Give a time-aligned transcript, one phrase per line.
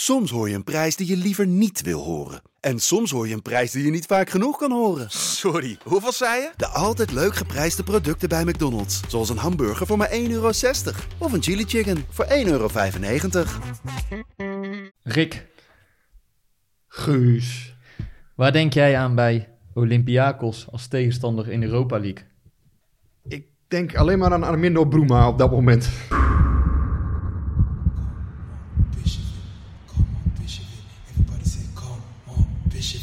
[0.00, 2.42] Soms hoor je een prijs die je liever niet wil horen.
[2.60, 5.10] En soms hoor je een prijs die je niet vaak genoeg kan horen.
[5.10, 6.50] Sorry, hoeveel zei je?
[6.56, 9.00] De altijd leuk geprijsde producten bij McDonald's.
[9.08, 10.50] Zoals een hamburger voor maar 1,60 euro.
[11.18, 12.68] Of een chili chicken voor 1,95 euro.
[15.02, 15.46] Rick,
[16.88, 17.74] Guus.
[18.34, 22.24] waar denk jij aan bij Olympiakos als tegenstander in Europa League?
[23.28, 25.88] Ik denk alleen maar aan Armindo Bruma op dat moment.
[29.02, 29.24] Bishop,
[29.86, 30.66] come on, Bishop.
[31.10, 33.00] Everybody say, come on, Bishop.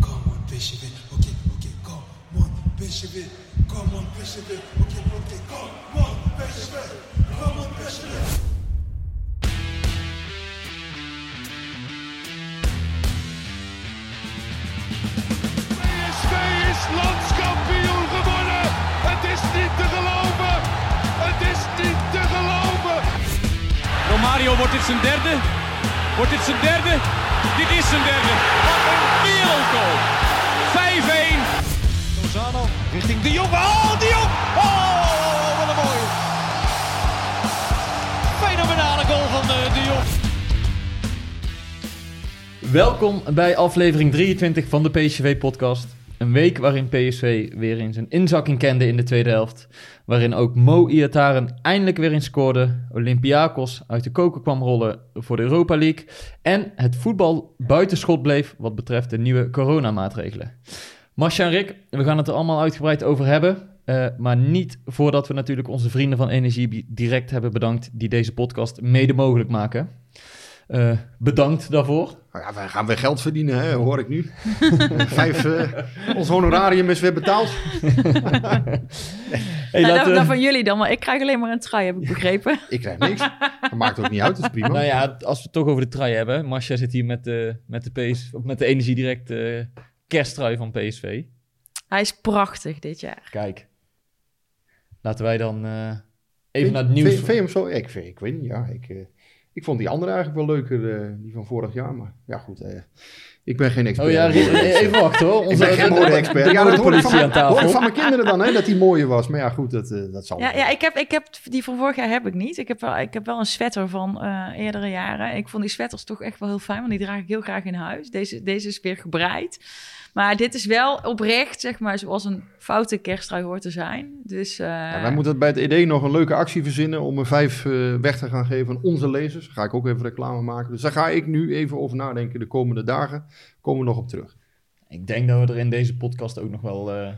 [0.00, 0.78] Come on, Bishop.
[1.12, 2.02] Okay, okay, come
[3.02, 3.30] on, Bishop.
[3.68, 4.44] Come on, Bishop.
[4.44, 6.84] Okay, okay, come on, Bishop.
[7.38, 8.10] Come on, Bishop.
[15.80, 16.32] PSV
[16.70, 18.64] is landskampioen geworden.
[19.08, 20.56] Het is niet te geloven.
[21.24, 23.00] Het is niet te geloven.
[24.10, 25.34] Romario, wordt dit zijn derde?
[26.16, 26.94] Wordt dit zijn derde?
[27.56, 28.32] Dit is zijn derde.
[28.66, 29.96] Wat een wereldgoal.
[31.36, 31.39] 5-1.
[33.22, 33.52] Richting De Jong.
[33.52, 34.30] Oh, De Jong.
[34.56, 36.06] Oh, wat een mooie.
[38.42, 40.04] Fenomenale goal van eh, De Jong.
[42.72, 45.96] Welkom bij aflevering 23 van de PSV-podcast.
[46.18, 49.68] Een week waarin PSV weer eens een inzakking kende in de tweede helft.
[50.04, 52.86] Waarin ook Mo Iataren eindelijk weer eens scoorde.
[52.92, 56.04] Olympiakos uit de koker kwam rollen voor de Europa League.
[56.42, 60.52] En het voetbal buitenschot bleef wat betreft de nieuwe coronamaatregelen.
[61.14, 63.68] Masha en Rick, we gaan het er allemaal uitgebreid over hebben.
[63.84, 68.32] eh, maar niet voordat we natuurlijk onze vrienden van Energie direct hebben bedankt die deze
[68.34, 69.88] podcast mede mogelijk maken.
[70.66, 72.14] Eh, bedankt daarvoor.
[72.32, 74.30] Nou ja, wij gaan weer geld verdienen, hè, hoor ik nu.
[75.20, 75.72] Vijf, eh,
[76.16, 77.50] ons honorarium is weer betaald.
[79.70, 82.08] Hey, Nou, dat, van jullie dan, maar ik krijg alleen maar een trui, heb ik
[82.08, 82.58] begrepen.
[82.68, 83.20] Ik krijg niks.
[83.60, 84.68] Dat maakt ook niet uit, dat is prima.
[84.68, 86.46] Nou ja, als we het toch over de trui hebben.
[86.46, 89.60] Masha zit hier met de, met de, PS, of met de Energie Direct eh
[90.10, 91.22] kersttrui van PSV.
[91.88, 93.28] Hij is prachtig dit jaar.
[93.30, 93.66] Kijk.
[95.00, 96.00] Laten wij dan eh, even
[96.50, 97.08] Vind- naar het nieuws.
[97.14, 97.66] Vind, vind je hem zo?
[97.66, 98.66] Ik, vind, ik weet niet, ja.
[98.66, 98.96] Ik, eh,
[99.52, 101.94] ik vond die andere eigenlijk wel leuker, eh, die van vorig jaar.
[101.94, 102.64] Maar ja, goed.
[103.50, 104.06] Ik ben geen expert.
[104.08, 105.50] Oh ja, eh, even wachten hoor.
[105.52, 106.44] Ik ben geen de- mode-expert.
[106.44, 107.68] De Ja, dat hoor ik, van aan mijn, hoor ik tafel.
[107.70, 109.28] van mijn kinderen dan, hè, dat die mooier was.
[109.28, 111.76] Maar ja, goed, dat, eh, dat zal Ja, ja ik, heb, ik heb die van
[111.78, 112.58] vorig jaar heb ik niet.
[112.58, 115.36] Ik heb wel, ik heb wel een sweater van eh, eerdere jaren.
[115.36, 117.64] Ik vond die sweaters toch echt wel heel fijn, want die draag ik heel graag
[117.64, 118.10] in huis.
[118.10, 119.58] Deze, deze is weer gebreid.
[120.14, 124.20] Maar dit is wel oprecht, zeg maar, zoals een foute kersttrui hoort te zijn.
[124.24, 127.26] Dus eh, Ja, wij moeten bij het ED nog een leuke actie verzinnen om er
[127.26, 129.46] vijf eh, weg te gaan geven aan onze lezers.
[129.46, 130.72] Daar ga ik ook even reclame maken.
[130.72, 133.24] Dus daar ga ik nu even over nadenken de komende dagen.
[133.60, 134.36] Komen we nog op terug.
[134.88, 137.12] Ik denk dat we er in deze podcast ook nog wel eh,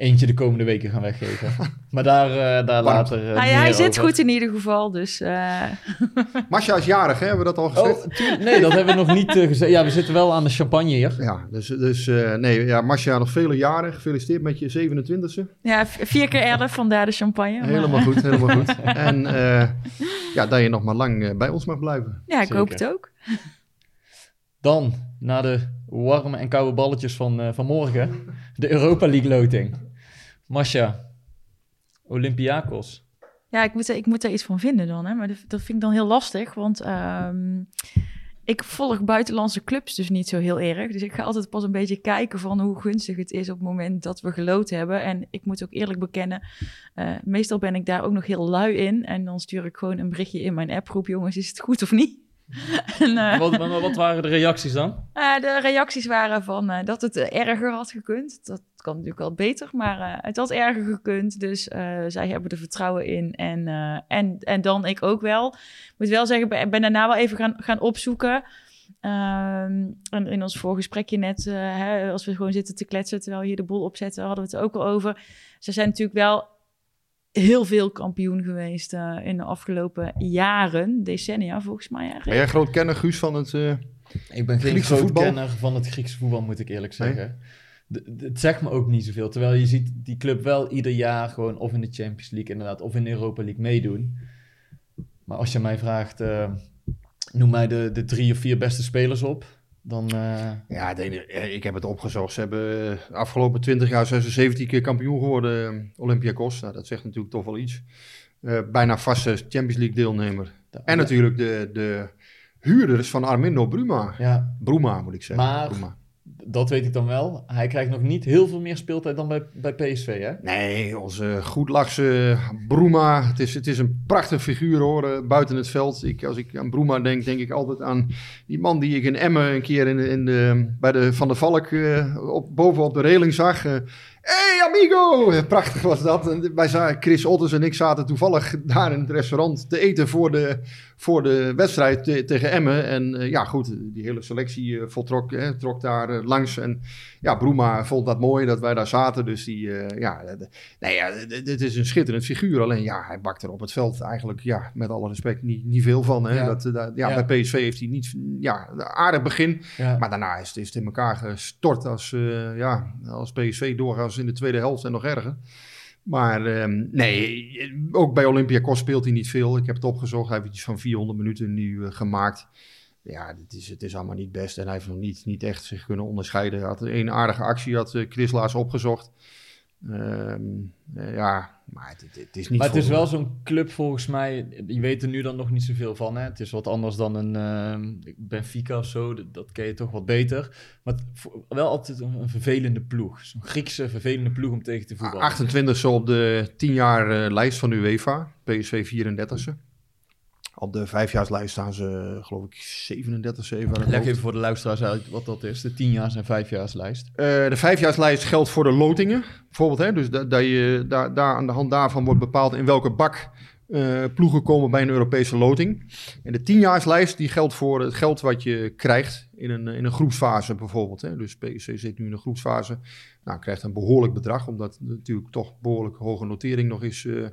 [0.00, 1.48] eentje de komende weken gaan weggeven.
[1.90, 3.18] maar daar, eh, daar later.
[3.28, 4.02] eh, nou ja, hij zit over.
[4.02, 4.90] goed in ieder geval.
[4.90, 5.62] Dus eh,
[6.50, 7.26] Masha is jarig, hè?
[7.26, 8.04] hebben we dat al gezegd?
[8.06, 9.70] Oh, nee, dat hebben we nog niet gezegd.
[9.70, 11.14] Ja, we zitten wel aan de champagne hier.
[11.18, 13.92] Ja, dus, dus eh, nee, ja, Masha nog vele jaren.
[13.92, 14.88] Gefeliciteerd met je
[15.44, 15.50] 27e.
[15.62, 17.58] ja, vier keer elf, vandaar de champagne.
[17.60, 18.74] Maar, Helemaal goed, helemaal goed.
[18.84, 19.68] En eh,
[20.34, 22.22] ja, dat je nog maar lang bij ons mag blijven.
[22.26, 22.56] Ja, ik Zeker.
[22.56, 23.10] hoop het ook.
[24.60, 28.10] Dan, na de warme en koude balletjes van, eh, van morgen,
[28.56, 29.76] de Europa League loting.
[30.50, 31.12] Masha,
[32.02, 33.04] Olympiakos.
[33.48, 35.06] Ja, ik moet, er, ik moet iets van vinden dan.
[35.06, 35.14] Hè?
[35.14, 36.54] Maar dat, dat vind ik dan heel lastig.
[36.54, 37.62] Want ehm,
[38.44, 40.92] ik volg buitenlandse clubs dus niet zo heel erg.
[40.92, 43.68] Dus ik ga altijd pas een beetje kijken van hoe gunstig het is op het
[43.68, 45.02] moment dat we geloot hebben.
[45.02, 46.46] En ik moet ook eerlijk bekennen,
[46.94, 49.04] eh, meestal ben ik daar ook nog heel lui in.
[49.04, 51.06] En dan stuur ik gewoon een berichtje in mijn appgroep.
[51.06, 52.18] Jongens, is het goed of niet?
[52.98, 55.08] en, eh, Wat, wat, wat waren de reacties dan?
[55.12, 58.46] eh, de reacties waren van eh, dat het erger had gekund.
[58.46, 61.40] Dat kan natuurlijk wel beter, maar het had erger gekund.
[61.40, 61.62] Dus
[62.06, 63.32] zij hebben er vertrouwen in.
[63.32, 63.68] En,
[64.08, 65.54] en, en dan ik ook wel.
[65.54, 68.42] Ik moet wel zeggen, ik ben daarna wel even gaan, gaan opzoeken.
[69.00, 73.48] Ehm, en in ons voorgesprekje net, hè, als we gewoon zitten te kletsen terwijl we
[73.48, 75.22] hier de boel opzetten, hadden we het er ook al over.
[75.58, 76.48] Ze zijn natuurlijk wel
[77.32, 82.00] heel veel kampioen geweest eh, in de afgelopen jaren, decennia volgens mij.
[82.02, 82.36] Ben eigenlijk.
[82.40, 83.54] jij groot kenner, Guus, van het...
[83.54, 83.70] eh,
[84.32, 85.22] Ik ben geen Griekse groot voetbal?
[85.22, 87.38] kenner van het Griekse voetbal, moet ik eerlijk zeggen.
[88.16, 89.28] Het zegt me ook niet zoveel.
[89.28, 92.80] Terwijl je ziet die club wel ieder jaar gewoon of in de Champions League inderdaad,
[92.80, 94.18] of in de Europa League meedoen.
[95.24, 96.52] Maar als je mij vraagt, eh,
[97.32, 99.44] noem mij de, de drie of vier beste spelers op,
[99.82, 100.10] dan...
[100.10, 100.90] eh, Ja,
[101.44, 102.32] ik heb het opgezocht.
[102.32, 102.60] Ze hebben
[102.90, 106.60] eh, de afgelopen 20 jaar zijn ze 17 keer kampioen geworden, eh, Olympiakos.
[106.60, 107.82] Nou, dat zegt natuurlijk toch wel iets.
[108.72, 110.52] Bijna vaste Champions League deelnemer.
[110.84, 112.08] En natuurlijk de, de
[112.60, 114.14] huurders van Armindo Bruma.
[114.18, 115.46] Ja, Bruma moet ik zeggen.
[115.46, 115.96] Maar- Bruma.
[116.46, 117.44] Dat weet ik dan wel.
[117.46, 120.32] Hij krijgt nog niet heel veel meer speeltijd dan bij, bij PSV, hè?
[120.42, 122.36] Nee, onze goedlachse
[122.68, 123.22] Broema.
[123.22, 126.04] Het is, het is een prachtig figuur hoor, eh, buiten het veld.
[126.04, 128.10] Ik, als ik aan Broema denk, denk ik altijd aan
[128.46, 131.36] die man die ik in Emmen een keer in, in de, bij de Van der
[131.36, 133.64] Valk eh, op, boven op de reling zag.
[133.64, 133.72] Eh,
[134.20, 135.42] hey amigo!
[135.48, 136.30] Prachtig was dat.
[136.30, 140.08] En wij zagen, Chris Otters en ik zaten toevallig daar in het restaurant te eten
[140.08, 140.58] voor de,
[141.00, 142.84] voor de wedstrijd te- tegen Emmen.
[142.86, 146.58] En eh, ja, goed, die hele selectie eh, voltrok, eh, trok daar eh, langs.
[146.58, 146.80] En
[147.20, 149.24] ja, Broema vond dat mooi dat wij daar zaten.
[149.24, 150.22] Dus die, ja,
[150.80, 151.10] nee, ja,
[151.44, 152.60] dit is een schitterend figuur.
[152.60, 155.82] Alleen ja, hij bakt er op het veld eigenlijk, ja, met alle respect, niet, niet
[155.82, 156.24] veel van.
[156.24, 156.34] Hè?
[156.34, 156.44] Ja.
[156.46, 157.24] Dat, dat- ja, Ja.
[157.24, 159.62] Bij PSV heeft hij niet, ja, een aardig begin.
[159.76, 159.98] Ja.
[159.98, 162.10] Maar daarna is het, is het in elkaar gestort als,
[162.56, 165.36] ja, als PSV doorgaat in de tweede helft en nog erger.
[166.02, 169.56] Maar ehm, nee, ook bij Olympiakos speelt hij niet veel.
[169.56, 170.28] Ik heb het opgezocht.
[170.28, 172.48] Hij heeft iets van 400 minuten nu eh, gemaakt.
[173.02, 174.58] Ja, het is, het is allemaal niet best.
[174.58, 176.58] En hij heeft nog niet, niet echt zich kunnen onderscheiden.
[176.58, 179.10] Hij had een aardige actie, had eh, Chris Laars opgezocht.
[179.88, 180.42] Ehm,
[180.94, 184.80] eh, ja, maar het, is niet Maar het is wel zo'n club volgens mij, je
[184.80, 186.16] weet er nu dan nog niet zoveel van.
[186.16, 186.22] Hè?
[186.22, 189.90] Het is wat anders dan een eh, Benfica of zo, dat, dat ken je toch
[189.90, 190.56] wat beter.
[190.82, 191.04] Maar het,
[191.48, 193.24] wel altijd een, een vervelende ploeg.
[193.24, 195.26] Zo'n Griekse vervelende ploeg om tegen te voetballen.
[195.26, 198.32] 28 e op de 10 jaar eh, lijst van de UEFA.
[198.44, 199.69] PSV 34e.
[200.62, 203.68] Op de vijfjaarslijst staan ze, geloof ik, 37 even.
[203.68, 204.08] uit het Leg hoofd.
[204.08, 207.10] even voor de luisteraars uit wat dat is, de 10-jaars- en 5-jaarslijst.
[207.14, 209.78] Eh, de vijfjaarslijst geldt voor de lotingen, bijvoorbeeld.
[209.78, 209.92] Hè?
[209.92, 213.30] Dus da- dat je, daar, daar aan de hand daarvan wordt bepaald in welke bak
[213.68, 215.92] eh, ploegen komen bij een Europese loting.
[216.22, 219.92] En de tienjaarslijst die geldt voor het geld wat je krijgt in een, in een
[219.92, 221.02] groepsfase bijvoorbeeld.
[221.02, 221.16] Hè?
[221.16, 222.78] Dus PSV zit nu in een groepsfase.
[223.24, 227.26] Nou, krijgt een behoorlijk bedrag, omdat het natuurlijk toch behoorlijk hoge notering nog is eh,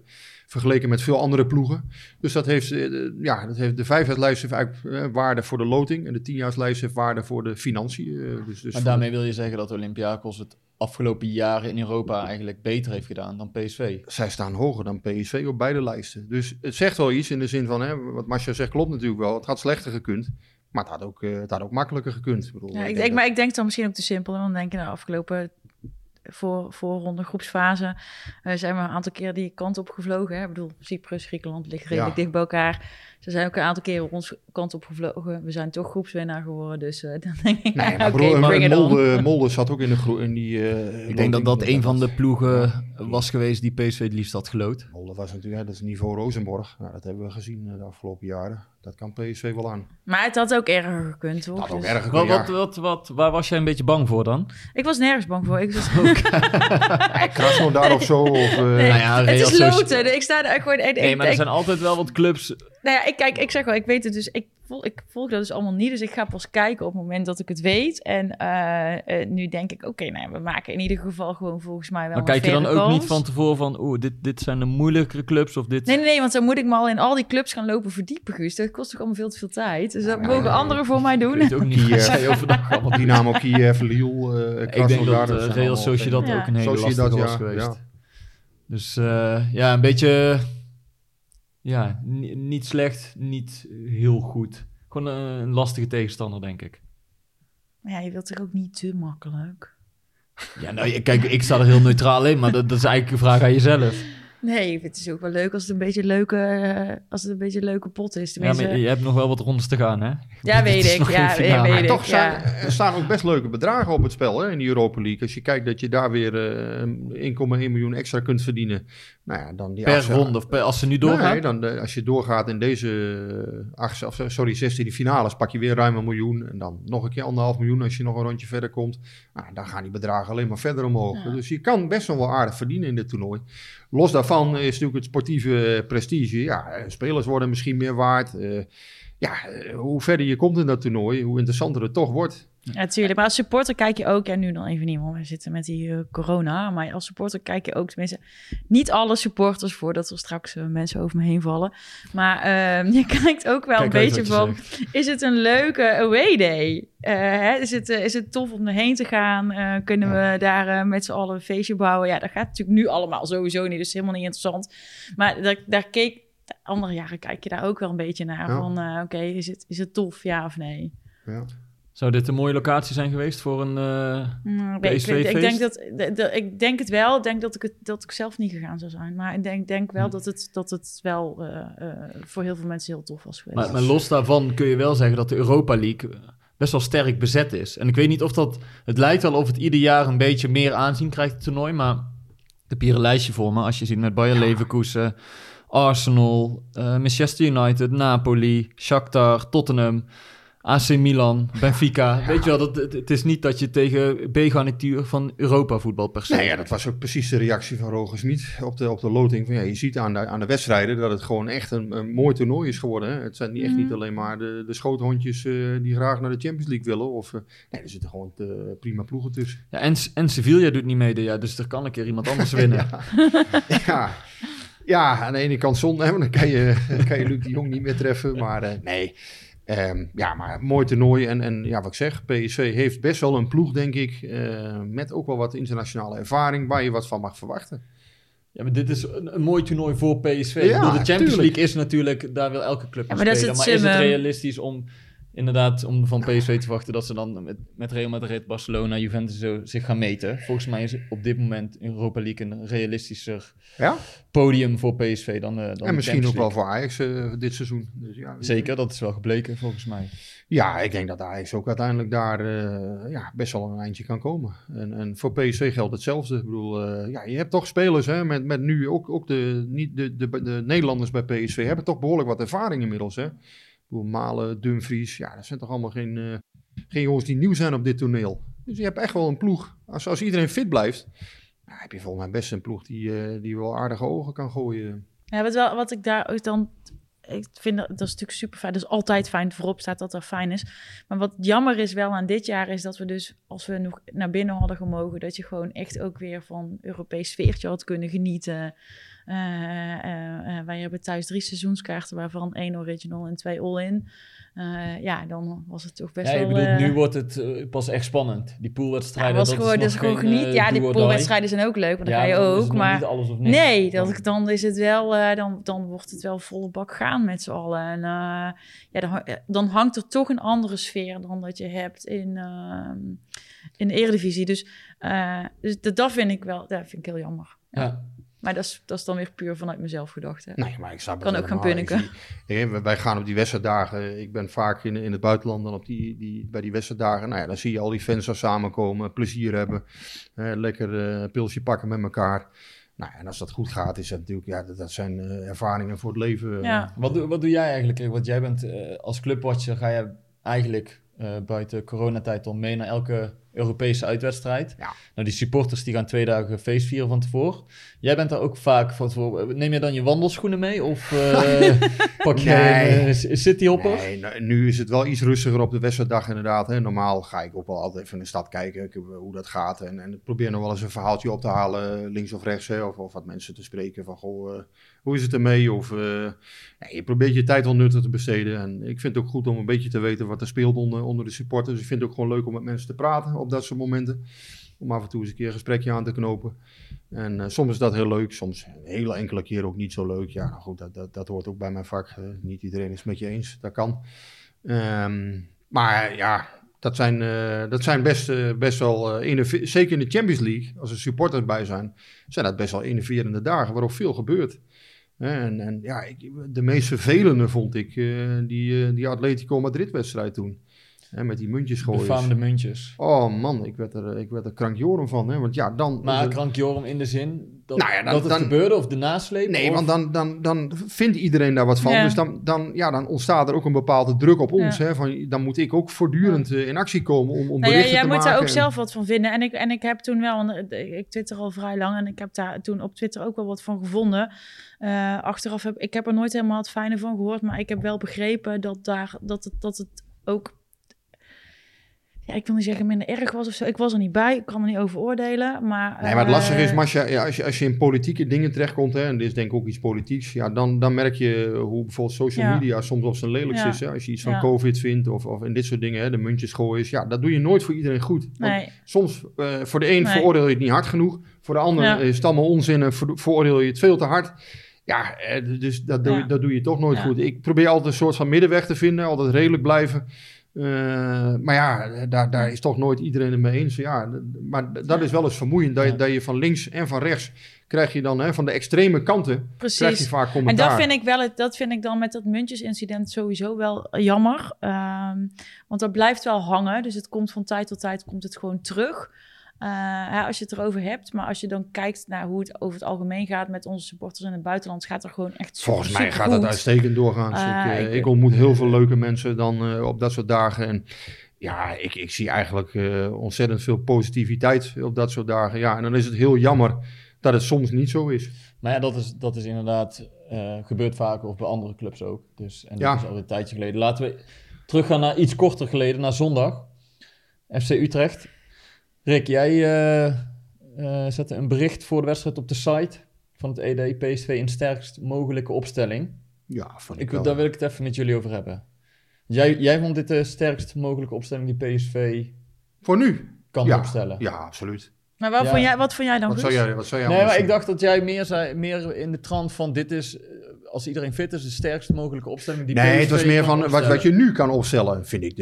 [0.48, 1.90] vergeleken met veel andere ploegen.
[2.20, 5.58] Dus dat heeft, eh, de- ja, dat heeft de vijfjaarslijst heeft eigenlijk eh, waarde voor
[5.58, 8.20] de loting en de tienjaarslijst heeft waarde voor de financiën.
[8.20, 12.26] eh, dus, dus Maar daarmee wil je zeggen dat Olympiakos het afgelopen jaren in Europa
[12.26, 14.00] eigenlijk beter heeft gedaan dan PSV.
[14.06, 16.28] zij staan hoger dan PSV op beide lijsten.
[16.30, 19.20] Dus het zegt wel iets in de zin van, hè, wat Masha zegt klopt natuurlijk
[19.20, 19.34] wel.
[19.36, 20.30] Het had slechter gekund,
[20.72, 22.46] maar het had ook, het had ook makkelijker gekund.
[22.46, 24.02] Ik bedoel, Ja, ik ik denk denk, dat- maar ik denk dan misschien ook te
[24.02, 24.34] simpel.
[24.34, 25.52] Dan denk ik, nou, afgelopen
[26.30, 27.96] voor, voorronde groepsfase
[28.44, 30.36] eh, zijn we een aantal keer die kant op gevlogen.
[30.36, 30.42] Hè?
[30.42, 32.16] Ik bedoel, Cyprus, Griekenland ligt redelijk Ja.
[32.16, 32.82] dicht bij elkaar.
[33.19, 35.44] Ze zijn ook een aantal keren onze kant op gevlogen.
[35.44, 36.80] We zijn toch groepswinnaar geworden.
[36.80, 38.40] Dus eh, dan denk ik, Nee, maar broer.
[38.69, 40.69] Molde, Molde zat ook in, de groep, in die...
[40.69, 44.34] eh, Ik denk dat dat een van de ploegen was geweest die PSV het liefst
[44.34, 44.88] had gelood.
[44.92, 46.75] Molde was natuurlijk, hè, dat is niveau Rosenborg.
[46.80, 48.64] Nou, dat hebben we gezien eh, de afgelopen jaren.
[48.81, 49.88] Dat kan PSV wel aan.
[50.04, 51.56] Maar het had ook erger gekund, hoor.
[51.56, 52.54] Dat had ook Dus erger Wat, gekund, wat, ja.
[52.54, 54.50] wat, wat, waar was jij een beetje bang voor dan?
[54.74, 55.60] Ik was nergens bang voor.
[55.60, 55.90] Ik was
[57.14, 58.22] Ja, Krasnodar of zo.
[58.22, 60.16] Of, eh, Nee, Nou ja, het is loten.
[60.16, 60.80] Ik sta daar gewoon...
[60.80, 62.56] Ik, Nee, maar er zijn altijd wel wat clubs.
[62.88, 64.28] Nou ja, ik, kijk, ik zeg wel, ik weet het dus.
[64.28, 65.89] Ik, vol, ik volg dat dus allemaal niet.
[65.89, 68.04] Dus ik ga pas kijken op het moment dat ik het weet.
[68.04, 71.62] En eh, eh, nu denk ik, oké, nou ja, we maken in ieder geval gewoon
[71.62, 74.39] volgens mij wel Maar kijk je dan ook niet van tevoren van, oeh, dit, dit
[74.39, 75.86] zijn de moeilijkere clubs of dit...
[75.86, 77.92] Nee, nee, nee, want dan moet ik me al in al die clubs gaan lopen
[77.92, 78.56] verdiepen, Guus.
[78.56, 79.92] Dat kost toch allemaal veel te veel tijd.
[79.92, 80.50] Dus dat Ja, mogen ja.
[80.56, 81.38] anderen voor mij Ik doen.
[81.38, 82.98] weet ook niet zij overdag allemaal.
[82.98, 86.40] Dynamo Kiev, Lille, eh Ik denk dat uh, Real Sociedad Ja.
[86.40, 87.66] ook een hele Sociedad, lastige was geweest.
[87.66, 87.75] ja.
[88.66, 90.40] Dus eh, ja, een beetje...
[91.68, 94.68] Ja, ni- niet slecht, niet heel goed.
[94.90, 96.81] Gewoon een, een lastige tegenstander, denk ik.
[97.81, 99.75] Maar ja, je wilt toch ook niet te makkelijk?
[100.60, 103.28] Ja, nou, kijk, ik sta er heel neutraal in, maar dat, dat is eigenlijk een
[103.28, 104.04] vraag aan jezelf.
[104.39, 107.38] Nee, het is ook wel leuk als het een beetje leuke, eh, als het een
[107.38, 108.28] beetje leuke pot is.
[108.28, 110.12] Ja, Tenminste, maar ja, je, je hebt nog wel wat rondes te gaan, hè?
[110.42, 111.10] weet Dit is ik.
[111.10, 111.88] Ja, weet ik.
[111.88, 112.44] Toch ja.
[112.44, 115.21] er staan ook best leuke bedragen op het spel hè, in de Europa League.
[115.21, 118.88] Als je kijkt dat je daar weer eh 1,1 miljoen extra kunt verdienen.
[119.23, 121.31] Nou ja, dan die Per achtste- ronde, of per, als ze nu doorgaan.
[121.31, 122.90] Nee, dan, eh, als je doorgaat in deze
[123.73, 126.47] eh, achtste, of, sorry, 16 finales, pak je weer ruim een miljoen.
[126.52, 129.00] En dan nog een keer anderhalf miljoen als je nog een rondje verder komt.
[129.33, 131.23] Nou, dan gaan die bedragen alleen maar verder omhoog.
[131.23, 131.31] Ja.
[131.31, 133.42] Dus je kan best nog wel aardig verdienen in dit toernooi.
[133.90, 136.42] Los daarvan is natuurlijk het sportieve prestige.
[136.42, 138.40] Ja, spelers worden misschien meer waard.
[138.40, 138.64] Eh,
[139.18, 142.46] ja, eh, hoe verder je komt in dat toernooi, hoe interessanter het toch wordt.
[142.74, 143.16] Ja, tuurlijk.
[143.16, 145.64] Maar als supporter kijk je ook, ja, nu dan even niet, want we zitten met
[145.64, 146.69] die eh, corona.
[146.69, 148.19] Maar als supporter kijk je ook, tenminste,
[148.68, 151.74] niet alle supporters, voordat er straks eh, mensen over me heen vallen.
[152.14, 154.81] Maar ehm, je kijkt ook wel Kijk een beetje van, zegt.
[154.92, 156.88] is het een leuke away day?
[157.00, 157.56] Eh, hè?
[157.56, 159.54] Is, het, is het tof om erheen te gaan?
[159.83, 162.07] Kunnen we daar met z'n allen een feestje bouwen?
[162.07, 164.74] Ja, dat gaat natuurlijk nu allemaal sowieso niet, dus helemaal niet interessant.
[165.16, 168.50] Maar daar, daar keek, de andere jaren kijk je daar ook wel een beetje naar.
[168.50, 168.57] Ja.
[168.57, 170.94] Van, oké, is, het, is het tof, ja of nee?
[171.26, 171.45] Ja.
[171.97, 173.75] Zou dit een mooie locatie zijn geweest voor een...
[174.80, 175.81] weet ik, PSV ik, ik denk dat,
[176.33, 177.18] ik denk het wel.
[177.18, 179.16] Ik denk dat ik, het, dat ik zelf niet gegaan zou zijn.
[179.16, 180.11] Maar ik denk, denk wel Hm.
[180.11, 181.94] dat, het, dat het wel eh, eh,
[182.25, 183.61] voor heel veel mensen heel tof was geweest.
[183.61, 186.09] maar, maar los daarvan kun je wel zeggen dat de Europa League...
[186.57, 187.77] best wel sterk bezet is.
[187.77, 188.57] En ik weet niet of dat...
[188.85, 191.73] Het lijkt wel of het ieder jaar een beetje meer aanzien krijgt, het toernooi.
[191.73, 191.95] Maar
[192.63, 193.61] ik heb hier een lijstje voor me.
[193.61, 195.16] Als je ziet met Bayer Leverkusen,
[195.68, 200.04] Arsenal, Manchester United, Napoli, Shakhtar, Tottenham...
[200.68, 202.26] AC Milan, Benfica.
[202.26, 206.07] Weet je wel, dat, het, het is niet dat je tegen B-garnituur van Europa voetbal
[206.07, 206.36] per se.
[206.36, 209.09] Nee, ja, dat was ook precies de reactie van Roger Smit op de, op de
[209.09, 209.45] loting.
[209.45, 212.14] Van, ja, je ziet aan de, aan de wedstrijden dat het gewoon echt een, een
[212.14, 213.09] mooi toernooi is geworden.
[213.09, 213.21] Hè?
[213.21, 216.40] Het zijn niet, echt niet alleen maar de, de schoothondjes eh, die graag naar de
[216.40, 217.12] Champions League willen.
[217.12, 218.47] Of, eh, nee, er zitten gewoon eh,
[218.80, 219.66] prima ploegen tussen.
[219.71, 222.28] Ja, en, en Sevilla doet niet mee dit jaar, dus er kan een keer iemand
[222.28, 222.88] anders winnen.
[223.86, 224.16] ja.
[224.86, 226.76] ja, aan de ene kant zonde, hè, want dan kan je,
[227.07, 228.38] kan je Luc de Jong niet meer treffen.
[228.38, 229.16] Maar eh, nee,
[229.68, 231.26] Ehm, ja, maar mooi toernooi.
[231.26, 234.21] En, en ja, wat ik zeg, PSV heeft best wel een ploeg, denk ik.
[234.21, 237.81] eh, met ook wel wat internationale ervaring waar je wat van mag verwachten.
[238.52, 240.56] Ja, maar dit is een, een mooi toernooi voor PSV.
[240.56, 241.42] Ja, ik bedoel, de Champions tuurlijk.
[241.42, 243.56] League is natuurlijk, daar wil elke club Ja, maar is spelen.
[243.56, 244.83] het maar is het realistisch om
[245.38, 249.40] inderdaad om van PSV te verwachten dat ze dan met, met Real Madrid, Barcelona, Juventus
[249.40, 250.40] zo zich gaan meten?
[250.40, 253.98] Volgens mij is op dit moment in Europa League een realistischer Ja?
[254.32, 257.54] podium voor PSV dan, eh dan de en misschien ook wel voor Ajax eh, dit
[257.54, 257.90] seizoen.
[257.94, 258.36] Dus ja.
[258.40, 260.10] Zeker, dat is wel gebleken volgens mij.
[260.48, 264.20] Ja, ik denk dat Ajax ook uiteindelijk daar eh, ja, best wel een eindje kan
[264.20, 264.56] komen.
[264.74, 266.38] En, en voor PSV geldt hetzelfde.
[266.38, 269.98] Ik bedoel, ja, je hebt toch spelers, hè, met, met nu ook, ook de, niet
[269.98, 273.16] de, de, de Nederlanders bij PSV hebben toch behoorlijk wat ervaring inmiddels.
[273.16, 273.28] Hè?
[273.90, 276.38] Malen, Dumfries, ja, dat zijn toch allemaal geen, eh,
[276.88, 278.44] geen jongens die nieuw zijn op dit toneel.
[278.66, 279.78] Dus je hebt echt wel een ploeg.
[279.86, 281.08] Als, als iedereen fit blijft,
[281.66, 285.08] heb je volgens mij best een ploeg die, eh, die wel aardige ogen kan gooien.
[285.26, 286.70] Ja, wat, wel, wat ik daar ook dan...
[287.22, 288.74] Ik vind dat, dat is natuurlijk super fijn.
[288.74, 289.52] Dat is altijd fijn.
[289.52, 290.66] Voorop staat dat dat fijn is.
[291.08, 294.02] Maar wat jammer is wel aan dit jaar is dat we dus, als we nog
[294.06, 298.10] naar binnen hadden gemogen, dat je gewoon echt ook weer van Europees sfeertje had kunnen
[298.10, 298.76] genieten.
[299.28, 304.07] Eh, eh, eh, wij hebben thuis drie seizoenskaarten, waarvan één original en twee all-in.
[305.02, 306.42] Ja, dan was het toch best Ja, wel...
[306.42, 308.48] ik bedoel, eh, nu wordt het pas echt spannend.
[308.48, 310.54] Die ja, poolwedstrijden, was dat gewoon, is is gewoon geniet.
[310.54, 312.74] ja, die poolwedstrijden zijn ook leuk, want dan Ja, ga je ook.
[312.74, 313.57] Maar niet alles of niks.
[313.57, 316.92] Nee, dat, Dan- ik- dan is het wel, dan, dan wordt het wel volle bak
[316.96, 317.80] gaan met z'n allen.
[317.81, 318.00] En
[318.92, 322.38] ja, dan, ha- dan hangt er toch een andere sfeer dan dat je hebt in,
[322.38, 322.98] ehm,
[323.76, 324.46] in de Eredivisie.
[324.46, 324.68] Dus,
[325.62, 327.56] dus dat, dat vind ik wel, dat vind ik heel jammer.
[327.72, 328.02] Ja.
[328.40, 330.46] Maar dat is, dat is dan weer puur vanuit mezelf gedacht.
[330.46, 330.52] Hè?
[330.56, 332.10] Nee, maar ik snap Kan het ook gaan punniken.
[332.84, 334.22] wij- gaan op die wedstrijddagen.
[334.22, 337.30] Ik ben vaak in, in het buitenland dan op die, die, bij die wedstrijddagen.
[337.30, 339.84] Nou ja, dan zie je al die fans daar samenkomen, plezier hebben.
[340.36, 342.48] hè, lekker eh, een pilsje pakken met elkaar.
[342.96, 345.48] Nou, ja, en als dat goed gaat, is dat natuurlijk, ja, dat, dat zijn eh,
[345.48, 346.62] ervaringen voor het leven.
[346.62, 346.94] Ja.
[346.96, 348.08] Wat, doe, wat doe jij eigenlijk?
[348.12, 350.10] Want jij bent eh, als clubwatcher, ga je
[350.42, 354.76] eigenlijk eh, buiten coronatijd dan mee naar elke Europese uitwedstrijd.
[354.78, 354.94] Ja.
[355.16, 357.64] Nou, die supporters die gaan twee dagen feest vieren van tevoren.
[357.99, 359.57] Jij bent daar ook vaak van tevoren.
[359.57, 360.83] Neem je dan je wandelschoenen mee?
[360.83, 361.81] Of eh,
[362.23, 362.99] pak je Nee.
[362.99, 363.95] een eh, cityhopper?
[363.95, 366.68] Nee, nou, nu is het wel iets rustiger op de wedstrijddag inderdaad.
[366.68, 366.80] Hè.
[366.81, 369.81] Normaal ga ik ook wel altijd even in de stad kijken eh, hoe dat gaat.
[369.81, 372.68] En, en ik probeer nog wel eens een verhaaltje op te halen, links of rechts.
[372.68, 372.83] Hè.
[372.83, 374.59] Of, of wat mensen te spreken van, goh,
[375.02, 375.73] hoe is het ermee?
[375.73, 378.59] Of, nee, je probeert je tijd wel nuttig te besteden.
[378.61, 381.04] En ik vind het ook goed om een beetje te weten wat er speelt onder,
[381.04, 381.71] onder de supporters.
[381.73, 383.80] Dus ik vind het ook gewoon leuk om met mensen te praten op dat soort
[383.80, 384.25] momenten.
[384.77, 386.56] Om af en toe eens een keer een gesprekje aan te knopen.
[387.09, 390.06] En eh, soms is dat heel leuk, soms een hele enkele keer ook niet zo
[390.06, 390.30] leuk.
[390.30, 392.16] Ja, nou goed, dat, dat, dat hoort ook bij mijn vak.
[392.42, 394.01] Niet iedereen is met je eens, dat kan.
[394.63, 396.47] Ehm, maar ja,
[396.80, 400.42] dat zijn, eh, dat zijn best, eh, best wel, eh, enerve- zeker in de Champions
[400.42, 401.94] League, als er supporters bij zijn,
[402.27, 404.59] zijn dat best wel enerverende dagen waarop veel gebeurt.
[405.18, 406.06] En, en ja,
[406.49, 407.94] de meest vervelende vond ik
[408.47, 410.59] die, die Atletico Madrid wedstrijd toen.
[411.18, 412.00] Hè, met die muntjes gooien.
[412.00, 412.94] Befaamde muntjes.
[412.97, 415.30] Oh man, ik werd er, ik werd er krankjoren van.
[415.30, 415.40] Hè?
[415.40, 416.02] Want ja, dan...
[416.04, 418.95] Maar krankjorum in de zin dat, Nou ja, dan- dat het dan- gebeurde of de
[418.95, 419.50] nasleep?
[419.50, 421.92] Nee, of- want dan, dan, dan vindt iedereen daar wat van.
[421.92, 422.04] Ja.
[422.04, 424.78] Dus dan, dan, ja, dan ontstaat er ook een bepaalde druk op ons.
[424.78, 424.86] Ja.
[424.86, 424.95] Hè?
[424.95, 427.92] Van, dan moet ik ook voortdurend eh, in actie komen om, om Nou ja, berichten
[427.92, 428.30] jij te moet maken.
[428.31, 429.31] daar ook en- zelf wat van vinden.
[429.31, 432.19] En ik, en ik heb toen wel, want ik twitter al vrij lang en ik
[432.19, 434.31] heb daar toen op Twitter ook wel wat van gevonden.
[434.80, 437.81] Eh, achteraf heb ik heb er nooit helemaal het fijne van gehoord, maar ik heb
[437.81, 439.88] wel begrepen dat daar dat het, dat het
[440.26, 440.56] ook.
[442.28, 443.66] Ja, ik wil niet zeggen minder erg was of zo.
[443.66, 445.68] Ik was er niet bij, ik kan er niet over oordelen.
[445.68, 448.28] Maar, Nee, maar het lastige is, eh, Masja, ja, als, je, als je in politieke
[448.28, 451.14] dingen terechtkomt, hè, en dit is denk ik ook iets politieks, ja, dan, dan merk
[451.16, 452.54] je hoe bijvoorbeeld social Ja.
[452.54, 453.69] media soms op zijn lelijkst Ja.
[453.69, 453.80] is.
[453.80, 453.92] Hè?
[453.92, 454.40] Als je iets van.
[454.40, 457.22] COVID vindt of, of in dit soort dingen, hè, de muntjes gooien, is, ja, dat
[457.22, 458.28] doe je nooit voor iedereen goed.
[458.38, 460.12] Nee, Soms, eh, voor de een Nee.
[460.12, 461.19] veroordeel je het niet hard genoeg.
[461.42, 464.34] Voor de ander is het allemaal onzin en ver- veroordeel je het veel te hard.
[464.84, 467.19] Ja, eh, dus dat doe, dat doe je toch nooit goed.
[467.19, 470.06] Ik probeer altijd een soort van middenweg te vinden, altijd redelijk blijven.
[470.57, 473.76] Eh, maar ja, daar, daar is toch nooit iedereen het mee eens.
[473.76, 474.09] Ja,
[474.49, 477.31] maar dat is wel eens vermoeiend, dat je, dat je van links en van rechts
[477.68, 480.07] krijg je dan hè, van de extreme kanten, krijg je Precies.
[480.07, 480.69] vaak En commentaar.
[480.69, 484.52] dat vind ik wel, het- dat vind ik dan met dat muntjesincident sowieso wel jammer.
[484.59, 485.18] Ehm,
[485.68, 486.83] want dat blijft wel hangen.
[486.83, 489.09] Dus het komt van tijd tot tijd komt het gewoon terug.
[489.59, 491.14] Eh, als je het erover hebt.
[491.14, 494.26] Maar als je dan kijkt naar hoe het over het algemeen gaat met onze supporters
[494.26, 497.40] in het buitenland, gaat er gewoon echt super, Volgens mij gaat het uitstekend doorgaans.
[497.40, 500.28] Ah, ik, eh, ik- ik ontmoet heel veel leuke mensen dan eh, op dat soort
[500.28, 500.68] dagen.
[500.68, 500.85] En
[501.37, 505.59] ja, ik, ik zie eigenlijk eh, ontzettend veel positiviteit op dat soort dagen.
[505.59, 506.78] Ja, en dan is het heel jammer
[507.21, 508.30] dat het soms niet zo is.
[508.59, 512.21] Maar ja, dat is, dat is inderdaad eh, gebeurt vaker of bij andere clubs ook.
[512.36, 512.95] Dus, en dat Ja.
[512.95, 513.80] is al een tijdje geleden.
[513.80, 514.19] Laten we
[514.65, 516.65] teruggaan naar iets korter geleden, naar zondag.
[517.62, 518.28] FC Utrecht.
[519.08, 522.97] Rick, jij eh, eh, zette een bericht voor de wedstrijd op de site
[523.34, 526.10] van het ED PSV in sterkst mogelijke opstelling.
[526.45, 527.23] Ja, vond ik, Ik, wel.
[527.23, 528.63] daar wil ik het even met jullie over hebben.
[529.26, 532.26] Jij, jij vond dit de sterkst mogelijke opstelling die PSV
[532.82, 533.39] Voor nu?
[533.52, 533.78] kan ja.
[533.78, 534.15] opstellen?
[534.19, 534.91] Ja, absoluut.
[535.17, 535.49] Maar wat, Ja.
[535.49, 537.47] vond jij, wat vond jij dan Wat zou jij, wat zou jij Nee, maar ik
[537.47, 540.17] dacht dat jij meer, zei, meer in de trant van dit is,
[540.78, 543.65] als iedereen fit is, de sterkst mogelijke opstelling die Nee, het was meer van wat,
[543.65, 543.89] opstellen.
[543.89, 545.36] wat je nu kan opstellen, vind ik.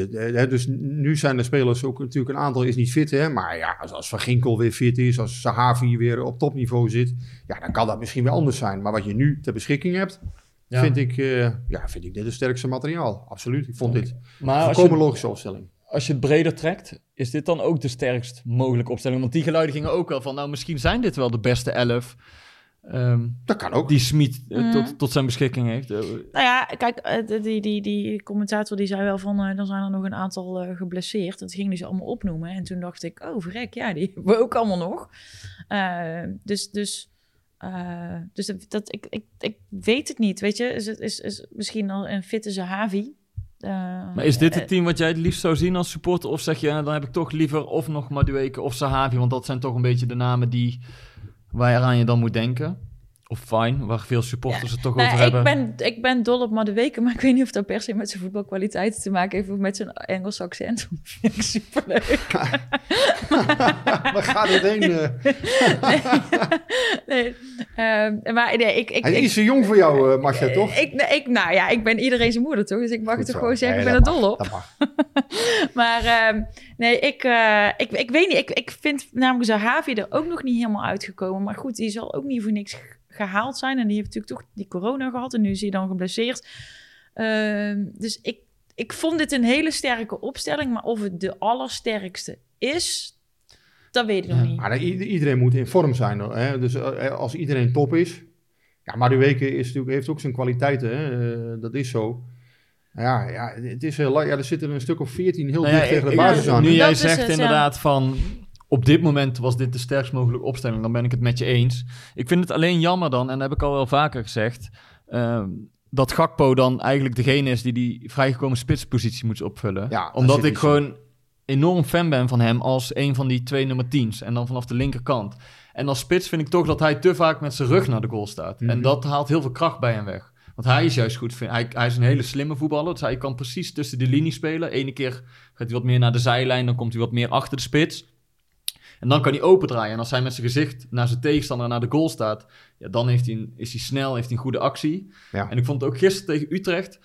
[0.50, 3.30] Dus nu zijn de spelers ook natuurlijk een aantal is niet fit, hè.
[3.30, 7.14] Maar ja, als, als Van Ginkel weer fit is, als Sahavi weer op topniveau zit,
[7.48, 8.82] ja, dan kan dat misschien weer anders zijn.
[8.82, 10.20] Maar wat je nu ter beschikking hebt,
[10.68, 10.82] Ja.
[10.82, 13.26] vind, ik, eh, ja, vind ik dit het sterkste materiaal.
[13.30, 13.68] Absoluut.
[13.68, 15.70] Ik vond dit Maar een volkomen je, logische opstelling.
[15.86, 19.20] als je het breder trekt, is dit dan ook de sterkst mogelijke opstelling?
[19.22, 22.16] Want die geluiden gingen ook wel van, nou misschien zijn dit wel de beste elf
[22.88, 23.90] ehm, Dat kan ook.
[23.90, 24.72] die Smit eh, Mhm.
[24.72, 25.92] tot, tot zijn beschikking heeft.
[25.92, 29.66] Eh, Nou ja, kijk, eh, die, die, die commentator die zei wel van, eh, dan
[29.66, 31.40] zijn er nog een aantal eh, geblesseerd.
[31.40, 32.50] Dat ging dus allemaal opnoemen.
[32.50, 35.10] En toen dacht ik, oh verrek, ja, die hebben we ook allemaal nog.
[36.44, 37.10] Dus dus,
[37.58, 40.64] eh, dus dat, dat- ik, ik, ik weet het niet, weet je.
[40.66, 43.14] Is, het- is, is misschien al een fitte Zahavi.
[43.60, 43.70] Eh,
[44.16, 46.30] maar is dit het team wat jij het liefst zou zien als supporter?
[46.30, 49.46] Of zeg je, dan heb ik toch liever of nog Madueke of Sahavi, want dat
[49.46, 50.80] zijn toch een beetje de namen die,
[51.56, 52.85] waaraan je dan moet denken.
[53.28, 55.44] Of Fine, waar veel supporters het toch Nou, over ik, hebben.
[55.44, 58.10] ben, ik ben dol op Madueke, maar ik weet niet of dat per se met
[58.10, 60.88] zijn voetbalkwaliteiten te maken heeft of met zijn Engels accent.
[60.92, 62.18] Dat vind ik superleuk.
[64.14, 64.82] Waar gaat het heen?
[64.82, 65.10] eh?
[67.08, 67.36] nee,
[67.76, 68.92] ehm, maar nee, ik...
[68.92, 70.76] ik, Hij ik is te jong voor jou, eh Marcia, toch?
[70.76, 72.80] Ik, nee, ik, nou ja, ik ben iedereen zijn moeder, toch?
[72.80, 73.40] Dus ik mag het toch zo.
[73.42, 74.38] gewoon zeggen, Nee, ik ben er dol op.
[74.38, 74.76] Dat mag.
[75.74, 76.42] Maar ehm,
[76.78, 78.38] nee, ik, eh, ik, ik weet niet.
[78.38, 81.44] Ik, ik vind namelijk Zahavi er ook nog niet helemaal uitgekomen.
[81.44, 82.76] Maar goed, die zal ook niet voor niks
[83.16, 83.80] gehaald zijn.
[83.80, 85.34] En die heeft natuurlijk toch die corona gehad.
[85.34, 86.48] En nu is hij dan geblesseerd.
[87.14, 88.38] Ehm, dus ik,
[88.76, 90.74] ik vond dit een hele sterke opstelling.
[90.74, 93.18] Maar of het de allersterkste is,
[93.92, 94.46] dat weet ik nog Ja.
[94.46, 94.60] niet.
[94.60, 96.20] Maar iedereen moet in vorm zijn.
[96.20, 96.60] hoor, Hè?
[96.60, 98.22] Dus eh, als iedereen top is.
[98.84, 100.98] Ja, maar de weken is natuurlijk, heeft ook zijn kwaliteiten.
[100.98, 101.34] Hè?
[101.56, 102.24] Eh, dat is zo.
[102.94, 105.80] Ja, ja, het is, heel ja, er zitten een stuk of 14 heel Nou ja,
[105.80, 106.64] dicht tegen de basis aan.
[106.64, 107.32] Nu jij zegt het, ja.
[107.34, 108.18] inderdaad van...
[108.68, 110.82] Op dit moment was dit de sterkst mogelijke opstelling.
[110.82, 111.86] Dan ben ik het met je eens.
[112.16, 114.70] Ik vind het alleen jammer dan, en dat heb ik al wel vaker gezegd...
[115.08, 115.50] ehm,
[115.90, 119.88] dat Gakpo dan eigenlijk degene is die die vrijgekomen spitspositie moet opvullen.
[119.90, 120.96] Ja, Omdat ik gewoon
[121.46, 124.22] enorm fan ben van hem als een van die twee nummer 10's.
[124.22, 125.36] En dan vanaf de linkerkant.
[125.74, 128.08] En als spits vind ik toch dat hij te vaak met zijn rug naar de
[128.08, 128.60] goal staat.
[128.62, 128.82] En Mhm.
[128.82, 130.34] dat haalt heel veel kracht bij hem weg.
[130.56, 131.40] Want hij is juist goed.
[131.40, 132.92] Hij, hij is een hele slimme voetballer.
[132.94, 134.72] Dus hij kan precies tussen de linie spelen.
[134.72, 135.12] Ene keer
[135.54, 136.66] gaat hij wat meer naar de zijlijn.
[136.66, 138.06] Dan komt hij wat meer achter de spits.
[139.00, 139.94] En dan kan hij open draaien.
[139.94, 142.46] En als hij met zijn gezicht naar zijn tegenstander naar de goal staat.
[142.78, 145.14] Ja, dan heeft hij een, is hij snel, heeft hij een goede actie.
[145.32, 145.50] Ja.
[145.50, 147.00] En ik vond het ook gisteren tegen Utrecht.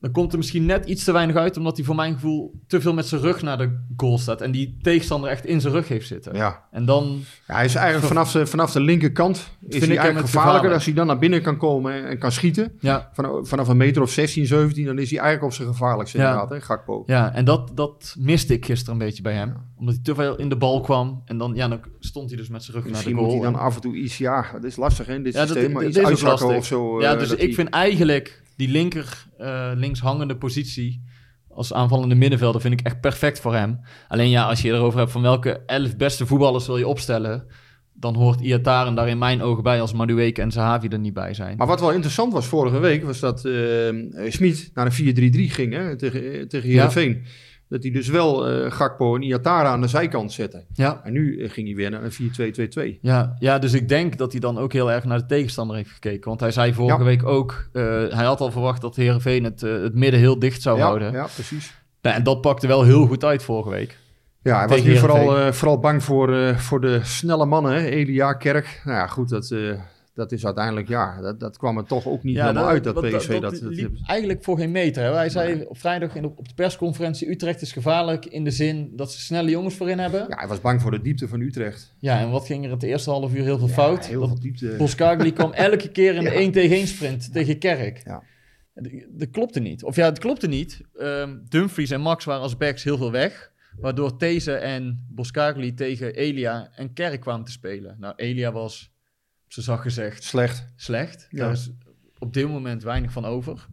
[0.00, 1.56] Dan komt er misschien net iets te weinig uit.
[1.56, 4.40] Omdat hij voor mijn gevoel te veel met zijn rug naar de goal staat.
[4.40, 6.34] En die tegenstander echt in zijn rug heeft zitten.
[6.34, 6.64] Ja.
[6.70, 10.30] En dan Ja, hij is eigenlijk vanaf de, vanaf de linkerkant is hij eigenlijk gevaarlijker.
[10.30, 10.74] gevaarlijk.
[10.74, 12.72] Als hij dan naar binnen kan komen en kan schieten.
[12.80, 16.18] Ja, Vanaf, vanaf een meter of 16, 17, dan is hij eigenlijk op zijn gevaarlijkste
[16.18, 16.24] Ja.
[16.24, 17.02] inderdaad, hè, Gakpo.
[17.06, 19.54] ja en dat, dat miste ik gisteren een beetje bij hem.
[19.76, 21.22] Omdat hij te veel in de bal kwam.
[21.24, 23.42] En dan, ja, dan stond hij dus met zijn rug Misschien naar de moet goal.
[23.44, 25.48] hij dan af en toe iets, ja, dat is lastig hè, in dit Ja, dat-
[25.48, 27.00] systeem, maar dat iets uitzakken of zo.
[27.00, 31.04] ja, eh, dus ik vind eigenlijk die linker, eh, links hangende positie
[31.56, 33.80] als aanvallende middenvelder vind ik echt perfect voor hem.
[34.08, 37.46] Alleen ja, als je erover hebt van welke elf beste voetballers wil je opstellen,
[37.92, 41.34] dan hoort Iataren daar in mijn ogen bij als Madueke en Zahavi er niet bij
[41.34, 41.56] zijn.
[41.56, 43.88] Maar wat wel interessant was vorige week, was dat eh
[44.28, 46.90] Smit naar een 4-3-3 ging hè, tegen, eh, tegen Ja.
[47.68, 50.64] Dat hij dus wel eh, Gakpo en Iatara aan de zijkant zette.
[50.74, 51.00] ja.
[51.04, 52.98] En nu eh, ging hij weer naar een 4-2-2-2.
[53.00, 55.90] Ja, ja, dus ik denk dat hij dan ook heel erg naar de tegenstander heeft
[55.90, 56.28] gekeken.
[56.28, 57.04] Want hij zei vorige Ja.
[57.04, 60.78] week ook, eh, hij had al verwacht dat Heerenveen het, het midden heel dicht zou
[60.78, 61.12] Ja, houden.
[61.12, 61.74] ja, precies.
[62.02, 63.98] Nou, en dat pakte wel heel goed uit vorige week.
[64.42, 67.76] Ja, hij was nu vooral, vooral bang voor, voor de snelle mannen.
[67.84, 68.82] Elia, Kerk.
[68.84, 69.54] Nou ja, goed, dat,
[70.16, 72.84] dat is uiteindelijk, ja, dat, dat kwam er toch ook niet Ja, helemaal dat- uit,
[72.84, 73.28] dat PSV.
[73.32, 75.02] Dat, dat dat, liep eigenlijk voor geen meter.
[75.04, 75.12] Hè?
[75.14, 77.30] Hij zei op vrijdag in de, op de persconferentie...
[77.30, 80.20] Utrecht is gevaarlijk in de zin dat ze snelle jongens voorin hebben.
[80.20, 81.94] Ja, ja, hij was bang voor de diepte van Utrecht.
[82.00, 84.06] en wat ging er het eerste half uur heel veel fout?
[84.06, 84.74] Heel Dat veel diepte.
[84.78, 86.36] Boskagli kwam elke keer in de Ja.
[86.36, 88.02] 1 tegen 1 sprint tegen Kerk.
[88.04, 88.22] Ja.
[88.74, 89.84] Dat- Dat klopte niet.
[89.84, 90.80] Of ja, het klopte niet.
[90.98, 93.52] Ehm, Dumfries en Max waren als backs heel veel weg.
[93.80, 97.96] Waardoor These en Boskagli tegen Elia en Kerk kwamen te spelen.
[98.00, 98.92] Nou, Elia was,
[99.56, 100.66] ze zag gezegd, Slecht.
[100.76, 101.26] slecht.
[101.30, 101.38] Ja.
[101.38, 101.70] Daar is
[102.18, 103.66] op dit moment weinig van over.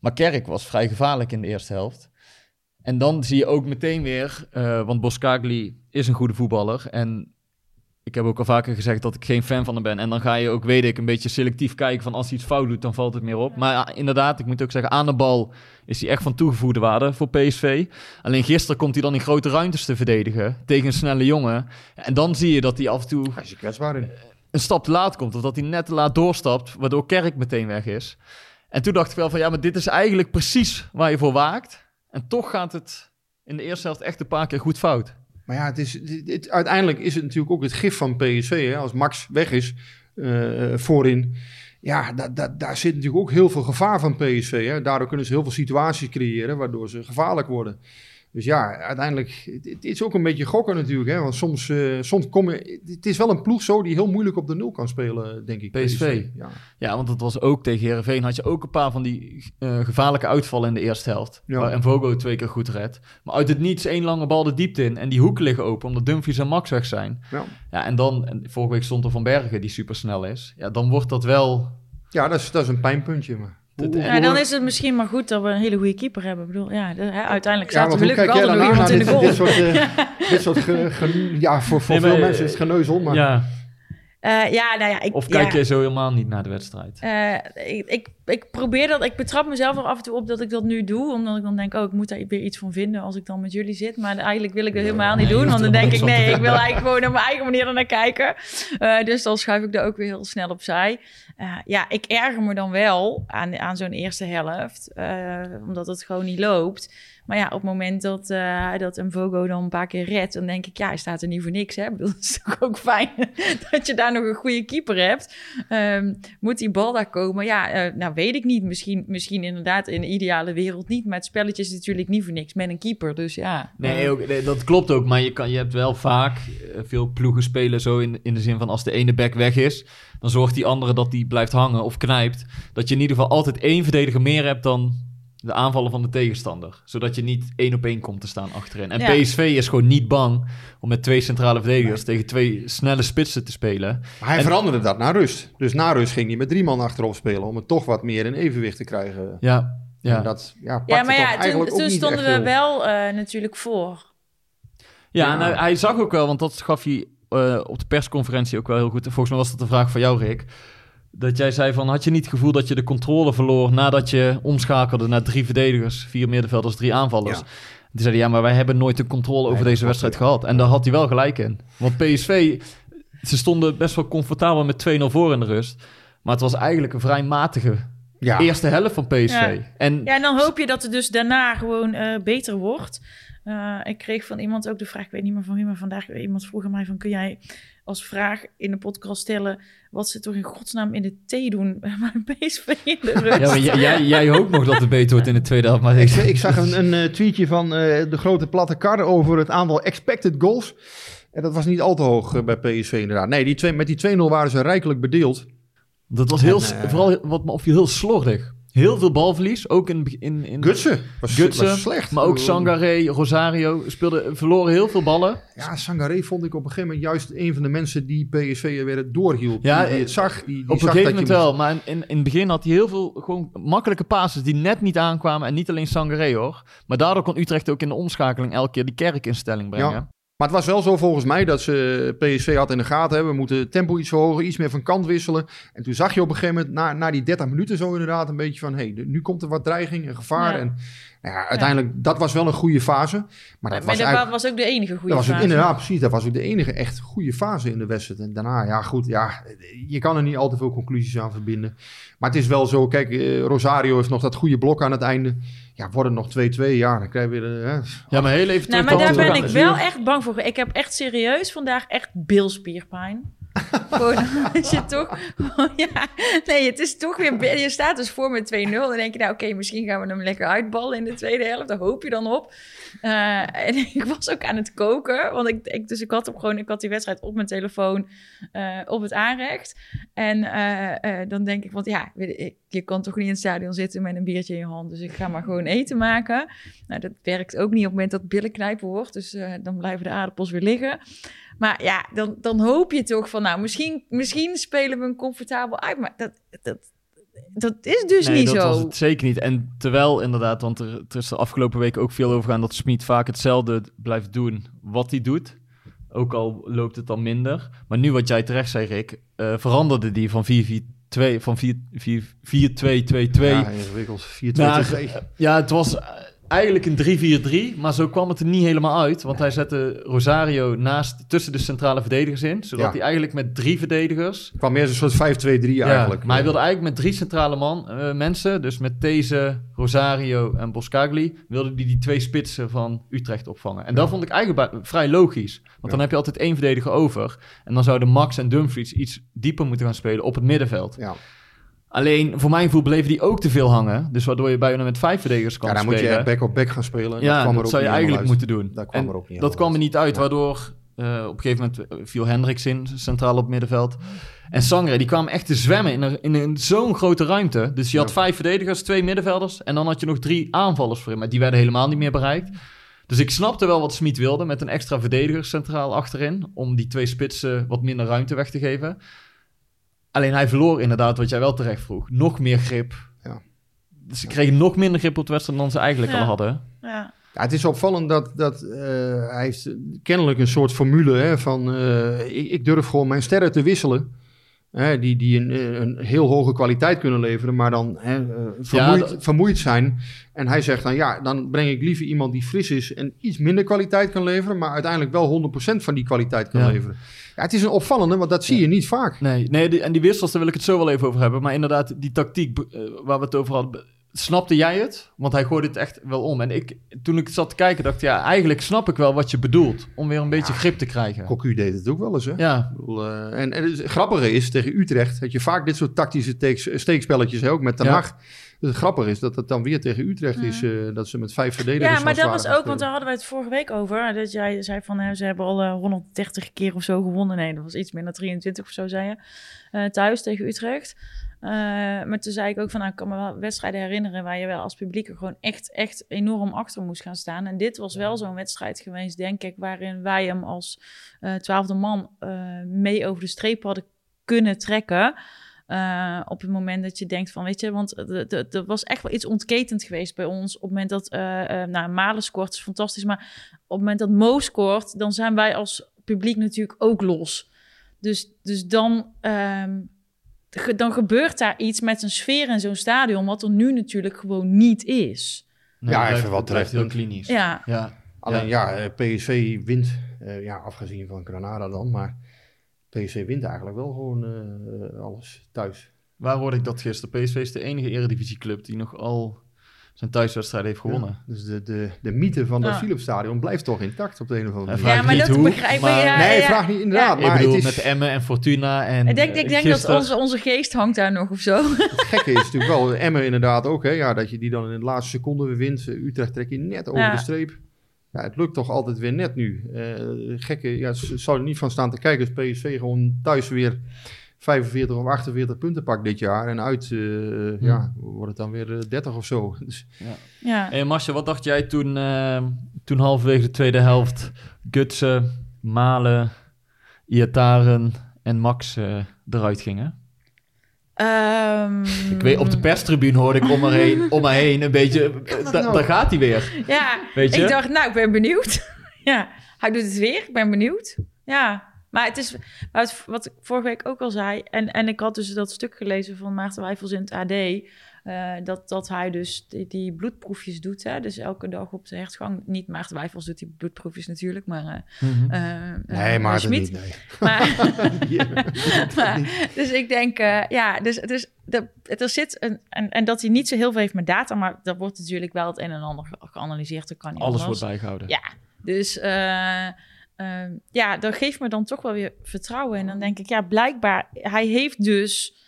[0.00, 2.10] Maar Kerk was vrij gevaarlijk in de eerste helft.
[2.82, 6.86] En dan zie je ook meteen weer, eh, want Boskagli is een goede voetballer.
[6.90, 7.34] En
[8.02, 9.98] ik heb ook al vaker gezegd dat ik geen fan van hem ben.
[9.98, 12.46] En dan ga je ook, weet ik, een beetje selectief kijken van als hij iets
[12.46, 13.56] fout doet, dan valt het meer op.
[13.56, 15.52] Maar ja, inderdaad, ik moet ook zeggen, aan de bal
[15.84, 17.86] is hij echt van toegevoegde waarde voor PSV.
[18.22, 21.66] Alleen gisteren komt hij dan in grote ruimtes te verdedigen tegen een snelle jongen.
[21.94, 24.10] En dan zie je dat hij af en toe Hij is er kwetsbaar in.
[24.52, 25.34] Een stap te laat komt.
[25.34, 28.16] Of dat hij net te laat doorstapt, waardoor Kerk meteen weg is.
[28.68, 31.32] En toen dacht ik wel van, ja, maar dit is eigenlijk precies waar je voor
[31.32, 31.84] waakt.
[32.10, 33.10] En toch gaat het
[33.44, 35.14] in de eerste helft echt een paar keer goed fout.
[35.46, 36.00] Maar ja, het is,
[36.50, 38.68] uiteindelijk is het natuurlijk ook het gif van PSV.
[38.70, 38.76] Hè?
[38.76, 39.74] Als Max weg is
[40.14, 41.36] eh, voorin.
[41.80, 44.66] Ja, da, da- daar zit natuurlijk ook heel veel gevaar van PSV.
[44.66, 44.82] Hè?
[44.82, 47.80] Daardoor kunnen ze heel veel situaties creëren waardoor ze gevaarlijk worden.
[48.32, 51.10] Dus ja, uiteindelijk, het, het is ook een beetje gokken natuurlijk.
[51.10, 51.18] Hè?
[51.18, 52.80] Want soms, eh, soms kom je...
[52.84, 55.60] Het is wel een ploeg zo die heel moeilijk op de nul kan spelen, denk
[55.60, 55.72] ik.
[55.72, 56.26] PSV.
[56.34, 56.48] Ja.
[56.78, 59.84] Ja, want dat was ook tegen Herenveen had je ook een paar van die eh,
[59.84, 61.42] gevaarlijke uitvallen in de eerste helft.
[61.46, 61.58] Ja.
[61.58, 63.00] Waar Vogo twee keer goed redt.
[63.24, 64.96] Maar uit het niets één lange bal de diepte in.
[64.96, 67.24] En die hoeken liggen open omdat Dumfries en Max weg zijn.
[67.30, 67.44] Ja.
[67.70, 70.54] Ja, en dan, en vorige week stond er Van Bergen die supersnel is.
[70.56, 71.80] Ja, dan wordt dat wel...
[72.08, 73.36] Ja, dat is, dat is een pijnpuntje.
[73.36, 73.61] Maar.
[73.76, 76.44] Dat- Ja, dan is het misschien maar goed dat we een hele goede keeper hebben.
[76.46, 78.98] Ik bedoel, ja, de- hè, uiteindelijk Ja, er want hoe gelukkig altijd nog iemand in
[78.98, 79.20] de goal.
[79.20, 79.88] dit, dit soort, eh,
[80.30, 83.00] dit soort ge- ge- ja, voor, voor Nee, maar, veel eh, mensen is het geneuzel,
[83.00, 83.14] maar...
[83.14, 83.42] Ja,
[84.22, 86.98] Eh, ja, nou ja, ik, of kijk ja, je zo helemaal niet naar de wedstrijd?
[87.00, 87.34] eh,
[87.76, 90.50] ik, ik, ik probeer dat, ik betrap mezelf er af en toe op dat ik
[90.50, 93.00] dat nu doe, omdat ik dan denk, oh, ik moet daar weer iets van vinden
[93.00, 93.96] als ik dan met jullie zit.
[93.96, 96.40] Maar eigenlijk wil ik dat helemaal niet nee, doen, want dan denk ik, nee, ik
[96.40, 98.34] wil eigenlijk gewoon op mijn eigen manier ernaar kijken.
[98.78, 100.98] Eh, dus dan schuif ik er ook weer heel snel opzij.
[101.64, 104.92] Ja, ik erger me dan wel aan, aan zo'n eerste helft,
[105.66, 106.94] omdat het gewoon niet loopt.
[107.26, 110.32] Maar ja, op het moment dat, eh dat een Vogo dan een paar keer redt,
[110.32, 111.76] dan denk ik, ja, hij staat er niet voor niks.
[111.76, 111.84] Hè?
[111.84, 113.10] Ik bedoel, het is toch ook fijn
[113.70, 115.36] dat je daar nog een goede keeper hebt.
[115.68, 117.44] Ehm, moet die bal daar komen?
[117.44, 118.62] Ja, eh, nou weet ik niet.
[118.62, 121.04] Misschien, misschien inderdaad in de ideale wereld niet.
[121.04, 123.14] Maar het spelletje is natuurlijk niet voor niks met een keeper.
[123.14, 123.72] Dus ja.
[123.76, 125.06] Nee, eh, ook, nee, dat klopt ook.
[125.06, 126.38] Maar je, kan, je hebt wel vaak
[126.76, 129.86] veel ploegen spelen zo in, in de zin van als de ene back weg is,
[130.20, 132.44] dan zorgt die andere dat die blijft hangen of knijpt.
[132.72, 135.10] Dat je in ieder geval altijd één verdediger meer hebt dan
[135.42, 136.82] de aanvallen van de tegenstander.
[136.84, 138.90] Zodat je niet één op één komt te staan achterin.
[138.90, 139.20] En Ja.
[139.22, 140.44] PSV is gewoon niet bang
[140.80, 144.00] om met twee centrale verdedigers tegen twee snelle spitsen te spelen.
[144.20, 145.50] Maar hij En- veranderde dat naar rust.
[145.56, 148.26] Dus na rust ging hij met drie man achterop spelen om het toch wat meer
[148.26, 149.36] in evenwicht te krijgen.
[149.40, 150.16] Ja, ja.
[150.16, 154.10] En dat ja, maar toch ja, toen, stonden we heel- wel eh, natuurlijk voor.
[154.76, 155.32] Ja, Ja.
[155.34, 158.66] en hij, hij zag ook wel, want dat gaf hij eh, op de persconferentie ook
[158.66, 159.02] wel heel goed.
[159.02, 160.44] Volgens mij was dat een vraag van jou, Rick.
[161.14, 164.10] Dat jij zei van, had je niet het gevoel dat je de controle verloor nadat
[164.10, 167.38] je omschakelde naar drie verdedigers, vier middenvelders, drie aanvallers?
[167.38, 167.44] Ja.
[167.90, 170.44] Die zeiden, ja, maar wij hebben nooit de controle over deze wedstrijd gehad.
[170.44, 171.60] En daar had hij wel gelijk in.
[171.76, 172.62] Want PSV,
[173.22, 175.82] ze stonden best wel comfortabel met 2-0 voor in de rust.
[176.22, 177.76] Maar het was eigenlijk een vrij matige
[178.24, 179.28] Ja, eerste helft van PSV.
[179.28, 179.58] Ja.
[179.76, 183.00] En Ja, en dan hoop je dat het dus daarna gewoon eh, beter wordt.
[183.44, 185.76] Eh, ik kreeg van iemand ook de vraag, ik weet niet meer van wie, maar
[185.76, 187.38] vandaag iemand vroeg aan mij van, kun jij
[187.84, 189.58] als vraag in de podcast stellen,
[189.90, 191.76] wat ze toch in godsnaam in de thee doen
[192.24, 193.38] bij PSV in de rust?
[193.38, 195.82] ja, maar jij, jij, jij hoopt nog dat het beter wordt in de tweede helft.
[195.82, 199.38] Maar ik, ik zag een, een eh, tweetje van eh, de grote platte kar over
[199.38, 200.74] het aantal expected goals.
[201.32, 203.28] En dat was niet al te hoog bij PSV inderdaad.
[203.28, 205.46] Nee, die twee, met die 2-0 waren ze rijkelijk bedeeld.
[206.14, 208.54] Dat was heel, En, eh, vooral wat me opviel, heel slordig.
[208.70, 210.16] Heel veel balverlies, ook in...
[210.18, 212.10] in, in Gutsen was, Gutsen, was slecht.
[212.10, 215.40] maar ook Sangaré, Rosario speelden, verloren heel veel ballen.
[215.54, 218.84] Ja, Sangaré vond ik op een gegeven moment juist een van de mensen die PSV
[218.84, 219.62] weer doorhield.
[219.62, 220.44] Ja, die, die eh, het zag.
[220.44, 222.72] Die, die Op een gegeven moment wel, maar in, in, in het begin had hij
[222.72, 225.48] heel veel gewoon makkelijke passes die net niet aankwamen.
[225.48, 226.62] En niet alleen Sangaré hoor.
[226.86, 229.90] Maar daardoor kon Utrecht ook in de omschakeling elke keer die kerk in stelling brengen.
[229.90, 230.08] Ja.
[230.36, 233.32] Maar het was wel zo volgens mij dat ze PSV had in de gaten hebben.
[233.32, 235.46] We moeten het tempo iets verhogen, iets meer van kant wisselen.
[235.72, 238.28] En toen zag je op een gegeven moment, na, na die 30 minuten zo inderdaad,
[238.28, 238.74] een beetje van...
[238.74, 240.52] hé, hey, nu komt er wat dreiging en gevaar.
[240.52, 240.58] Ja.
[240.58, 240.76] En
[241.22, 243.16] nou ja, uiteindelijk, dat was wel een goede fase.
[243.16, 245.42] Maar dat maar was dat was ook de enige goede Dat was ook, fase.
[245.42, 246.00] inderdaad, precies.
[246.00, 248.20] Dat was ook de enige echt goede fase in de wedstrijd.
[248.20, 249.44] En daarna, ja goed, ja,
[249.86, 251.76] je kan er niet al te veel conclusies aan verbinden.
[252.18, 255.02] Maar het is wel zo, kijk, eh, Rosario heeft nog dat goede blok aan het
[255.02, 255.36] einde.
[255.82, 257.64] Ja, worden nog 2-2, ja, dan krijg je weer...
[257.64, 260.22] eh, Ja, maar heel even Nou, terug maar daar dan- ben ik wel echt bang
[260.24, 260.38] voor.
[260.38, 263.34] Ik heb echt serieus vandaag echt bilspierpijn.
[263.90, 264.16] Gewoon
[264.54, 265.18] als je toch...
[265.76, 266.06] ja,
[266.44, 267.58] nee, het is toch weer...
[267.58, 268.70] Je staat dus voor met 2-0.
[268.70, 271.68] Dan denk je, nou oké, misschien gaan we hem lekker uitballen in de tweede helft.
[271.68, 272.52] Daar hoop je dan op.
[273.00, 275.32] Eh, en ik was ook aan het koken.
[275.32, 278.08] Want ik, dus ik had, hem gewoon, ik had die wedstrijd op mijn telefoon
[278.52, 279.78] eh, op het aanrecht.
[280.14, 282.12] En eh, dan denk ik, want ja,
[282.68, 284.90] je kan toch niet in het stadion zitten met een biertje in je hand.
[284.90, 286.46] Dus ik ga maar gewoon eten maken.
[286.86, 289.12] Nou, dat werkt ook niet op het moment dat billen knijpen wordt.
[289.12, 291.00] Dus dan blijven de aardappels weer liggen.
[291.62, 295.80] Maar ja, dan, dan hoop je toch van, nou, misschien, misschien spelen we een comfortabel
[295.80, 295.98] uit.
[295.98, 296.78] Maar dat, dat,
[297.54, 298.68] dat is dus nee, niet dat zo.
[298.68, 299.38] was het zeker niet.
[299.38, 302.74] En terwijl inderdaad, want er, er is de afgelopen week ook veel over gaan dat
[302.74, 305.56] Smit vaak hetzelfde blijft doen wat hij doet.
[306.12, 307.70] Ook al loopt het dan minder.
[307.88, 311.70] Maar nu wat jij terecht zei, Rick, eh, veranderde die van 4-4-2 van 4-4-2-2-2
[313.30, 314.22] Ja, ingewikkeld.
[314.22, 314.52] 4-2-2.
[314.52, 315.22] naar...
[315.36, 316.06] Ja, het was eh,
[316.52, 319.22] eigenlijk een 3-4-3, maar zo kwam het er niet helemaal uit.
[319.22, 322.64] Want hij zette Rosario naast, tussen de centrale verdedigers in.
[322.64, 322.90] Zodat Ja.
[322.92, 326.20] hij eigenlijk met drie verdedigers kwam meer zo'n soort 5-2-3 eigenlijk.
[326.20, 330.54] ja, maar hij wilde eigenlijk met drie centrale man, eh, mensen, dus met These, Rosario
[330.54, 333.86] en Boscagli, wilde hij die twee spitsen van Utrecht opvangen.
[333.86, 335.62] En dat vond ik eigenlijk vrij logisch.
[335.80, 337.38] Want dan heb je altijd één verdediger over.
[337.64, 340.96] En dan zouden Max en Dumfries iets dieper moeten gaan spelen op het middenveld.
[340.98, 341.14] Ja.
[341.92, 344.08] Alleen, voor mijn gevoel bleven die ook te veel hangen.
[344.12, 346.18] Dus waardoor je bijna met vijf verdedigers kan Ja, dan moet spelen.
[346.18, 347.20] je back op back gaan spelen.
[347.20, 348.70] ja, kwam er dat zou je eigenlijk helemaal moeten doen.
[348.74, 349.82] Dat kwam En er ook niet dat kwam er uit.
[349.82, 353.96] niet uit, waardoor eh, op een gegeven moment eh, viel Hendricks in, centraal op middenveld.
[354.50, 357.70] En Sangre, die kwam echt te zwemmen in, een, in een, zo'n grote ruimte.
[357.74, 358.12] Dus je had Ja.
[358.14, 361.18] vijf verdedigers, twee middenvelders en dan had je nog drie aanvallers voor hem.
[361.20, 362.50] Maar die werden helemaal niet meer bereikt.
[363.06, 366.46] Dus ik snapte wel wat Smit wilde met een extra verdediger centraal achterin.
[366.54, 368.98] Om die twee spitsen wat minder ruimte weg te geven.
[370.12, 372.94] Alleen hij verloor inderdaad, wat jij wel terecht vroeg, nog meer grip.
[373.22, 373.40] Ja.
[373.90, 376.18] Dus ze kregen nog minder grip op de wedstrijd dan ze eigenlijk Ja.
[376.20, 376.60] al hadden.
[376.80, 377.14] Ja.
[377.34, 378.78] Ja, het is opvallend dat, dat eh,
[379.28, 379.68] hij heeft
[380.02, 384.14] kennelijk een soort formule hè, van eh, ik, ik durf gewoon mijn sterren te wisselen.
[384.72, 388.50] Hè, die die een, eh, een heel hoge kwaliteit kunnen leveren, maar dan hè, eh,
[388.60, 389.98] vermoeid, vermoeid zijn.
[390.32, 393.38] En hij zegt dan ja, dan breng ik liever iemand die fris is en iets
[393.38, 396.66] minder kwaliteit kan leveren, maar uiteindelijk wel 100% van die kwaliteit kan Ja.
[396.70, 396.96] leveren.
[397.36, 399.20] Ja, het is een opvallende, want dat zie je niet vaak.
[399.20, 401.42] Nee, nee die- en die wissels, daar wil ik het zo wel even over hebben.
[401.42, 405.10] Maar inderdaad, die tactiek eh, waar we het over hadden, snapte jij het?
[405.16, 406.40] Want hij gooide het echt wel om.
[406.40, 409.30] En ik, toen ik zat te kijken, dacht ik, ja, eigenlijk snap ik wel wat
[409.30, 409.86] je bedoelt.
[409.94, 411.24] Om weer een beetje grip te krijgen.
[411.24, 412.32] Cocu deed het ook wel eens, hè?
[412.36, 415.76] Ja, Ik bedoel, eh, en, en het grappige is, tegen Utrecht heb je vaak dit
[415.76, 417.90] soort tactische teeks- steekspelletjes, hè, ook met de Ja.
[417.90, 418.14] nacht.
[418.60, 421.32] Dus het grappige is dat het dan weer tegen Utrecht is, eh, dat ze met
[421.32, 424.14] vijf verdedigers Ja, maar dat was ook, want daar hadden we het vorige week over.
[424.14, 427.36] Dat jij zei van, hè, ze hebben al eh, 130 keer of zo gewonnen.
[427.36, 429.16] Nee, dat was iets minder, 23 of zo, zei je.
[429.70, 430.96] eh, thuis tegen Utrecht.
[431.42, 431.50] Eh,
[432.04, 434.24] maar toen zei ik ook van, nou, ik kan me wel wedstrijden herinneren...
[434.24, 437.46] waar je wel als publiek er gewoon echt, echt enorm achter moest gaan staan.
[437.46, 439.54] En dit was wel zo'n wedstrijd geweest, denk ik...
[439.56, 440.80] waarin wij hem als
[441.20, 443.84] eh, twaalfde man eh, mee over de streep hadden
[444.24, 445.14] kunnen trekken...
[446.24, 449.26] Op het moment dat je denkt van, weet je, want er- was echt wel iets
[449.26, 450.56] ontketend geweest bij ons.
[450.56, 451.10] Op het moment dat,
[451.70, 455.56] nou, Malen scoort is fantastisch, maar op het moment dat Mo scoort, dan zijn wij
[455.56, 457.50] als publiek natuurlijk ook los.
[458.00, 459.80] Dus, dus dan, ehm,
[460.76, 464.56] dan gebeurt daar iets met een sfeer in zo'n stadion, wat er nu natuurlijk gewoon
[464.56, 465.48] niet is.
[465.80, 467.08] nee, Ja, even wat blijft heel terecht.
[467.08, 467.26] klinisch.
[467.26, 472.16] Ja, Ja, Alleen ja, eh, PSV wint, eh, ja, afgezien van Granada dan, maar
[472.88, 475.92] PSV wint eigenlijk wel gewoon eh, alles thuis.
[476.16, 477.22] waar hoorde ik dat gisteren?
[477.24, 479.38] PSV is de enige eredivisieclub die nog al
[479.92, 481.08] zijn thuiswedstrijd heeft gewonnen.
[481.08, 482.76] Ja, dus de, de, de mythe van dat Ja.
[482.78, 484.82] Philipsstadion blijft toch intact op de een of andere manier.
[484.82, 485.80] vraag ja maar niet dat hoe, begrijp ik.
[485.80, 486.46] maar- ja, nee, ja.
[486.46, 487.76] vraag niet inderdaad, ik maar bedoel, het is...
[487.76, 490.96] met Emmen en Fortuna en Ik denk, ik eh, denk dat onze, onze geest hangt
[490.96, 491.56] daar nog of zo.
[491.76, 494.78] Het gekke is natuurlijk wel, Emmen inderdaad ook, hè, ja, dat je die dan in
[494.78, 495.88] de laatste seconde weer wint.
[495.88, 497.10] Eh, Utrecht trek je net over Ja.
[497.12, 497.58] de streep.
[498.12, 499.64] Ja, het lukt toch altijd weer net nu.
[499.74, 499.82] Eh,
[500.36, 503.78] gekke, ja, ze zou er niet van staan te kijken als PSV gewoon thuis weer
[504.42, 506.48] 45 of 48 punten pakt dit jaar.
[506.48, 509.54] En uit, eh, ja, wordt het dan weer eh, 30 of zo.
[509.66, 509.86] Dus,
[510.40, 510.68] Ja.
[510.70, 512.42] Hey Marcia, wat dacht jij toen, eh,
[512.84, 514.30] toen halverwege de tweede helft
[514.70, 516.30] Gutsen, Malen,
[517.06, 518.96] Iataren en Max eh,
[519.30, 519.98] eruit gingen?
[520.94, 524.70] Ehm, Ik weet, op de perstribune hoorde ik om me heen, om me heen een
[524.70, 526.64] beetje, eh, da- daar gaat hij weer.
[526.66, 527.42] Ja, Weet je?
[527.42, 528.68] ik dacht, nou, ik ben benieuwd.
[529.04, 529.28] ja,
[529.58, 530.24] hij doet het weer.
[530.28, 530.98] Ik ben benieuwd.
[531.24, 532.36] Ja, maar het is
[532.72, 534.42] wat, wat ik vorige week ook al zei.
[534.50, 537.30] En, en ik had dus dat stuk gelezen van Maarten Wijfels in het AD.
[538.02, 540.82] eh, dat, dat hij dus die, die bloedproefjes doet.
[540.84, 541.00] Hè?
[541.00, 542.42] Dus elke dag op de hertgang.
[542.46, 544.84] Niet Maarten Wijfels doet die bloedproefjes natuurlijk, maar...
[545.00, 546.60] eh, eh, nee, maar Schmid.
[546.60, 546.72] niet.
[547.20, 548.20] Nee.
[548.96, 553.30] Maar, dus ik denk, ja, dus, dus de, er zit een, en, en dat hij
[553.30, 555.80] niet zo heel veel heeft met data, maar er wordt natuurlijk wel het een en
[555.82, 556.88] ander ge- geanalyseerd.
[556.88, 557.60] Dat kan niet Alles anders.
[557.60, 558.08] wordt bijgehouden.
[558.08, 558.22] Ja,
[558.62, 558.98] dus,
[560.22, 562.78] eh, Ehm, ja, dat geeft me dan toch wel weer vertrouwen.
[562.78, 565.40] En dan denk ik, ja, blijkbaar, hij heeft dus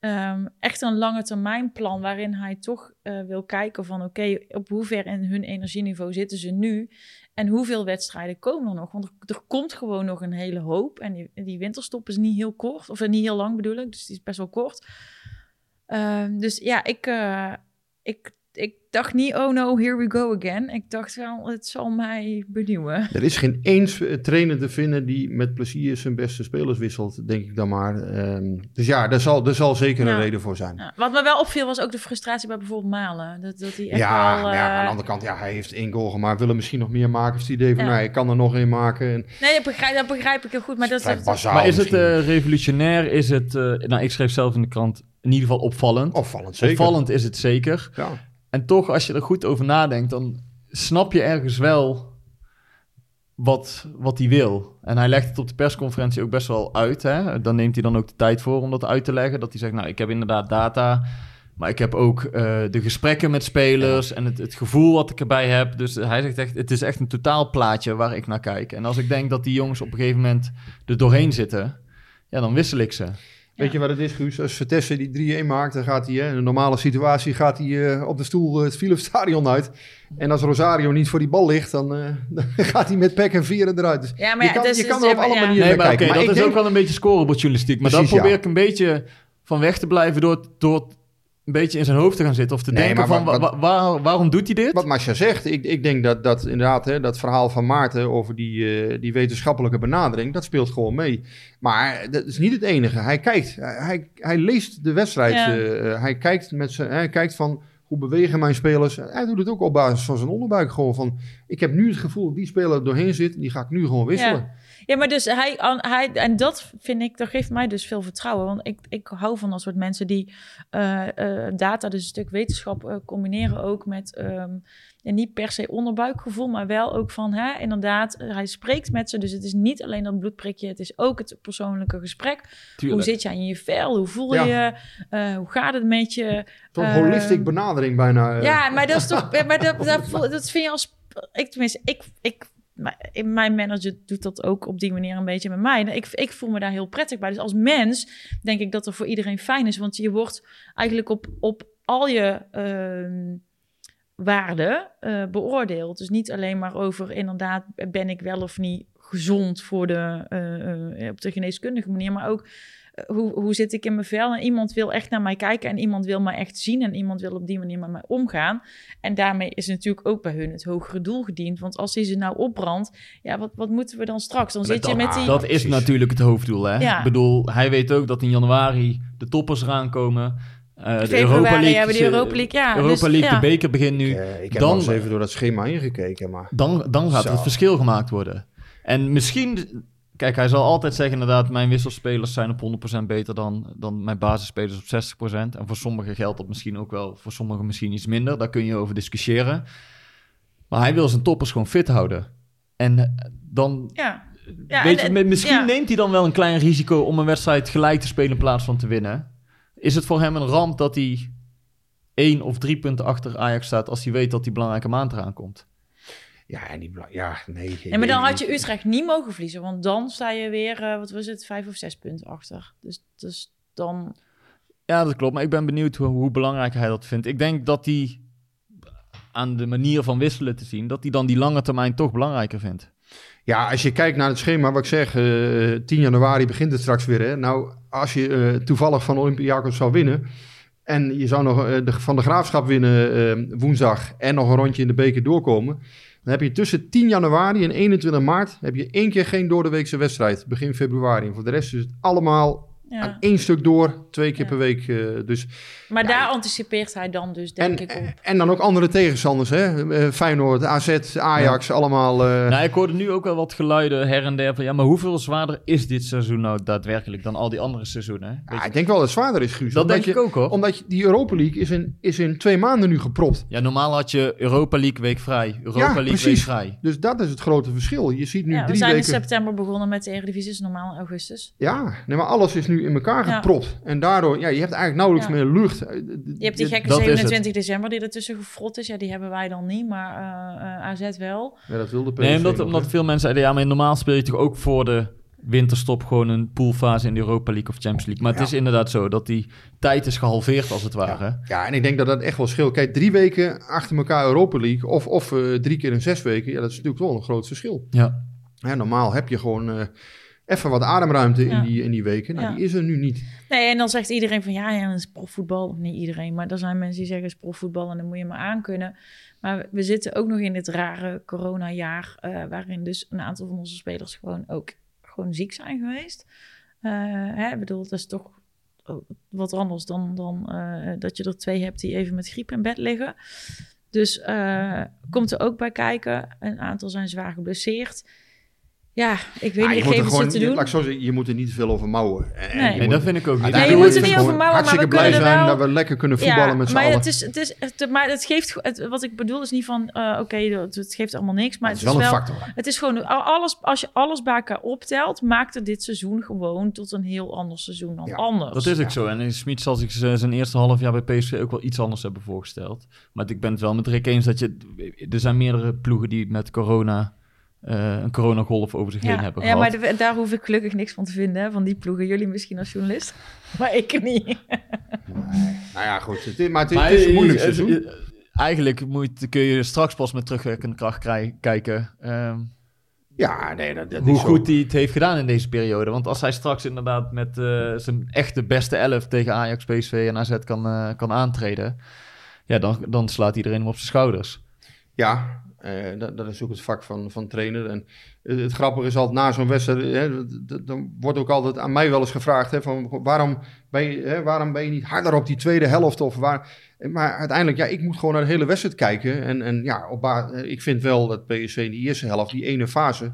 [0.00, 4.68] ehm, echt een lange termijn plan waarin hij toch eh, wil kijken van oké, op
[4.68, 6.90] hoever in hun energieniveau zitten ze nu
[7.34, 8.92] en hoeveel wedstrijden komen er nog?
[8.92, 12.36] Want er, er komt gewoon nog een hele hoop en die, die winterstop is niet
[12.36, 14.86] heel kort, of niet heel lang bedoel ik, dus die is best wel kort.
[15.86, 17.52] Ehm, dus ja, ik, eh,
[18.02, 20.68] ik, ik dacht niet, oh no, here we go again.
[20.68, 23.08] Ik dacht wel, het zal mij benieuwen.
[23.12, 27.28] Er is geen eens eh, trainer te vinden die met plezier zijn beste spelers wisselt,
[27.28, 28.02] denk ik dan maar.
[28.02, 30.76] Ehm, dus ja, daar zal, daar zal zeker een reden voor zijn.
[30.76, 33.40] Ja, wat me wel opviel was ook de frustratie bij bijvoorbeeld Malen.
[33.40, 34.52] Dat, dat hij echt ja, wel...
[34.52, 36.38] ja, eh, aan de andere kant, ja, hij heeft één goal gemaakt.
[36.38, 37.34] Wil er misschien nog meer maken?
[37.34, 37.90] Of het idee van, Ja.
[37.90, 39.12] nou, ik kan er nog één maken.
[39.12, 40.78] En, Nee, dat begrijp, dat begrijp ik heel goed.
[40.78, 43.12] Maar dat, bazaal maar is het eh, revolutionair?
[43.12, 46.14] Is het, eh, nou, ik schreef zelf in de krant, in ieder geval opvallend.
[46.14, 46.78] Opvallend, zeker.
[46.78, 47.90] Opvallend is het zeker.
[47.94, 48.27] Ja.
[48.50, 52.12] En toch, als je er goed over nadenkt, dan snap je ergens wel
[53.34, 54.78] wat, wat hij wil.
[54.82, 57.02] En hij legt het op de persconferentie ook best wel uit.
[57.02, 57.40] Hè?
[57.40, 59.40] Dan neemt hij dan ook de tijd voor om dat uit te leggen.
[59.40, 61.02] Dat hij zegt, nou, ik heb inderdaad data...
[61.58, 65.20] Maar ik heb ook eh, de gesprekken met spelers en het, het gevoel wat ik
[65.20, 65.78] erbij heb.
[65.78, 68.72] Dus hij zegt echt, het is echt een totaalplaatje waar ik naar kijk.
[68.72, 70.50] En als ik denk dat die jongens op een gegeven moment
[70.84, 71.76] er doorheen zitten,
[72.30, 73.06] ja, dan wissel ik ze.
[73.58, 74.40] Weet je wat het is, Guus?
[74.40, 77.92] Als Vitesse die 3-1 maakt, dan gaat hij, hè, in een normale situatie, gaat hij
[77.96, 79.70] eh, op de stoel eh, het Philips Stadion uit.
[80.18, 82.04] En als Rosario niet voor die bal ligt, dan, eh,
[82.36, 84.00] dan gaat hij met pek en vieren eruit.
[84.00, 85.96] Dus Ja, maar je kan, je kan het er op alle manieren Nee, maar oké,
[85.96, 86.14] kijken.
[86.14, 87.80] dat ik is denk- ook wel een beetje scorebordjournalistiek.
[87.80, 88.42] Maar Precies, daar probeer ja.
[88.42, 89.04] ik een beetje
[89.44, 90.88] van weg te blijven door, door
[91.48, 92.56] een beetje in zijn hoofd te gaan zitten.
[92.56, 94.72] Of te Nee, denken maar van, wat- wa- wa- waar- waarom doet hij dit?
[94.72, 98.34] Wat Masha zegt, ik, ik denk dat, dat inderdaad hè, dat verhaal van Maarten over
[98.34, 101.20] die, eh, die wetenschappelijke benadering, dat speelt gewoon mee.
[101.60, 102.98] Maar dat is niet het enige.
[102.98, 105.34] Hij kijkt, hij, hij leest de wedstrijd.
[105.34, 105.56] Ja.
[105.58, 108.96] eh, hij, kijkt met zijn, hij kijkt van hoe bewegen mijn spelers.
[108.96, 110.72] Hij doet het ook op basis van zijn onderbuik.
[110.72, 113.60] Gewoon van, ik heb nu het gevoel dat die speler er doorheen zit, die ga
[113.60, 114.38] ik nu gewoon wisselen.
[114.40, 114.54] Ja,
[114.96, 118.46] maar dus hij, hij, en dat vind ik, dat geeft mij dus veel vertrouwen.
[118.46, 120.34] Want ik, ik hou van dat soort mensen die
[120.70, 124.50] eh, eh, data, dus een stuk wetenschap, eh, combineren ook met ehm,
[125.02, 129.18] en niet per se onderbuikgevoel, maar wel ook van, hè, inderdaad, hij spreekt met ze.
[129.18, 132.40] Dus het is niet alleen dat bloedprikje, het is ook het persoonlijke gesprek.
[132.76, 133.02] Tuurlijk.
[133.02, 133.96] Hoe zit je aan je vel?
[133.96, 134.44] Hoe voel Ja.
[134.44, 134.72] je?
[135.10, 136.44] Eh, hoe gaat het met je?
[136.72, 138.40] Zo'n Ehm, holistic benadering bijna.
[138.40, 139.30] Ja, maar dat is toch.
[139.46, 140.96] Maar dat, dat, voel- dat vind je als.
[141.32, 142.04] Ik tenminste, ik.
[142.20, 142.44] ik
[143.24, 145.82] mijn manager doet dat ook op die manier een beetje met mij.
[145.82, 147.28] Ik, ik voel me daar heel prettig bij.
[147.28, 148.10] Dus als mens
[148.42, 149.76] denk ik dat er voor iedereen fijn is.
[149.76, 153.36] Want je wordt eigenlijk op, op al je ehm,
[154.14, 155.98] waarden eh, beoordeeld.
[155.98, 161.06] Dus niet alleen maar over inderdaad ben ik wel of niet gezond voor de, eh,
[161.06, 162.12] eh, op de geneeskundige manier.
[162.12, 162.46] Maar ook
[163.06, 164.34] hoe, hoe zit ik in mijn vel?
[164.34, 167.20] En iemand wil echt naar mij kijken en iemand wil mij echt zien en iemand
[167.20, 168.62] wil op die manier met mij omgaan.
[169.00, 171.58] En daarmee is natuurlijk ook bij hun het hogere doel gediend.
[171.58, 172.90] Want als die ze nou opbrandt,
[173.22, 174.52] ja, wat, wat moeten we dan straks?
[174.52, 175.26] Dan zit je dat- met die...
[175.26, 176.64] Dat is natuurlijk het hoofddoel.
[176.64, 176.76] Hè?
[176.78, 176.98] Ja.
[176.98, 180.34] Ik bedoel, hij weet ook dat in januari de toppers eraan komen.
[180.74, 182.76] Eh, de Februari Europa League, hebben we de ze- Europa League, ja.
[182.76, 183.34] Europa dus, League, ja.
[183.40, 184.12] de beker begint nu.
[184.14, 186.30] Eh, ik heb Dan- eens even door dat schema ingekeken.
[186.30, 187.30] Maar Dan, dan gaat Zo.
[187.30, 188.46] het verschil gemaakt worden.
[188.82, 189.58] En misschien...
[190.18, 191.50] Kijk, hij zal altijd zeggen inderdaad...
[191.50, 195.32] mijn wisselspelers zijn op 100% beter dan, dan mijn basisspelers op 60%.
[195.32, 197.16] En voor sommigen geldt dat misschien ook wel...
[197.16, 198.38] voor sommigen misschien iets minder.
[198.38, 199.64] Daar kun je over discussiëren.
[200.68, 202.26] Maar hij wil zijn toppers gewoon fit houden.
[202.76, 203.90] En eh, dan...
[203.92, 204.26] Ja.
[204.68, 205.64] Ja, weet en- je, en- misschien ja.
[205.64, 207.00] neemt hij dan wel een klein risico...
[207.00, 209.30] om een wedstrijd gelijk te spelen in plaats van te winnen.
[209.74, 211.32] Is het voor hem een ramp dat hij...
[212.14, 213.88] één of drie punten achter Ajax staat...
[213.88, 215.66] als hij weet dat die belangrijke maand eraan komt?
[216.48, 217.78] Ja, en die, ja nee.
[217.84, 219.62] Nee, maar dan had je Utrecht niet mogen verliezen.
[219.62, 222.72] Want dan sta je weer, eh, wat was het, vijf of zes punten achter.
[222.80, 224.16] Dus, dus dan...
[224.84, 225.34] Ja, dat klopt.
[225.34, 227.26] Maar ik ben benieuwd hoe, hoe belangrijk hij dat vindt.
[227.26, 228.20] Ik denk dat hij
[229.32, 232.60] aan de manier van wisselen te zien, dat hij dan die lange termijn toch belangrijker
[232.60, 232.90] vindt.
[233.44, 236.80] Ja, als je kijkt naar het schema, wat ik zeg, eh 10 januari begint het
[236.80, 237.20] straks weer.
[237.20, 237.36] Hè?
[237.36, 240.26] Nou, als je eh, toevallig van Olympiakos zou winnen
[240.88, 244.56] en je zou nog eh, de, van de Graafschap winnen eh, woensdag en nog een
[244.56, 245.78] rondje in de beker doorkomen,
[246.22, 249.96] dan heb je tussen 10 januari en 21 maart heb je één keer geen doordeweekse
[249.96, 251.26] wedstrijd, begin februari.
[251.26, 253.16] En voor de rest is het allemaal aan Ja.
[253.20, 254.48] één stuk door, twee keer Ja.
[254.50, 254.88] per week.
[254.88, 254.96] eh,
[255.26, 255.46] dus
[255.88, 257.96] Maar daar anticipeert hij dan dus, denk ik, op.
[258.02, 259.92] en, en dan ook andere tegenstanders, hè?
[259.92, 262.24] Eh, Feyenoord, AZ, Ajax, allemaal.
[262.24, 264.64] eh, Nou, ik hoorde nu ook wel wat geluiden her en der van...
[264.64, 268.42] ja, maar hoeveel zwaarder is dit seizoen nou daadwerkelijk dan al die andere seizoenen?
[268.46, 268.66] ja, je?
[268.66, 269.72] ik denk wel dat het zwaarder is, Guus.
[269.72, 270.48] dat omdat denk je, ik ook, hoor.
[270.50, 273.44] Omdat je, die Europa League is in, is in twee maanden nu gepropt.
[273.48, 276.42] Ja, normaal had je Europa League week vrij, Europa Ja, League week precies.
[276.44, 276.78] vrij.
[276.82, 278.10] Dus dat is het grote verschil.
[278.10, 279.12] Je ziet nu Ja, we drie zijn in weken...
[279.12, 281.54] september begonnen met de Eredivisie, is normaal in augustus.
[281.58, 283.34] Ja, nee, maar alles is nu in elkaar Ja.
[283.34, 283.78] gepropt.
[283.84, 285.34] En daardoor, ja, je hebt eigenlijk nauwelijks Ja.
[285.34, 285.78] meer lucht.
[286.38, 287.16] Je hebt die gekke dat is het.
[287.18, 288.86] 27 december die ertussen gefrot is.
[288.86, 291.58] Ja, die hebben wij dan niet, maar eh, eh, AZ wel.
[291.66, 294.22] Ja, dat wilde PSV Nee, omdat, omdat veel mensen zeiden, ja, maar normaal speel je
[294.22, 295.06] toch ook voor de
[295.42, 298.22] winterstop gewoon een poolfase in de Europa League of Champions League.
[298.22, 298.46] Maar het Ja.
[298.46, 299.46] is inderdaad zo dat die
[299.78, 301.24] tijd is gehalveerd als het ware.
[301.24, 301.40] Ja.
[301.44, 302.72] ja, en ik denk dat dat echt wel scheelt.
[302.72, 306.52] Kijk, drie weken achter elkaar Europa League of, of eh, drie keer in zes weken,
[306.52, 307.86] ja, dat is natuurlijk wel een groot verschil.
[307.90, 308.24] Ja.
[308.54, 309.86] Ja, normaal heb je gewoon eh,
[310.48, 311.58] even wat ademruimte Ja.
[311.58, 312.34] in, die, in die weken.
[312.34, 312.54] Nou, Ja.
[312.54, 313.22] die is er nu niet.
[313.48, 315.68] Nee, en dan zegt iedereen van ja, ja, dat is profvoetbal.
[315.68, 318.18] Of niet iedereen, maar er zijn mensen die zeggen het is profvoetbal en dan moet
[318.18, 318.96] je maar aankunnen.
[319.40, 323.58] Maar we zitten ook nog in dit rare coronajaar, eh waarin dus een aantal van
[323.58, 326.26] onze spelers gewoon ook gewoon ziek zijn geweest.
[326.80, 328.30] Hè, ik bedoel, dat is toch
[329.28, 332.62] wat anders dan, dan eh, dat je er twee hebt die even met griep in
[332.62, 333.14] bed liggen.
[333.90, 334.22] Dus
[335.10, 336.36] komt er ook bij kijken.
[336.40, 338.04] Een aantal zijn zwaar geblesseerd.
[338.98, 340.48] Ja, ik weet Ja, niet, je, ik moet geef er gewoon, te doen.
[340.54, 342.36] laat ik zo zeggen, je moet er niet veel over mouwen.
[342.36, 342.80] En, en Nee.
[342.80, 343.52] moet dat vind ik ook niet.
[343.54, 345.56] Nee, je moet er is niet over mouwen, maar we blij kunnen er zijn wel-
[345.56, 346.96] dat we lekker kunnen voetballen met z'n maar allen.
[346.96, 349.88] Het is, het is, het, maar het geeft, het, wat ik bedoel is niet van,
[349.88, 351.58] eh, oké, het geeft allemaal niks.
[351.58, 352.36] Maar het het is wel een factor.
[352.54, 356.22] het is gewoon, al- alles, als je alles bij elkaar optelt, maakt het dit seizoen
[356.22, 358.52] gewoon tot een heel ander seizoen dan Ja, anders.
[358.54, 359.06] Dat is ook zo.
[359.06, 362.02] En Smit zal zich z- zijn eerste half jaar bij PSV ook wel iets anders
[362.02, 362.86] hebben voorgesteld.
[363.12, 364.56] Maar ik ben het wel met Rick eens dat je...
[365.10, 367.16] Er zijn meerdere ploegen die met corona...
[367.60, 369.70] eh, een coronagolf over zich heen ja, hebben ja, gehad.
[369.80, 372.06] maar de- daar hoef ik gelukkig niks van te vinden, hè, van die ploegen.
[372.06, 373.14] Jullie misschien als journalist,
[373.58, 374.26] maar ik niet.
[375.74, 376.24] Nou ja, goed.
[376.24, 377.70] Het is, maar het is, Maar het is een moeilijk het- seizoen.
[377.70, 381.90] het- Eigenlijk moet, kun je straks pas met terugwerkende kracht krij- kijken...
[382.00, 382.38] ehm,
[383.16, 384.26] Ja, nee, dat, dat hoe is zo.
[384.26, 385.90] goed hij het heeft gedaan in deze periode.
[385.90, 390.16] Want als hij straks inderdaad met eh, zijn echte beste elf tegen Ajax, PSV en
[390.18, 391.76] AZ kan, eh, kan aantreden...
[392.46, 394.42] Ja, dan, dan slaat iedereen hem op zijn schouders.
[394.94, 397.66] Ja, eh, dat, dat is ook het vak van, van trainer.
[397.66, 397.86] En
[398.22, 400.12] het, grappige is altijd na zo'n wedstrijd,
[400.66, 403.38] dan wordt ook altijd aan mij wel eens gevraagd, hè, van waarom
[403.70, 406.00] ben, je, hè, waarom ben je niet harder op die tweede helft?
[406.00, 406.48] Of waar,
[406.78, 409.22] maar uiteindelijk, ja, ik moet gewoon naar de hele wedstrijd kijken.
[409.22, 412.44] En, en ja, op eh, ik vind wel dat PSV in die eerste helft, die
[412.44, 413.12] ene fase,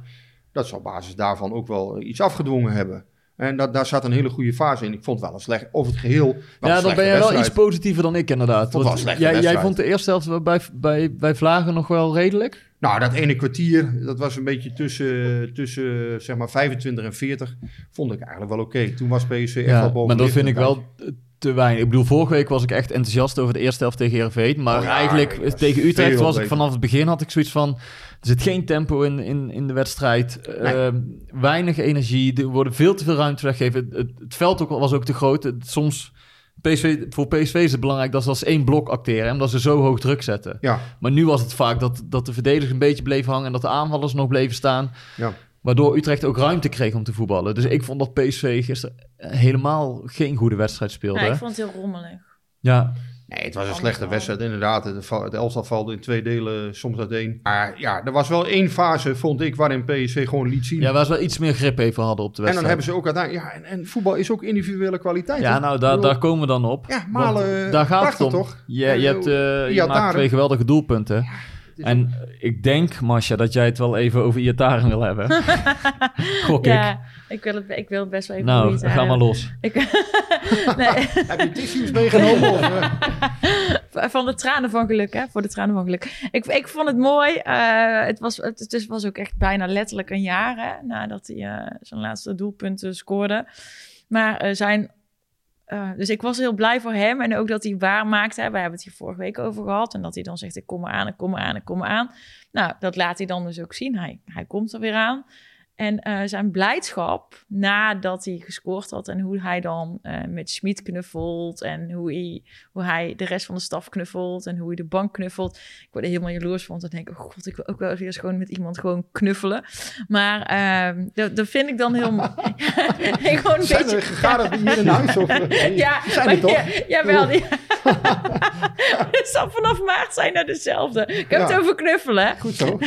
[0.52, 3.04] dat ze op basis daarvan ook wel iets afgedwongen hebben.
[3.36, 4.92] En dat, daar zat een hele goede fase in.
[4.92, 6.36] Ik vond het wel een slecht, over het geheel.
[6.60, 8.72] wel ja, dan ben je wel iets positiever dan ik inderdaad.
[8.72, 12.72] Wel Want jij, jij vond de eerste helft bij, bij, bij Vlagen nog wel redelijk?
[12.78, 17.54] Nou, dat ene kwartier, dat was een beetje tussen, tussen zeg maar 25 en 40,
[17.90, 18.94] vond ik eigenlijk wel oké.
[18.94, 20.84] Toen was PSV echt wel boven maar dat vind ik wel
[21.38, 21.82] te weinig.
[21.82, 24.62] Ik bedoel, vorige week was ik echt enthousiast over de eerste helft tegen Heerenveen.
[24.62, 27.78] Maar Oh ja, eigenlijk tegen Utrecht was ik vanaf het begin had ik zoiets van...
[28.24, 30.40] Er zit geen tempo in, in, in de wedstrijd.
[30.40, 31.00] Ehm,
[31.32, 32.34] weinig energie.
[32.40, 33.84] Er worden veel te veel ruimte weggegeven.
[33.84, 35.42] Het, het, het veld ook, was ook te groot.
[35.42, 36.12] Het- soms...
[36.60, 39.32] PSV, voor PSV is het belangrijk dat ze als één blok acteren.
[39.32, 40.58] Omdat ze zo hoog druk zetten.
[40.60, 43.46] Ja, Maar nu was het vaak dat, dat de verdedigers een beetje bleven hangen...
[43.46, 44.90] en dat de aanvallers nog bleven staan.
[45.16, 45.32] ja.
[45.60, 47.54] Waardoor Utrecht ook ruimte kreeg om te voetballen.
[47.54, 51.20] Dus ik vond dat PSV gisteren helemaal geen goede wedstrijd speelde.
[51.20, 52.20] Ja, ik vond het heel rommelig.
[52.60, 52.92] Ja,
[53.34, 54.84] Nee, het was een slechte wedstrijd, inderdaad.
[54.84, 57.40] Het, het elftal valt in twee delen, soms uiteen.
[57.42, 60.80] Maar ja, er was wel één fase, vond ik, waarin PSV gewoon liet zien.
[60.80, 62.66] ja waar ze wel iets meer grip even hadden op de en dan wedstrijd.
[62.66, 63.44] hebben ze ook uiteindelijk...
[63.44, 65.40] Ja, en, en voetbal is ook individuele kwaliteit.
[65.40, 65.60] Ja, hè?
[65.60, 66.86] nou, daar, bedoel, daar komen we dan op.
[66.88, 68.30] Ja, Malen, daar gaat het om.
[68.30, 68.56] toch?
[68.66, 71.26] Je, je, hebt, eh, je maakt twee geweldige doelpunten.
[71.76, 75.42] en ik denk, Masha, dat jij het wel even over Iataren wil hebben.
[76.46, 76.64] Gok.
[76.64, 76.98] Ja, ik
[77.42, 79.50] wil, het, ik wil het best wel even Nou, ga maar los.
[79.60, 79.74] Ik,
[80.76, 80.88] nee,
[81.30, 82.50] Heb je tissues meegenomen?
[82.50, 82.60] of,
[83.94, 84.08] eh?
[84.08, 85.24] van de tranen van geluk, hè?
[85.28, 86.28] Voor de tranen van geluk.
[86.30, 87.34] Ik, ik vond het mooi.
[87.34, 91.36] eh, het, was, het, het was ook echt bijna letterlijk een jaar hè, nadat hij
[91.36, 93.46] eh, zijn laatste doelpunten scoorde.
[94.08, 94.90] Maar eh, zijn.
[95.64, 98.40] eh, dus ik was heel blij voor hem en ook dat hij waar maakte.
[98.42, 98.50] Hè.
[98.50, 99.94] We hebben het hier vorige week over gehad.
[99.94, 102.10] En dat hij dan zegt: Ik kom eraan, ik kom eraan, ik kom eraan.
[102.52, 103.98] Nou, dat laat hij dan dus ook zien.
[103.98, 105.24] Hij, hij komt er weer aan.
[105.76, 110.82] En eh, zijn blijdschap nadat hij gescoord had en hoe hij dan eh, met Schmid
[110.82, 114.76] knuffelt en hoe hij, hoe hij de rest van de staf knuffelt en hoe hij
[114.76, 115.56] de bank knuffelt.
[115.56, 116.78] Ik word er helemaal jaloers van.
[116.78, 118.78] Dan denk ik, oh god, ik wil ook wel eens weer eens gewoon met iemand
[118.78, 119.64] gewoon knuffelen.
[120.08, 122.30] Maar ehm, dat, dat vind ik dan heel mooi.
[123.30, 123.96] Ik gewoon een Zijn beetje...
[123.96, 125.16] er gegadigden hier in huis?
[125.16, 126.50] Of, eh, Ja, zijn maar er toch?
[126.50, 127.44] Ja, jawel, die...
[129.10, 131.06] Dus vanaf maart zijn er dezelfde.
[131.06, 131.46] Ik heb Ja.
[131.46, 132.36] het over knuffelen.
[132.40, 132.78] Goed zo.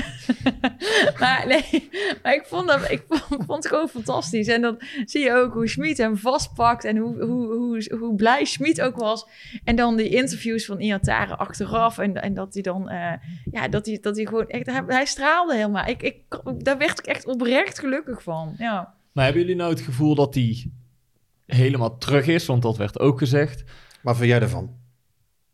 [1.19, 1.89] Maar nee,
[2.23, 3.05] maar ik vond, dat, ik
[3.47, 4.47] vond, het gewoon fantastisch.
[4.47, 8.45] En dan zie je ook hoe Schmid hem vastpakt en hoe, hoe, hoe, hoe blij
[8.45, 9.27] Schmid ook was.
[9.63, 11.97] En dan die interviews van Iatare achteraf.
[11.97, 13.13] En, en dat hij dan, eh,
[13.51, 15.87] ja, dat hij, dat hij gewoon echt, hij, hij straalde helemaal.
[15.87, 16.23] Ik, ik,
[16.57, 18.55] daar werd ik echt oprecht gelukkig van.
[18.57, 18.95] Ja.
[19.11, 20.71] Maar hebben jullie nou het gevoel dat hij
[21.45, 22.45] helemaal terug is?
[22.45, 23.63] Want dat werd ook gezegd.
[24.01, 24.75] Wat vind jij ervan?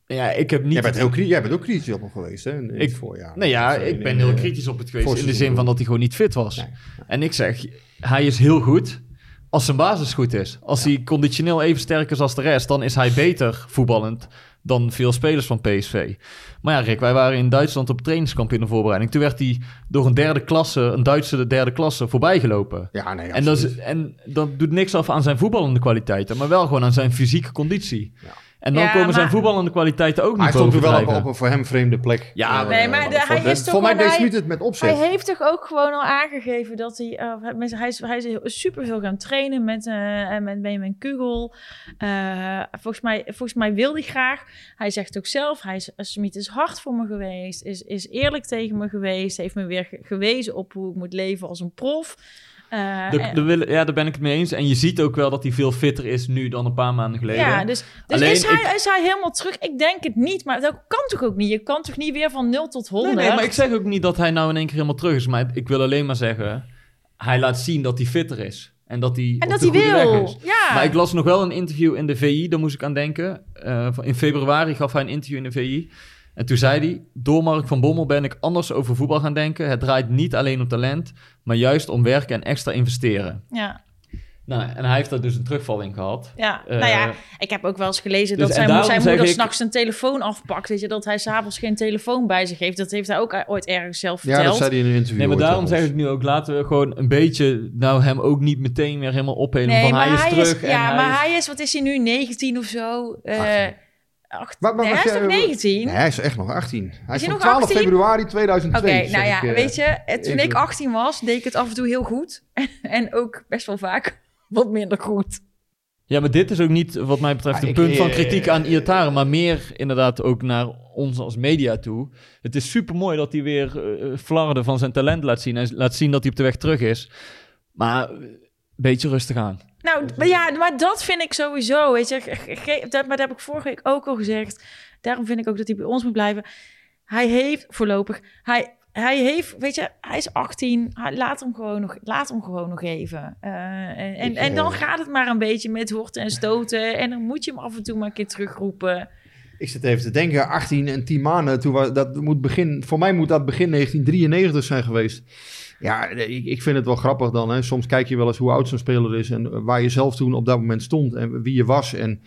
[0.07, 0.73] Ja, ik heb niet...
[0.73, 2.51] Jij bent, heel, kri- jij bent ook kritisch op hem geweest, hè?
[2.57, 3.37] In, in Ik- het voorjaar.
[3.37, 5.17] Nee, ja, ik in- ben heel eh, kritisch op het geweest.
[5.19, 6.55] In de zin van dat hij gewoon niet fit was.
[6.57, 6.67] Nee.
[7.07, 7.65] En ik zeg,
[7.99, 9.01] hij is heel goed.
[9.49, 10.57] Als zijn basis goed is.
[10.61, 14.27] Als hij conditioneel even sterk is als de rest, dan is hij beter voetballend
[14.61, 16.13] dan veel spelers van PSV.
[16.61, 19.11] Maar ja, Rick, wij waren in Duitsland op trainingskamp in de voorbereiding.
[19.11, 22.89] Toen werd hij door een derde klasse, een Duitse derde klasse, voorbijgelopen.
[22.91, 26.47] Ja, nee, En dat, is, en dat doet niks af aan zijn voetballende kwaliteiten, maar
[26.47, 28.13] wel gewoon aan zijn fysieke conditie.
[28.21, 28.29] Ja.
[28.63, 31.35] En dan Ja, komen zijn maar- voetballende kwaliteiten ook niet hij stond wel op, een
[31.35, 32.31] voor hem vreemde plek.
[32.33, 34.97] Ja, Eh, Nee, maar de- hij is toch Voor mij deed het met opzet.
[34.97, 37.17] Hij heeft toch ook gewoon al aangegeven dat hij...
[37.17, 41.53] eh, met- hij, is, hij is super veel gaan trainen met, eh met Benjamin Kugel.
[41.97, 44.43] Eh, volgens, mij, volgens mij wil hij graag.
[44.75, 47.63] Hij zegt ook zelf, hij is, Smit is hard voor me geweest.
[47.63, 49.37] Is, is eerlijk tegen me geweest.
[49.37, 52.15] Heeft me weer ge- gewezen op hoe ik moet leven als een prof.
[52.73, 54.51] Eh, De- en- de wil- ja, daar ben ik het mee eens.
[54.51, 57.19] En je ziet ook wel dat hij veel fitter is nu dan een paar maanden
[57.19, 57.41] geleden.
[57.41, 59.57] Ja, dus, dus Alleen is, hij, ik- is hij helemaal terug?
[59.57, 61.49] Ik denk het niet, maar dat kan toch ook niet?
[61.49, 63.15] Je kan toch niet weer van 0 tot 100?
[63.15, 65.15] Nee, nee, maar ik zeg ook niet dat hij nou in één keer helemaal terug
[65.15, 65.27] is.
[65.27, 66.65] Maar ik wil alleen maar zeggen,
[67.17, 68.73] hij laat zien dat hij fitter is.
[68.87, 70.37] En dat hij en dat wil.
[70.43, 70.73] Ja.
[70.73, 73.43] Maar ik las nog wel een interview in de VI, daar moest ik aan denken.
[73.53, 75.89] Eh, in februari gaf hij een interview in de VI.
[76.35, 79.69] En toen zei hij, door Mark van Bommel ben ik anders over voetbal gaan denken.
[79.69, 81.13] Het draait niet alleen om talent,
[81.43, 83.43] maar juist om werken en extra investeren.
[83.51, 83.81] ja.
[84.45, 86.33] Nou, en hij heeft daar dus een terugval in gehad.
[86.35, 88.69] Ja, Eh, nou ja, ik heb ook wel eens gelezen dus dat zijn,
[89.03, 90.69] moeder ik- s'nachts zijn telefoon afpakt.
[90.69, 92.77] Weet je, dat hij s'avonds geen telefoon bij zich heeft.
[92.77, 94.57] Dat heeft hij ook ooit ergens zelf Ja, dat verteld.
[94.57, 95.17] zei hij in een interview.
[95.17, 98.39] Nee, maar daarom zeg ik nu ook, laten we gewoon een beetje, nou hem ook
[98.39, 99.67] niet meteen weer helemaal ophelen.
[99.67, 100.63] nee, van maar hij is terug.
[100.63, 103.13] en ja, hij maar is- hij is, wat is hij nu, 19 of zo?
[103.23, 103.65] Eh,
[104.33, 104.47] 18.
[104.47, 105.85] acht- Maar- maar nee, hij is toch 19?
[105.85, 106.91] Nee, hij is echt nog 18.
[107.05, 107.77] Hij Is van nog 12 18?
[107.77, 109.09] februari Oké, 2002.
[109.11, 110.43] nou ja, ik, eh, weet je, het- toen even.
[110.45, 112.43] ik 18 was, deed ik het af en toe heel goed.
[112.81, 114.19] en ook best wel vaak
[114.49, 115.39] wat minder goed.
[116.05, 118.13] Ja, maar dit is ook niet wat mij betreft Ah, een ik- punt van eh,
[118.13, 122.09] kritiek aan Iataren, maar meer inderdaad ook naar ons als media toe.
[122.41, 125.69] Het is super mooi dat hij weer eh flarden van zijn talent laat zien en
[125.75, 127.11] laat zien dat hij op de weg terug is.
[127.71, 128.39] Maar een
[128.75, 129.59] beetje rustig aan.
[129.83, 132.19] Nou, maar ja, maar dat vind ik sowieso, weet je.
[132.89, 134.63] Dat, maar dat heb ik vorige week ook al gezegd.
[135.01, 136.43] Daarom vind ik ook dat hij bij ons moet blijven.
[137.05, 140.89] Hij heeft voorlopig, hij, hij heeft, weet je, hij is 18.
[140.93, 143.37] Hij- Laat hem gewoon nog, laat hem gewoon nog even.
[143.39, 143.51] Eh,
[144.21, 146.97] en, en dan eh, gaat het maar een beetje met horten en stoten.
[146.97, 149.09] En dan moet je hem af en toe maar een keer terugroepen.
[149.57, 151.59] Ik zit even te denken, 18 en 10 maanden.
[151.59, 155.23] Toen was, dat moet begin, voor mij moet dat begin 1993 zijn geweest.
[155.83, 157.49] Ja, ik, ik vind het wel grappig dan.
[157.49, 157.61] Hè.
[157.61, 160.33] Soms kijk je wel eens hoe oud zo'n speler is en waar je zelf toen
[160.33, 161.93] op dat moment stond en wie je was.
[161.93, 162.21] En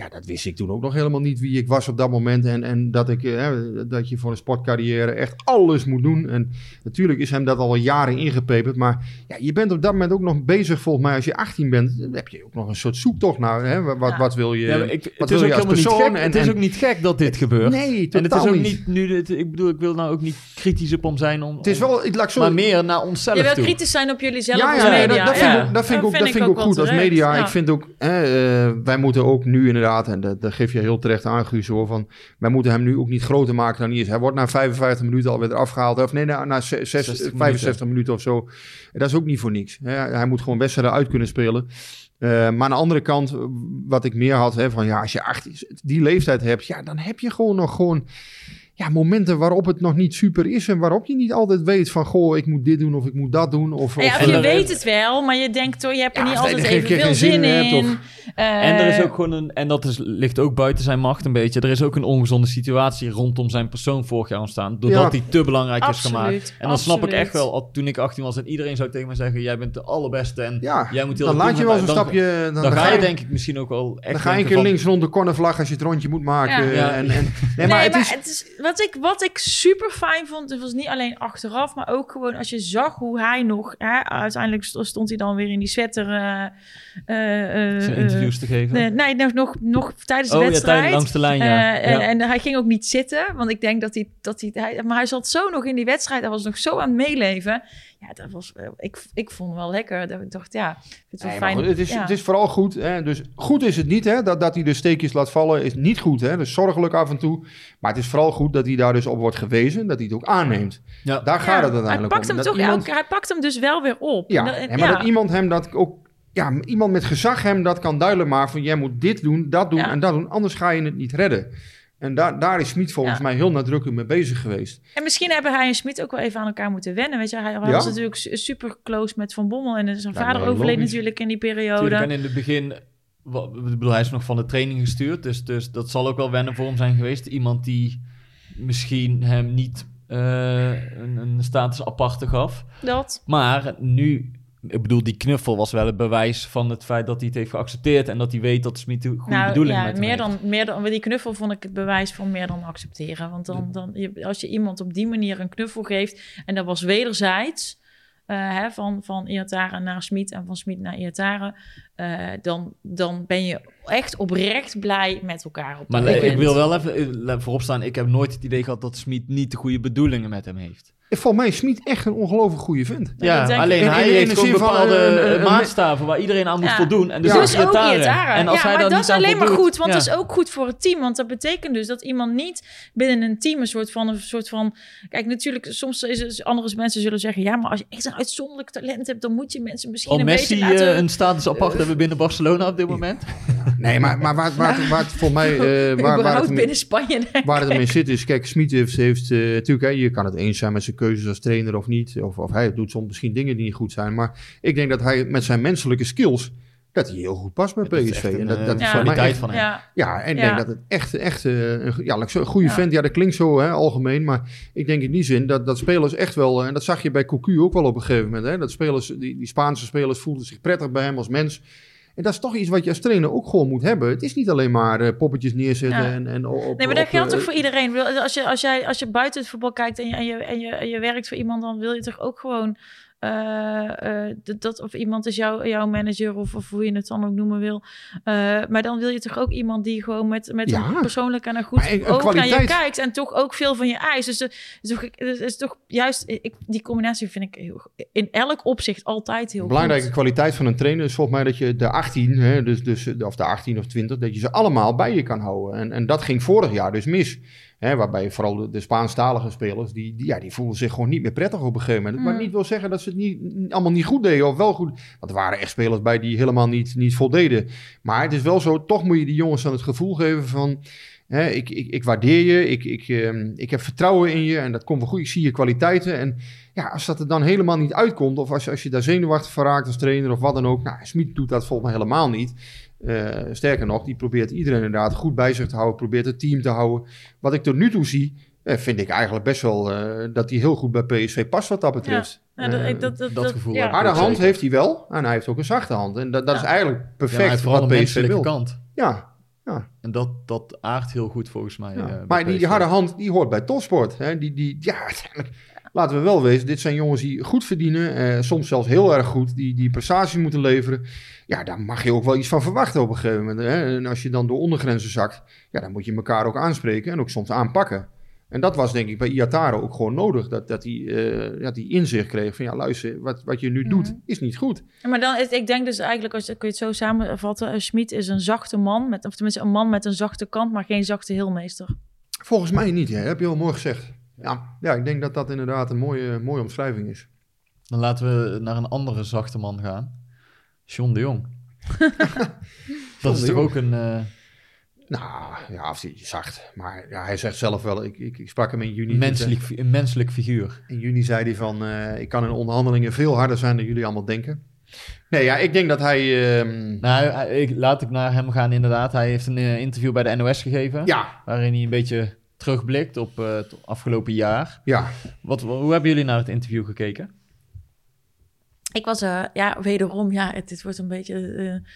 [0.00, 2.44] ja, dat wist ik toen ook nog helemaal niet wie ik was op dat moment.
[2.44, 3.48] En, en dat, ik, eh,
[3.86, 6.28] dat je voor een sportcarrière echt alles moet doen.
[6.28, 6.50] En
[6.82, 8.76] natuurlijk is hem dat al jaren ingepeperd.
[8.76, 11.70] Maar ja, je bent op dat moment ook nog bezig, volgens mij, als je 18
[11.70, 13.64] bent, dan heb je ook nog een soort zoektocht naar.
[13.64, 13.82] Hè?
[13.82, 14.18] Wat, wat, Ja.
[14.18, 14.66] wat wil je?
[14.66, 16.00] Ja, ik, wat het wil is ook je als helemaal niet persoon?
[16.00, 16.14] gek.
[16.16, 17.70] En- het is ook niet gek dat dit gebeurt.
[17.72, 18.62] Nee, en het is ook niet.
[18.62, 19.06] niet nu.
[19.06, 21.56] dit- ik bedoel, ik wil nou ook niet kritisch op hem zijn om.
[21.56, 22.40] Het is wel, ik laat zo.
[22.40, 23.64] maar meer naar onszelf Je wil toe.
[23.64, 25.06] kritisch zijn op jullie zelf ja, als ja, media.
[25.06, 25.60] dat, dat vind, ja.
[25.62, 27.34] ik, ook- dat vind ik ook, dat vind ik ook goed als media.
[27.34, 27.40] ja.
[27.40, 30.78] Ik vind ook, hè, eh, wij moeten ook nu inderdaad, en dat, dat geef je
[30.78, 33.90] heel terecht aan, Guus, hoor, van, wij moeten hem nu ook niet groter maken dan
[33.90, 34.08] hij is.
[34.08, 37.32] Hij wordt na 55 minuten alweer eraf gehaald, of nee, na, na zes- zes- 60
[37.36, 38.14] 65 minuten.
[38.14, 38.48] of zo.
[38.92, 39.78] Dat is ook niet voor niks.
[39.82, 39.92] Hè.
[39.92, 41.66] Hij moet gewoon wedstrijden uit kunnen spelen.
[42.18, 43.36] Eh, maar aan de andere kant,
[43.86, 46.98] wat ik meer had, hè, van ja, als je 18, die leeftijd hebt, ja, dan
[46.98, 48.06] heb je gewoon nog gewoon
[48.80, 52.04] ja, momenten waarop het nog niet super is en waarop je niet altijd weet van,
[52.04, 53.72] goh, ik moet dit doen of ik moet dat doen.
[53.72, 56.00] Of, Ja, of, of En je er- weet het wel, maar je denkt toch, je
[56.00, 57.84] hebt er Ja, niet altijd even veel zin zin in hebt, in.
[57.84, 57.96] of-
[58.34, 61.24] Eh, En er is ook gewoon een, en dat is, ligt ook buiten zijn macht
[61.24, 61.60] een beetje.
[61.60, 64.76] Er is ook een ongezonde situatie rondom zijn persoon vorig jaar ontstaan.
[64.80, 65.18] Doordat Ja.
[65.18, 66.54] hij te belangrijk is gemaakt.
[66.58, 69.08] En dan snap ik echt wel, al- toen ik 18 was en iedereen zou tegen
[69.08, 71.76] me zeggen: Jij bent de allerbeste en Ja, jij moet heel dan laat je wel
[71.76, 71.94] zo'n mij.
[71.94, 72.50] stapje.
[72.54, 74.12] Dan, Dan, ga je denk ik misschien ook wel echt.
[74.12, 76.22] Dan ga je een keer van- links rond de cornervlag als je het rondje moet
[76.22, 76.64] maken.
[76.66, 76.72] Ja.
[76.72, 76.90] Ja.
[76.90, 78.46] En, en, nee, Nee, maar het is...
[78.70, 82.34] wat, ik, wat ik super fijn vond, het was niet alleen achteraf, maar ook gewoon
[82.34, 85.68] als je zag hoe hij nog, hè, uiteindelijk st- stond hij dan weer in die
[85.68, 86.14] sweater.
[86.14, 86.46] eh,
[87.06, 88.74] zijn eh, interviews te geven.
[88.74, 90.76] nee, nee, nog, nog, nog tijdens de oh ja, wedstrijd.
[90.78, 91.78] tijdens langs de lijn, ja.
[91.80, 92.08] Eh, en, ja.
[92.08, 94.96] en hij ging ook niet zitten, want ik denk dat hij, dat hij, hij, maar
[94.96, 97.62] hij zat zo nog in die wedstrijd, hij was nog zo aan het meeleven.
[98.00, 100.06] Ja, dat was, eh, ik, ik vond het wel lekker.
[100.08, 100.76] Dat ik dacht, ja,
[101.10, 101.56] het wel Nee, fijn.
[101.56, 102.00] goed, het, is, ja.
[102.00, 102.74] het is vooral goed.
[102.74, 103.02] Hè?
[103.02, 104.22] Dus goed is het niet, hè?
[104.22, 106.20] Dat, dat hij de steekjes laat vallen, is niet goed.
[106.20, 106.36] Hè?
[106.36, 107.46] Dus zorgelijk af en toe.
[107.78, 110.14] Maar het is vooral goed dat hij daar dus op wordt gewezen, dat hij het
[110.14, 110.80] ook aanneemt.
[111.02, 111.18] Ja.
[111.20, 112.28] Daar gaat Ja, het hij uiteindelijk pakt om.
[112.28, 114.30] hem Dat toch iemand- hij pakt hem dus wel weer op.
[114.30, 114.96] Ja, En dat- en maar ja.
[114.96, 116.08] dat iemand hem dat ook...
[116.32, 118.62] Ja, iemand met gezag hem dat kan duidelijk maken van...
[118.62, 119.90] jij moet dit doen, dat doen Ja.
[119.90, 121.46] en dat doen, anders ga je het niet redden.
[121.98, 123.22] En daar, daar is Smit volgens Ja.
[123.22, 124.80] mij heel nadrukkelijk mee bezig geweest.
[124.94, 127.18] En misschien hebben hij en Smit ook wel even aan elkaar moeten wennen.
[127.18, 127.70] Weet je, hij, hij Ja.
[127.70, 129.76] was natuurlijk su- super close met Van Bommel.
[129.76, 130.90] En zijn Ja, vader overleed logisch.
[130.90, 131.80] natuurlijk in die periode.
[131.80, 132.72] Tuurlijk, en in het begin,
[133.22, 136.16] wa- ik bedoel, hij is nog van de training gestuurd, dus, dus dat zal ook
[136.16, 137.26] wel wennen voor hem zijn geweest.
[137.26, 138.02] Iemand die
[138.56, 142.64] misschien hem niet eh, een, een status aparte gaf.
[142.82, 143.22] Dat.
[143.26, 144.30] Maar nu
[144.68, 147.50] ik bedoel, die knuffel was wel het bewijs van het feit dat hij het heeft
[147.50, 150.08] geaccepteerd en dat hij weet dat Smit een goede nou, bedoeling ja, met hem meer
[150.08, 150.40] heeft.
[150.40, 153.30] dan, meer dan, die knuffel vond ik het bewijs van meer dan accepteren.
[153.30, 156.80] Want dan, dan, als je iemand op die manier een knuffel geeft, en dat was
[156.82, 157.80] wederzijds,
[158.26, 161.54] eh, hè, van, van Iataren naar Smit en van Smit naar Iataren,
[161.94, 165.80] eh, dan, dan ben je echt oprecht blij met elkaar.
[165.80, 168.80] Op Maar ik, wil wel even eh, voorop staan, ik heb nooit het idee gehad
[168.80, 170.94] dat Smit niet de goede bedoelingen met hem heeft.
[171.16, 173.14] Volgens mij is Smit echt een ongelooflijk goede vent.
[173.18, 176.20] Ja, dat alleen hij in- in heeft de gewoon bepaalde eh, eh, eh, maatstaven waar
[176.20, 176.76] iedereen aan moet Ja.
[176.76, 177.10] voldoen.
[177.10, 177.40] En dus, Ja.
[177.40, 177.74] Dus ook.
[177.74, 179.98] En als ja, hij maar dat niet is alleen maar goed, want ja.
[179.98, 181.00] dat is ook goed voor het team.
[181.00, 182.62] Want dat betekent dus dat iemand niet
[182.94, 184.08] binnen een team een soort van...
[184.08, 184.74] Een soort van
[185.08, 187.42] kijk, natuurlijk, soms is het, andere mensen zullen zeggen...
[187.42, 189.22] ja, maar als je echt een uitzonderlijk talent hebt...
[189.22, 190.88] dan moet je mensen misschien Al een Messi beetje laten...
[190.92, 193.22] eh, een status apart hebben binnen Barcelona op dit moment.
[193.78, 195.52] Nee, maar, maar waar, waar, waar het voor mij...
[195.52, 197.20] eh, waar, waar, het, binnen Spanje.
[197.44, 198.24] waar het in zit is...
[198.24, 198.96] Kijk, Smit heeft...
[198.96, 201.86] heeft eh, natuurlijk, hè, je kan het eens zijn met zijn keuzes als trainer of
[201.86, 202.16] niet.
[202.22, 204.14] Of, of hij doet soms misschien dingen die niet goed zijn.
[204.14, 206.52] Maar ik denk dat hij met zijn menselijke skills...
[206.92, 208.24] dat hij heel goed past bij Dat is PSV.
[208.24, 208.86] een, en dat, eh, dat is Ja.
[208.90, 209.58] voor mij kwaliteit echt- van hem.
[209.58, 210.44] Ja, Ja, en ik Ja.
[210.44, 212.72] denk dat het echt, echt eh, een, ja, laat ik zo- een goede Ja.
[212.74, 212.92] vent...
[212.92, 214.24] Ja, dat klinkt zo hè, algemeen.
[214.24, 216.60] Maar ik denk in die zin dat, dat spelers echt wel...
[216.62, 218.44] eh, en dat zag je bij Cocu ook wel op een gegeven moment.
[218.46, 221.62] Hè, dat spelers, die, die Spaanse spelers voelden zich prettig bij hem als mens...
[222.14, 224.08] En dat is toch iets wat je als trainer ook gewoon moet hebben.
[224.08, 226.12] Het is niet alleen maar eh, poppetjes neerzetten Ja.
[226.12, 226.78] en, en op...
[226.78, 227.98] Nee, maar dat op, geldt eh, toch voor iedereen.
[227.98, 230.60] Als je, als, jij, als je buiten het voetbal kijkt en je, en, je, en,
[230.60, 232.76] je, en je werkt voor iemand, dan wil je toch ook gewoon.
[233.20, 237.24] Eh, eh, dat, of iemand is jouw jouw manager of, of hoe je het dan
[237.24, 237.82] ook noemen wil.
[238.24, 238.34] Eh,
[238.68, 240.86] maar dan wil je toch ook iemand die gewoon met, met Ja.
[240.86, 242.98] een persoonlijk en een goed een oog naar je kijkt.
[242.98, 244.26] En toch ook veel van je eist.
[244.26, 248.28] Dus het is toch, het is toch juist, ik, die combinatie vind ik heel, in
[248.30, 250.12] elk opzicht altijd heel belangrijke goed.
[250.12, 253.36] kwaliteit van een trainer is volgens mij dat je de 18, hè, dus, dus, of
[253.36, 255.80] de 18 of 20, dat je ze allemaal bij je kan houden.
[255.80, 257.38] En, en dat ging vorig jaar dus mis.
[257.80, 261.22] Hè, waarbij vooral de, de Spaanstalige spelers, die, die, ja, die voelden zich gewoon niet
[261.22, 262.18] meer prettig op een gegeven moment.
[262.20, 262.24] Mm.
[262.28, 263.38] Maar niet wil zeggen dat ze het niet,
[263.72, 264.88] allemaal niet goed deden of wel goed.
[265.20, 267.68] Want er waren echt spelers bij die helemaal niet, niet voldeden.
[268.02, 270.78] Maar het is wel zo, toch moet je die jongens dan het gevoel geven van...
[271.26, 274.72] Hè, ik, ik, ik waardeer je, ik, ik, ehm, ik heb vertrouwen in je en
[274.72, 275.20] dat komt wel goed.
[275.20, 276.36] Ik zie je kwaliteiten en
[276.74, 279.52] ja, als dat er dan helemaal niet uitkomt, of als, je- als je daar zenuwachtig
[279.52, 280.82] van raakt als trainer of wat dan ook.
[280.82, 282.52] Nou, Smit doet dat volgens mij helemaal niet.
[283.06, 286.62] Eh, sterker nog, die probeert iedereen inderdaad goed bij zich te houden, probeert het team
[286.62, 287.08] te houden.
[287.38, 290.58] Wat ik tot nu toe zie, eh, vind ik eigenlijk best wel eh, dat hij
[290.58, 292.42] heel goed bij PSV past wat dat betreft.
[292.56, 293.90] Ja, dat, dat, dat, dat dat- gevoel ja.
[293.90, 294.42] harde hand zeker.
[294.42, 296.16] heeft hij wel en hij heeft ook een zachte hand.
[296.16, 296.60] En dat, dat Ja.
[296.62, 298.40] is eigenlijk Ja, hij perfect heeft vooral wat een PSV wil.
[298.40, 298.80] kant.
[298.94, 299.28] Ja,
[300.00, 301.94] En dat, dat aardt heel goed volgens mij.
[301.94, 302.24] Ja.
[302.28, 304.18] maar die, die harde hand, die hoort bij topsport.
[304.18, 304.38] Hè?
[304.38, 305.50] Die, die, ja, uiteindelijk,
[305.92, 308.14] laten we wel wezen, dit zijn jongens die goed verdienen.
[308.14, 311.02] eh, soms zelfs heel erg goed, die, die prestaties moeten leveren.
[311.46, 313.58] Ja, daar mag je ook wel iets van verwachten op een gegeven moment.
[313.68, 313.96] Hè?
[313.96, 317.20] En als je dan door ondergrenzen zakt, ja, dan moet je elkaar ook aanspreken en
[317.20, 318.08] ook soms aanpakken.
[318.48, 320.48] En dat was denk ik bij Iataro ook gewoon nodig.
[320.48, 323.82] Dat, dat hij eh, ja, die inzicht kreeg van, ja luister, wat, wat je nu
[323.82, 324.18] doet Mhm.
[324.26, 324.82] is niet goed.
[325.02, 327.78] Maar dan is, ik denk dus eigenlijk, als je, kun je het zo samenvatten, uh,
[327.78, 330.84] Schmid is een zachte man, met, of tenminste een man met een zachte kant, maar
[330.84, 331.88] geen zachte heelmeester.
[332.44, 333.16] Volgens mij niet, hè?
[333.18, 334.12] heb je wel mooi gezegd.
[334.42, 337.28] Ja, ja, ik denk dat dat inderdaad een mooie, mooie omschrijving is.
[337.84, 340.18] Dan laten we naar een andere zachte man gaan.
[340.84, 341.46] John de Jong.
[343.22, 343.94] dat is toch ook een...
[343.94, 344.18] eh,
[345.08, 346.72] Nou, ja, of die zacht.
[346.74, 349.16] Maar ja, hij zegt zelf wel, ik, ik, ik sprak hem in juni.
[349.16, 350.80] menselijk, een menselijk figuur.
[350.86, 354.04] In juni zei hij van, eh, ik kan in onderhandelingen veel harder zijn dan jullie
[354.04, 354.62] allemaal denken.
[355.30, 356.58] Nee, ja, ik denk dat hij...
[356.58, 359.12] ehm, Nou, hij- ik, laat ik naar hem gaan inderdaad.
[359.12, 361.06] Hij heeft een eh, interview bij de NOS gegeven.
[361.06, 364.80] ja, Waarin hij een beetje terugblikt op eh, het afgelopen jaar.
[364.84, 365.10] ja.
[365.40, 367.30] Wat, hoe hebben jullie naar het interview gekeken?
[368.92, 371.90] Ik was, eh, ja, wederom, ja, het, dit wordt een beetje eh,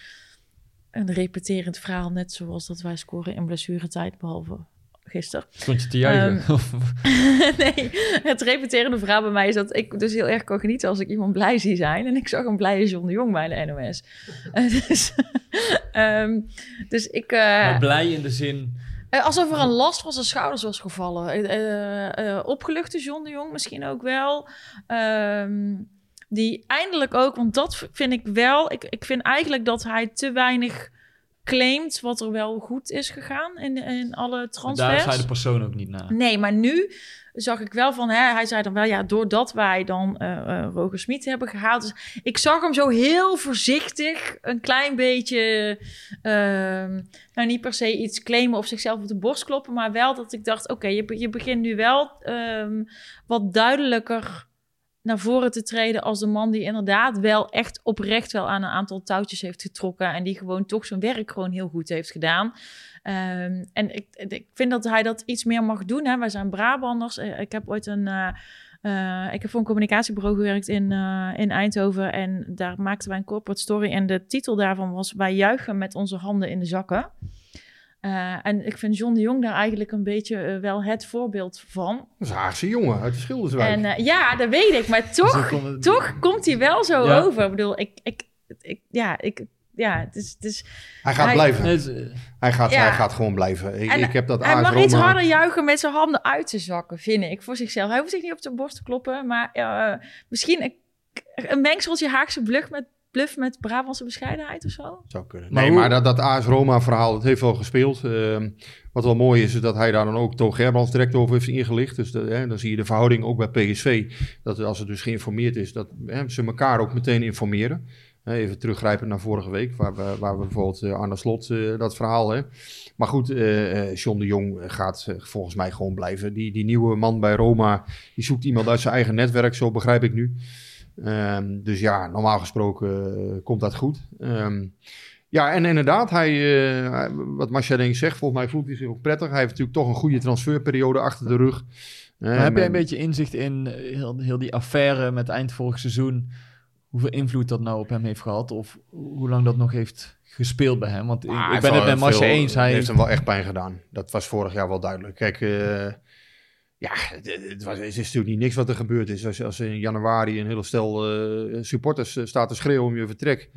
[1.01, 4.57] een repeterend verhaal, net zoals dat wij scoren in blessuretijd, behalve
[5.03, 5.45] gisteren.
[5.49, 6.55] Stond je te juichen?
[6.55, 7.89] Ehm, nee,
[8.23, 11.09] het repeterende verhaal bij mij is dat ik dus heel erg kan genieten als ik
[11.09, 12.05] iemand blij zie zijn.
[12.05, 14.03] En ik zag een blije John de Jong bij de NOS.
[14.87, 15.13] Dus,
[15.91, 16.39] ehm,
[16.89, 17.31] dus ik...
[17.31, 18.73] eh, maar blij in de zin...
[19.15, 21.29] eh, alsof er een last van zijn schouders was gevallen.
[22.15, 24.47] Eh, opgeluchte John de Jong misschien ook wel.
[24.87, 25.75] Ehm,
[26.29, 28.71] die eindelijk ook, want dat vind ik wel...
[28.71, 30.89] Ik, ik vind eigenlijk dat hij te weinig
[31.45, 34.97] claimt wat er wel goed is gegaan in, in alle transfers.
[34.97, 36.13] Daar hij de persoon ook niet naar.
[36.13, 36.91] Nee, maar nu
[37.33, 40.69] zag ik wel van, hè, hij zei dan wel, ja, doordat wij dan eh eh,
[40.73, 41.81] Roger Smit hebben gehaald.
[41.81, 45.77] Dus ik zag hem zo heel voorzichtig, een klein beetje,
[46.21, 47.01] ehm,
[47.33, 50.33] nou niet per se iets claimen of zichzelf op de borst kloppen, maar wel dat
[50.33, 52.83] ik dacht, oké, je, je begint nu wel ehm,
[53.27, 54.47] wat duidelijker
[55.05, 58.69] naar voren te treden als de man die inderdaad wel echt oprecht wel aan een
[58.69, 62.53] aantal touwtjes heeft getrokken en die gewoon toch zijn werk gewoon heel goed heeft gedaan.
[63.01, 66.05] Ehm, en ik, ik vind dat hij dat iets meer mag doen.
[66.05, 66.17] Hè.
[66.17, 67.17] Wij zijn Brabanders.
[67.17, 68.27] Eh, Ik heb ooit een, eh,
[68.81, 70.91] Eh, ik heb voor een communicatiebureau gewerkt in,
[71.35, 72.11] in Eindhoven.
[72.11, 73.91] En daar maakten wij een corporate story.
[73.91, 77.09] En de titel daarvan was: Wij juichen met onze handen in de zakken.
[78.05, 81.63] Eh, en ik vind John de Jong daar eigenlijk een beetje eh, wel het voorbeeld
[81.67, 81.95] van.
[81.97, 83.69] Dat is een Haagse jongen uit de Schilderswijk.
[83.69, 84.87] En eh, ja, dat weet ik.
[84.87, 87.19] Maar toch, komt het- toch komt hij wel zo Ja.
[87.19, 87.43] over.
[87.43, 88.23] Ik bedoel, ik, ik,
[88.61, 89.41] ik, ja, ik,
[89.75, 90.65] ja, het is, het is,
[91.01, 91.65] hij gaat hij- blijven.
[91.65, 92.81] Het Hij, gaat, Ja.
[92.81, 93.81] hij gaat gewoon blijven.
[93.81, 96.59] Ik, En ik heb dat hij mag iets harder juichen met zijn handen uit te
[96.59, 97.89] zakken, vind ik, voor zichzelf.
[97.89, 100.73] Hij hoeft zich niet op de borst te kloppen, maar eh, misschien een,
[101.35, 102.85] een mengseltje Haagse bluff met,
[103.15, 105.03] bluff met Brabantse bescheidenheid of zo.
[105.07, 105.53] Zou kunnen.
[105.53, 108.03] Nee, maar dat, dat AS Roma verhaal, dat heeft wel gespeeld.
[108.03, 108.49] Ehm,
[108.91, 111.47] wat wel mooi is, is dat hij daar dan ook Toon Gerbrands direct over heeft
[111.47, 111.95] ingelicht.
[111.95, 114.11] Dus hè, dan zie je de verhouding ook bij PSV.
[114.43, 117.87] Dat als het dus geïnformeerd is, dat hè, ze elkaar ook meteen informeren.
[118.25, 121.95] Even teruggrijpen naar vorige week, waar we, waar we bijvoorbeeld uh, Arne Slot, uh, dat
[121.95, 122.29] verhaal.
[122.29, 122.41] Hè.
[122.95, 126.33] Maar goed, uh, John de Jong gaat uh, volgens mij gewoon blijven.
[126.33, 127.85] Die, die nieuwe man bij Roma,
[128.15, 130.35] die zoekt iemand uit zijn eigen netwerk, zo begrijp ik nu.
[130.95, 134.01] Um, dus ja, normaal gesproken uh, komt dat goed.
[134.19, 134.75] Um,
[135.29, 139.01] ja, en inderdaad, hij, uh, wat denk ik zegt, volgens mij voelt hij zich ook
[139.01, 139.29] prettig.
[139.29, 141.63] Hij heeft natuurlijk toch een goede transferperiode achter de rug.
[142.19, 146.31] Heb jij een beetje inzicht in heel, heel die affaire met eind vorig seizoen?
[146.89, 148.51] Hoeveel invloed dat nou op hem heeft gehad?
[148.51, 151.07] Of hoe lang dat nog heeft gespeeld bij hem?
[151.07, 152.53] Want Ah, ik, ik ben het met Masha eens.
[152.53, 153.79] Hij heeft hem wel echt pijn gedaan.
[153.89, 155.15] Dat was vorig jaar wel duidelijk.
[155.15, 155.87] Kijk, uh,
[156.77, 159.25] ja, het, was, is natuurlijk niet niks wat er gebeurd is.
[159.25, 161.13] Als, als in januari een hele stel
[161.53, 163.49] uh, supporters uh, staat te schreeuwen om je vertrek.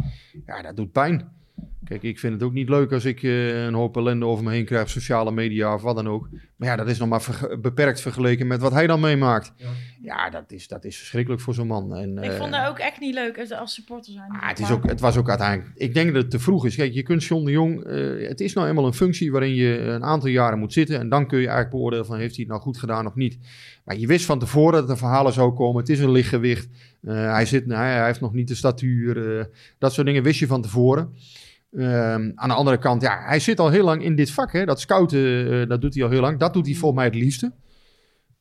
[0.46, 1.36] Ja, dat doet pijn.
[1.84, 4.50] Kijk, ik vind het ook niet leuk als ik uh, een hoop ellende over me
[4.50, 6.28] heen krijg, sociale media of wat dan ook.
[6.56, 9.52] Maar ja, dat is nog maar ver beperkt vergeleken met wat hij dan meemaakt.
[9.56, 9.68] Ja,
[10.02, 11.94] ja dat, is, dat is verschrikkelijk voor zo'n man.
[11.94, 14.30] En, ik vond dat ook echt niet leuk als supporter zijn.
[14.30, 15.70] Ah, het, is ook, het was ook uiteindelijk...
[15.76, 16.76] Ik denk dat het te vroeg is.
[16.76, 17.86] Kijk, je kunt John de Jong...
[17.86, 20.98] Uh, het is nou eenmaal een functie waarin je een aantal jaren moet zitten.
[20.98, 23.38] En dan kun je eigenlijk beoordelen van heeft hij het nou goed gedaan of niet.
[23.84, 25.80] Maar je wist van tevoren dat er verhalen zou komen.
[25.80, 26.68] Het is een lichtgewicht.
[27.02, 29.16] Uh, hij, zit, nou, hij heeft nog niet de statuur.
[29.16, 29.44] Uh,
[29.78, 31.14] dat soort dingen wist je van tevoren.
[31.70, 34.52] Um, aan de andere kant, ja, hij zit al heel lang in dit vak.
[34.52, 34.64] Hè?
[34.64, 36.38] Dat scouten, uh, dat doet hij al heel lang.
[36.38, 37.52] Dat doet hij volgens mij het liefste.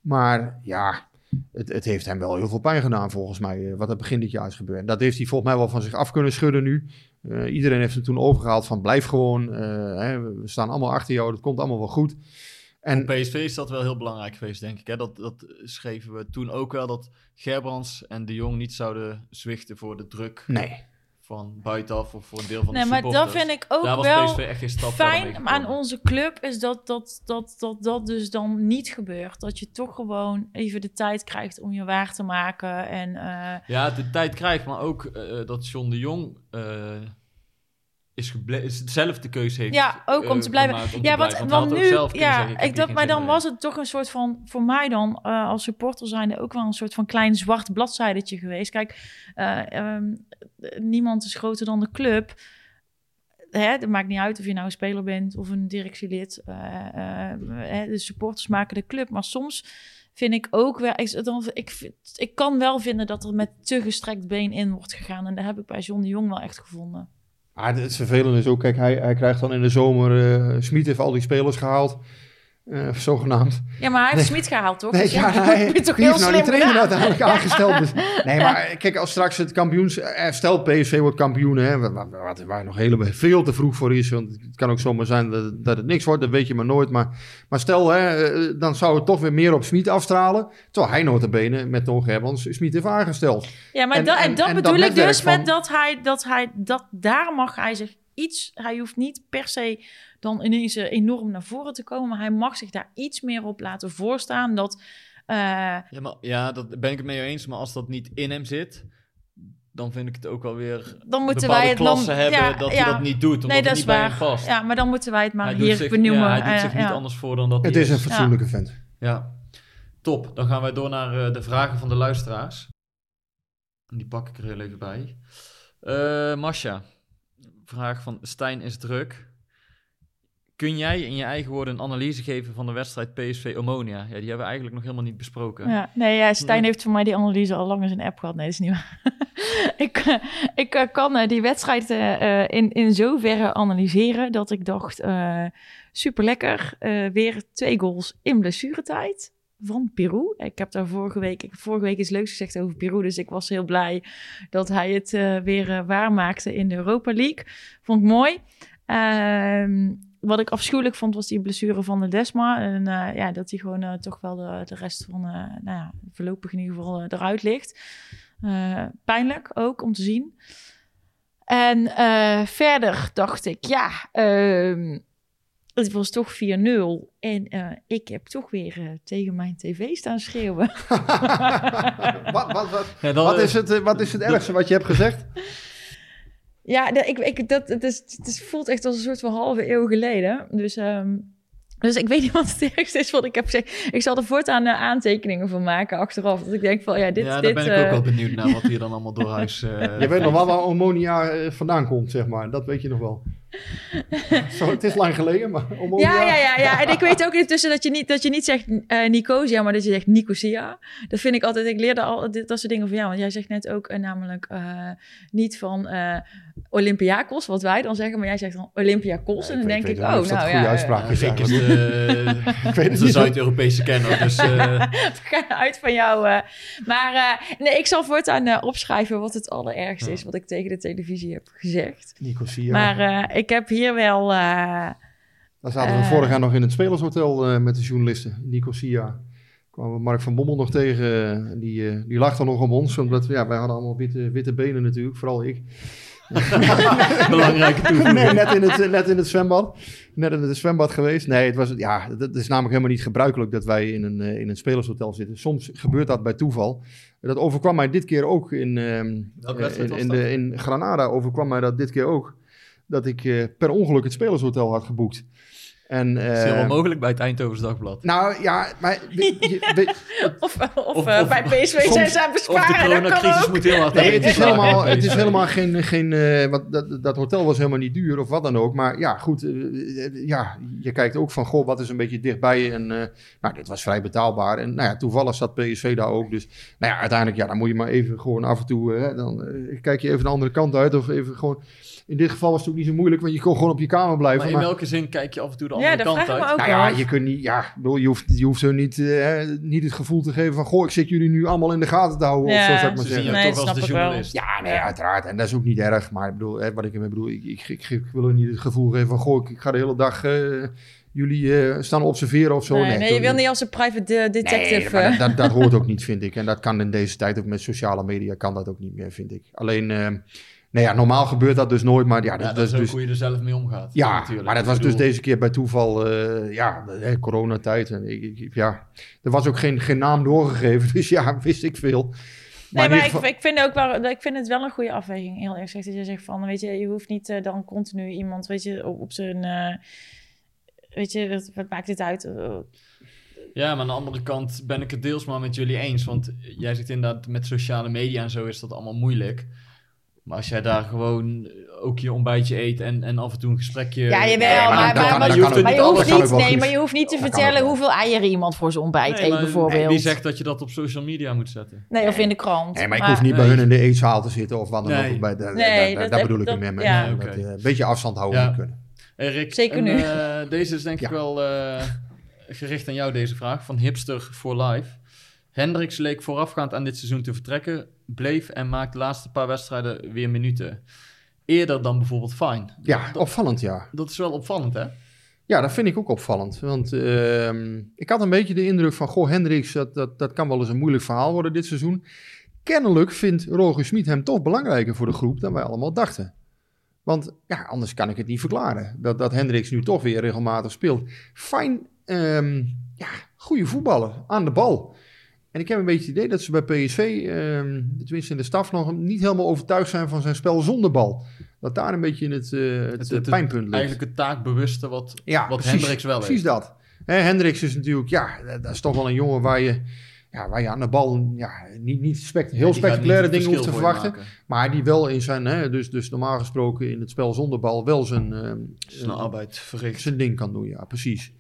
[0.02, 1.10] Maar ja,
[1.52, 3.60] het, het, heeft hem wel heel veel pijn gedaan volgens mij.
[3.60, 4.88] Uh, wat er begin dit jaar is gebeurd.
[4.88, 6.86] Dat heeft hij volgens mij wel van zich af kunnen schudden nu.
[7.22, 9.54] Uh, iedereen heeft hem toen overgehaald van blijf gewoon.
[9.54, 12.16] Hè, we staan allemaal achter jou, dat komt allemaal wel goed.
[12.82, 14.88] En Op PSV is dat wel heel belangrijk geweest, denk ik.
[14.88, 14.98] Hè?
[14.98, 19.78] Dat, dat schreven we toen ook wel, dat Gerbrands en de Jong niet zouden zwichten
[19.78, 20.44] voor de druk.
[20.48, 20.86] Nee
[21.28, 23.96] van buitenaf of voor een deel van nee, de maar dat vind ik ook Daar
[23.96, 27.84] was wel PSV echt geen stap fijn aan onze club is dat dat, dat, dat
[27.84, 29.40] dat dus dan niet gebeurt.
[29.40, 32.88] Dat je toch gewoon even de tijd krijgt om je waar te maken.
[32.88, 33.68] En, uh...
[33.68, 36.96] Ja, de tijd krijgt, maar ook uh, dat John de Jong uh,
[38.18, 39.74] is, is zelf de keuze heeft.
[39.74, 40.76] Ja, ook om te blijven.
[40.76, 41.50] Gemaakt, om ja, te wat, blijven.
[41.50, 44.42] want nu, zeggen, ja, ik ik dat, maar dan was het toch een soort van,
[44.46, 48.38] voor mij dan, uh, als supporter zijnde, ook wel een soort van klein zwart bladzijdertje
[48.38, 48.72] geweest.
[48.72, 50.28] Kijk, uh, um,
[50.78, 52.34] niemand is groter dan de club.
[53.50, 56.42] Hè, het maakt niet uit of je nou een speler bent of een directielid.
[56.46, 56.56] Uh,
[57.86, 59.10] de supporters maken de club.
[59.10, 59.66] Maar soms
[60.14, 60.94] vind ik ook wel.
[60.96, 64.94] Ik, dan, ik, ik kan wel vinden dat er met te gestrekt been in wordt
[64.94, 65.28] gegaan.
[65.28, 67.16] En dat heb ik bij John de Jong wel echt gevonden.
[67.58, 70.12] Ah, het vervelende is ook, kijk, hij, hij krijgt dan in de zomer.
[70.12, 71.98] Uh, Smit heeft al die spelers gehaald.
[72.70, 73.62] Uh, zogenaamd.
[73.80, 74.40] Ja, maar hij heeft nee.
[74.40, 74.92] Smit gehaald, toch?
[74.92, 77.78] Nee, dus ja, hij toch die heel heeft nou die trainer uiteindelijk aangesteld.
[77.78, 77.92] Dus,
[78.24, 80.00] nee, maar kijk, als straks het kampioens...
[80.30, 84.10] Stel, PSV wordt kampioen, hè, waar, waar, waar nog helemaal veel te vroeg voor is.
[84.10, 86.66] Want het kan ook zomaar zijn dat, dat het niks wordt, dat weet je maar
[86.66, 86.90] nooit.
[86.90, 87.08] Maar,
[87.50, 90.48] maar stel, hè, dan zou het toch weer meer op Smit afstralen.
[90.72, 93.48] Terwijl hij notabene met Don Gerbrands Smit heeft aangesteld.
[93.74, 96.00] Ja, maar en, dat, en, dat en bedoel dat ik dus van, met dat hij,
[96.04, 96.52] dat hij...
[96.54, 98.52] Dat, daar mag hij zich iets...
[98.54, 99.86] Hij hoeft niet per se
[100.20, 102.10] dan ineens enorm naar voren te komen.
[102.10, 104.56] Maar hij mag zich daar iets meer op laten voorstaan.
[104.56, 104.82] Dat,
[105.28, 105.36] uh...
[105.90, 107.48] ja, maar, ja, dat ben ik het mee eens.
[107.48, 108.86] Maar als dat niet in hem zit,
[109.72, 110.98] dan vind ik het ook wel weer.
[111.06, 112.84] Dan moeten wij het klassen dan, hebben ja, dat ja.
[112.84, 113.34] hij dat niet doet.
[113.34, 114.10] Omdat nee, dat het is niet waar.
[114.10, 114.46] bij hem past.
[114.46, 116.28] Ja, maar dan moeten wij het maar hij hier zich, benoemen.
[116.28, 116.92] Ja, hij doet uh, zich niet ja.
[116.92, 118.50] anders voor dan dat Het is een fatsoenlijke ja.
[118.50, 118.82] vent.
[119.00, 119.32] Ja,
[120.02, 120.36] top.
[120.36, 122.70] Dan gaan wij door naar uh, de vragen van de luisteraars.
[123.88, 125.18] Die pak ik er heel even bij.
[125.82, 126.82] Uh, Masha,
[127.66, 129.27] vraag van Stijn is druk.
[130.58, 133.98] Kun jij in je eigen woorden een analyse geven van de wedstrijd PSV Omonia?
[133.98, 135.70] Ja, die hebben we eigenlijk nog helemaal niet besproken.
[135.70, 138.36] Ja, nee, ja, Stijn heeft voor mij die analyse al lang in zijn app gehad.
[138.36, 139.02] Nee, dat is niet waar.
[139.88, 140.16] ik uh,
[140.56, 141.90] ik uh, kan uh, die wedstrijd
[142.50, 145.04] in, in zoverre analyseren dat ik dacht,
[145.92, 146.74] super lekker.
[147.14, 150.34] weer twee goals in blessuretijd van Peru.
[150.38, 153.18] Ik heb daar vorige week, ik heb vorige week iets leuks gezegd over Peru, dus
[153.18, 154.04] ik was heel blij
[154.50, 155.12] dat hij het
[155.44, 157.46] weer waarmaakte in de Europa League.
[157.82, 158.38] Vond ik mooi.
[158.88, 159.90] Uh,
[160.20, 162.62] wat ik afschuwelijk vond, was die blessure van de Desma.
[162.62, 165.32] En eh, ja, dat hij gewoon eh, toch wel de, de rest van, eh,
[165.64, 167.80] nou ja, voorlopig in ieder geval eruit ligt.
[168.42, 170.40] Eh, pijnlijk ook om te zien.
[171.46, 174.98] En eh, verder dacht ik, ja, ehm,
[175.74, 176.38] het was toch 4-0.
[177.20, 180.72] En eh, ik heb toch weer tegen mijn tv staan schreeuwen.
[182.32, 184.86] wat, wat, wat, Ja, dan- wat, is het, wat is het ergste wat je hebt
[184.86, 185.26] gezegd?
[186.68, 189.32] Ja, dat, ik, ik, dat, het, is, het is- voelt echt als een soort van
[189.32, 190.48] halve eeuw geleden.
[190.52, 191.16] Dus, ehm,
[191.80, 193.88] dus ik weet niet wat het ergste is wat ik heb gezegd.
[193.92, 196.44] Ik zal er voortaan uh, aantekeningen van maken achteraf.
[196.44, 197.26] Dat ik denk van, ja, dit...
[197.26, 199.30] ja, daar dit, ben ik uh, ook wel benieuwd naar wat hier dan allemaal door
[199.30, 199.62] huis...
[199.62, 202.50] Uh, je weet nog wel waar ammonia vandaan komt, zeg maar.
[202.50, 203.24] Dat weet je nog wel.
[204.58, 206.14] Zo, het is lang geleden, maar ammonia...
[206.14, 206.82] Ja, ja, ja, ja.
[206.82, 209.74] En ik weet ook intussen dat je niet, dat je niet zegt uh, Nicosia, maar
[209.74, 210.80] dat je zegt Nicosia.
[211.08, 211.66] Dat vind ik altijd...
[211.66, 213.08] Ik leerde al dit, dat soort dingen van jou.
[213.08, 214.48] Want jij zegt net ook uh, namelijk
[215.32, 215.88] niet van
[216.70, 218.20] Olympiakos, wat wij dan zeggen.
[218.20, 219.48] Maar jij zegt dan Olympiakos.
[219.48, 220.40] Ja, en dan denk ik, ik oh, nou ja.
[220.40, 221.22] goede uitspraak is.
[221.22, 222.36] Ik is de,
[222.68, 224.40] ik weet het de Zuid-Europese kenner, dus...
[224.40, 224.46] Uh...
[224.88, 226.28] We gaan uit van jou.
[226.28, 226.40] Uh.
[226.86, 230.16] Maar uh, nee, ik zal voortaan opschrijven wat het allerergste ja.
[230.16, 230.24] is...
[230.24, 232.14] wat ik tegen de televisie heb gezegd.
[232.20, 232.72] Nicosia.
[232.72, 234.28] Maar ik heb hier wel...
[234.28, 238.42] Daar zaten we vorig jaar nog in het Spelershotel met de journalisten.
[238.44, 239.20] Nicosia
[239.72, 241.60] kwamen we Mark van Bommel nog tegen.
[241.60, 244.82] Die, die lag dan nog om ons, omdat ja, wij hadden allemaal witte, witte benen
[244.82, 245.62] natuurlijk, vooral ik.
[247.30, 248.16] Belangrijke toevoeging.
[248.16, 249.78] Nee, net in, het, net in het zwembad.
[250.14, 251.28] Net in het zwembad geweest.
[251.28, 254.50] Nee, het was, ja, het is namelijk helemaal niet gebruikelijk dat wij in een, in
[254.50, 255.38] een spelershotel zitten.
[255.38, 256.84] Soms gebeurt dat bij toeval.
[257.22, 259.34] Dat overkwam mij dit keer ook in, um,
[259.78, 261.06] in, in, de, in Granada.
[261.06, 262.37] Overkwam mij dat dit keer ook.
[262.88, 265.24] Dat ik uh, per ongeluk het spelershotel had geboekt.
[265.88, 268.04] En, uh, is heel wel mogelijk bij het Eindhovens Dagblad.
[268.04, 269.00] Nou ja, maar...
[269.16, 269.36] We,
[269.76, 269.94] we,
[270.40, 272.62] of of, of, uh, bij PSV soms, zijn ze aan besparen.
[272.62, 275.84] Of de coronacrisis moet heel hard Nee, het is helemaal, het is helemaal geen...
[275.84, 278.74] geen uh, wat, dat, dat hotel was helemaal niet duur of wat dan ook.
[278.74, 279.46] Maar ja, goed.
[280.14, 282.74] ja, je kijkt ook van, goh, wat is een beetje dichtbij.
[282.74, 282.88] En
[283.42, 284.58] nou, dit was vrij betaalbaar.
[284.58, 286.32] En nou ja, toevallig zat PSV daar ook.
[286.32, 286.48] Dus
[286.80, 288.94] nou ja, uiteindelijk, ja, dan moet je maar even gewoon af en toe...
[288.94, 289.48] Hè, dan
[289.82, 291.64] kijk je even de andere kant uit of even gewoon...
[292.08, 293.86] In dit geval was het ook niet zo moeilijk, want je kon gewoon op je
[293.86, 294.40] kamer blijven.
[294.40, 294.64] Maar in maar...
[294.64, 296.52] welke zin kijk je af en toe de ja, andere kant uit?
[296.52, 299.42] Ook nou ja, je kunt niet, ja, bedoel, je hoeft, je hoeft zo niet, uh,
[299.62, 302.18] niet het gevoel te geven van, goh, ik zit jullie nu allemaal in de gaten
[302.18, 302.54] te houden.
[302.54, 303.54] Ja, of zo zou ik maar ze zeggen.
[303.54, 304.34] toch als de journalist.
[304.34, 305.26] Ja, nee, uiteraard.
[305.26, 306.12] En dat is ook niet erg.
[306.12, 308.50] Maar ik bedoel, hè, wat ik ermee bedoel, ik, ik, ik, ik, wil er niet
[308.50, 310.24] het gevoel geven van, goh, ik, ik ga de hele dag...
[310.26, 310.64] Uh,
[311.12, 312.76] jullie uh, staan observeren of zo.
[312.76, 314.98] Nee, nee, nee je wil niet als een private detective.
[314.98, 316.36] Nee, dat, dat, dat, hoort ook niet, vind ik.
[316.36, 319.12] En dat kan in deze tijd ook met sociale media, kan dat ook niet meer,
[319.12, 319.44] vind ik.
[319.54, 319.90] Alleen...
[319.90, 320.08] Uh,
[320.78, 322.32] Nee, ja, normaal gebeurt dat dus nooit, maar ja...
[322.32, 323.94] ja dat, dat is dus, hoe je er zelf mee omgaat.
[323.94, 324.46] Ja, natuurlijk.
[324.46, 327.90] maar dat was dus deze keer bij toeval, uh, ja, hè, coronatijd.
[327.90, 328.88] En ik, ik, ja,
[329.22, 332.14] er was ook geen, geen naam doorgegeven, dus ja, wist ik veel.
[332.70, 333.24] Maar nee, maar geval...
[333.24, 335.86] ik, ik, vind ook wel, ik vind het wel een goede afweging, heel erg gezegd.
[335.86, 338.88] Dat je zegt van, weet je, je hoeft niet uh, dan continu iemand, weet je,
[338.88, 339.46] op, op zijn...
[339.46, 339.76] Uh,
[340.90, 342.30] weet je, wat, wat, maakt dit uit?
[343.54, 346.04] Ja, maar aan de andere kant ben ik het deels maar met jullie eens.
[346.04, 349.46] Want jij zegt inderdaad, met sociale media en zo is dat allemaal moeilijk.
[350.28, 351.52] Maar als jij daar gewoon
[351.82, 354.04] ook je ontbijtje eet en, en af en toe een gesprekje...
[354.04, 356.78] Ja, jawel, nee, maar, maar, maar, je hoeft, maar je hoeft niet, nee, maar je
[356.78, 359.80] hoeft niet te vertellen hoeveel eieren iemand voor zijn ontbijt nee, eet, bijvoorbeeld.
[359.80, 361.86] Nee, wie zegt dat je dat op social media moet zetten?
[361.90, 362.76] Nee, of in de krant.
[362.76, 365.06] Nee, maar ik hoef niet bij hun in de eetzaal te zitten of wat dan
[365.06, 365.20] ook.
[365.20, 366.72] Bij de, nee, daar, bedoel ik het mee.
[366.74, 368.48] Uh, een beetje afstand houden ja.
[368.48, 368.86] kunnen.
[369.16, 369.98] Rick, Zeker en, nu.
[369.98, 371.82] Uh, deze is denk ik wel uh,
[372.48, 373.66] gericht aan jou, deze vraag.
[373.66, 374.90] Van Hipster for Life.
[375.58, 380.12] Hendricks leek voorafgaand aan dit seizoen te vertrekken, bleef en maakte de laatste paar wedstrijden
[380.12, 380.84] weer minuten.
[381.46, 382.66] Eerder dan bijvoorbeeld Fine.
[382.82, 383.88] Ja, dat, opvallend ja.
[383.92, 384.86] Dat is wel opvallend hè?
[385.46, 386.60] Ja, dat vind ik ook opvallend.
[386.60, 387.50] Want uh,
[387.96, 390.70] ik had een beetje de indruk van, goh, Hendricks, dat, dat, dat kan wel eens
[390.70, 392.06] een moeilijk verhaal worden dit seizoen.
[392.64, 396.34] Kennelijk vindt Roger Smit hem toch belangrijker voor de groep dan wij allemaal dachten.
[397.04, 398.96] Want ja, anders kan ik het niet verklaren.
[399.00, 401.10] Dat, dat Hendricks nu toch weer regelmatig speelt.
[401.34, 404.96] Fijn, um, ja, goede voetballer aan de bal.
[405.58, 407.32] En ik heb een beetje het idee dat ze bij PSV, uh,
[408.06, 411.26] tenminste in de staf, nog niet helemaal overtuigd zijn van zijn spel zonder bal.
[411.60, 413.74] Dat daar een beetje het, uh, het, het, het, pijnpunt ligt.
[413.74, 416.54] Eigenlijk het taakbewuste wat, ja, wat precies, Hendricks wel precies heeft.
[416.54, 416.74] dat.
[417.06, 418.30] Hè, Hendricks is natuurlijk, ja,
[418.62, 419.82] dat is toch wel een jongen waar je,
[420.32, 423.72] ja, waar je aan de bal ja, niet, niet spect heel spectaculaire dingen hoeft te
[423.72, 424.14] verwachten.
[424.46, 427.86] Maar die wel in zijn, hè, dus, dus normaal gesproken in het spel zonder bal,
[427.86, 428.52] wel zijn, uh,
[428.88, 430.02] zijn arbeid verricht.
[430.02, 431.34] Zijn ding kan doen, ja, precies.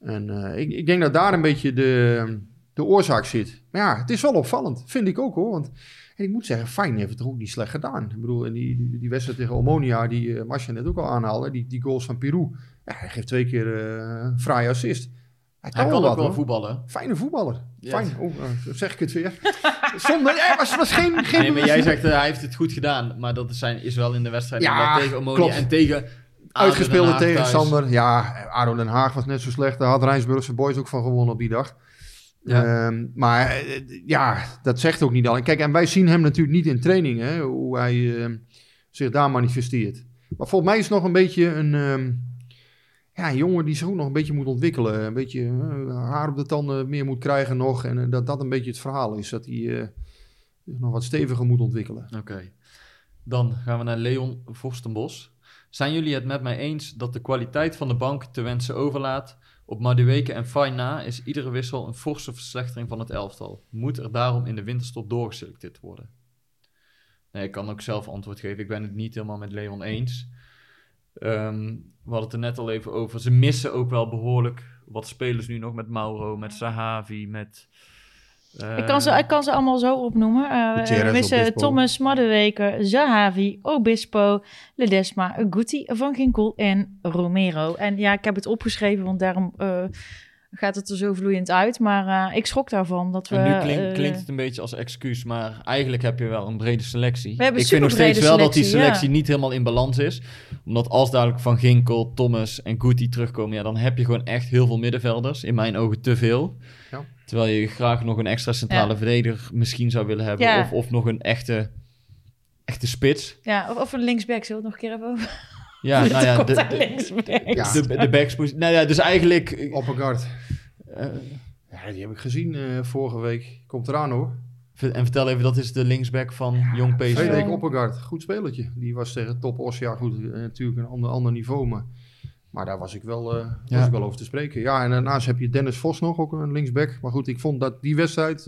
[0.00, 2.48] En uh, ik, ik denk dat daar een beetje de
[2.80, 3.62] de oorzaak zit.
[3.70, 4.82] Maar ja, het is wel opvallend.
[4.86, 5.50] Vind ik ook hoor.
[5.50, 5.70] Want
[6.16, 8.02] en ik moet zeggen, Fijn heeft het er ook niet slecht gedaan.
[8.02, 11.10] Ik bedoel, in die, die, die wedstrijd tegen Omonia, die uh, Marcia net ook al
[11.10, 12.48] aanhaalde, die, die goals van Peru.
[12.84, 15.10] Ja, hij geeft twee keer uh, vrije assist.
[15.60, 16.82] Hij kan, hij ook wel voetballen.
[16.86, 17.62] Fijne voetballer.
[17.82, 18.16] Fijn.
[18.18, 19.32] Oh, uh, zeg ik het weer.
[19.96, 21.40] Zonder, ja, was, was geen, geen...
[21.40, 23.18] Nee, maar jij zegt, hij heeft het goed gedaan.
[23.18, 25.38] Maar dat zijn, is wel in de wedstrijd ja, tegen Omonia.
[25.38, 25.56] Klopt.
[25.56, 26.04] En tegen
[26.52, 27.88] Uitgespeelde tegenstander.
[27.88, 29.78] Ja, ADO Den Haag was net zo slecht.
[29.78, 31.76] Daar had Rijnsburgse Boys ook van gewonnen op die dag.
[32.42, 32.86] Ja.
[32.86, 35.42] Ehm, maar eh, ja, dat zegt ook niet al.
[35.42, 38.30] Kijk, en wij zien hem natuurlijk niet in training, hè, hoe hij eh,
[38.90, 40.04] zich daar manifesteert.
[40.36, 42.12] Maar volgens mij is het nog een beetje een, ehm,
[43.14, 45.04] ja, een jongen die zich ook nog een beetje moet ontwikkelen.
[45.04, 47.84] Een beetje eh, haar op de tanden meer moet krijgen nog.
[47.84, 49.28] En eh, dat dat een beetje het verhaal is.
[49.28, 49.90] Dat hij
[50.64, 52.08] zich nog wat steviger moet ontwikkelen.
[52.16, 52.52] Oké.
[53.22, 55.38] Dan gaan we naar Leon Vorstenbos.
[55.70, 59.38] Zijn jullie het met mij eens dat de kwaliteit van de bank te wensen overlaat?
[59.70, 63.64] Op Madueke en Fine na is iedere wissel een forse verslechtering van het elftal.
[63.68, 66.10] Moet er daarom in de winterstop doorgeselecteerd worden?
[67.32, 68.58] Nee, ik kan ook zelf antwoord geven.
[68.58, 70.28] Ik ben het niet helemaal met Leon eens.
[71.14, 71.66] Ehm,
[72.04, 73.20] we hadden het er net al even over.
[73.20, 77.68] Ze missen ook wel behoorlijk wat spelers nu nog met Mauro, met Sahavi, met...
[78.58, 80.50] eh, Ik kan, ze, ik kan ze allemaal zo opnoemen.
[80.50, 81.60] Eh Gutierrez, we missen Obispo.
[81.60, 84.42] Thomas, Madueke, Zahavi, Obispo,
[84.74, 87.74] Ledesma, Guti, Van Ginkel en Romero.
[87.74, 89.84] En ja, ik heb het opgeschreven, want daarom eh,
[90.50, 91.78] gaat het er zo vloeiend uit.
[91.78, 93.36] Maar eh, ik schrok daarvan dat we...
[93.36, 96.46] En nu klink- eh, klinkt het een beetje als excuus, maar eigenlijk heb je wel
[96.46, 97.36] een brede selectie.
[97.36, 100.22] We hebben ik vind nog steeds wel dat die selectie, niet helemaal in balans is.
[100.64, 104.48] Omdat als dadelijk Van Ginkel, Thomas en Guti terugkomen, ja, dan heb je gewoon echt
[104.48, 105.44] heel veel middenvelders.
[105.44, 106.56] In mijn ogen te veel.
[106.90, 107.04] Ja.
[107.24, 108.96] Terwijl je graag nog een extra centrale Ja.
[108.96, 110.46] verdediger misschien zou willen hebben.
[110.46, 110.60] Ja.
[110.60, 111.70] Of, of nog een echte,
[112.64, 113.36] echte spits.
[113.42, 115.58] Ja, of, of een linksback, zullen we het nog een keer hebben over?
[115.82, 116.54] Ja, nou ja, de.
[117.54, 117.72] Ja.
[117.72, 119.68] de, de backs- Nou ja, dus eigenlijk...
[119.72, 120.26] Oppergaard.
[120.94, 121.06] eh,
[121.70, 123.60] Ja, die heb ik gezien eh, vorige week.
[123.66, 124.32] Komt eraan hoor.
[124.80, 127.14] en vertel even, dat is de linksback van Jong PSV.
[127.14, 128.70] Frederik Oppergaard, goed spelertje.
[128.74, 131.66] Die was tegen Top Os, ja goed, eh, natuurlijk een ander, ander niveau.
[131.66, 131.84] Maar,
[132.50, 133.76] maar daar was ik, wel, eh, Ja.
[133.76, 134.60] was ik wel over te spreken.
[134.60, 136.98] Ja, en daarnaast heb je Dennis Vos nog, ook een linksback.
[137.02, 138.46] Maar goed, ik vond dat die wedstrijd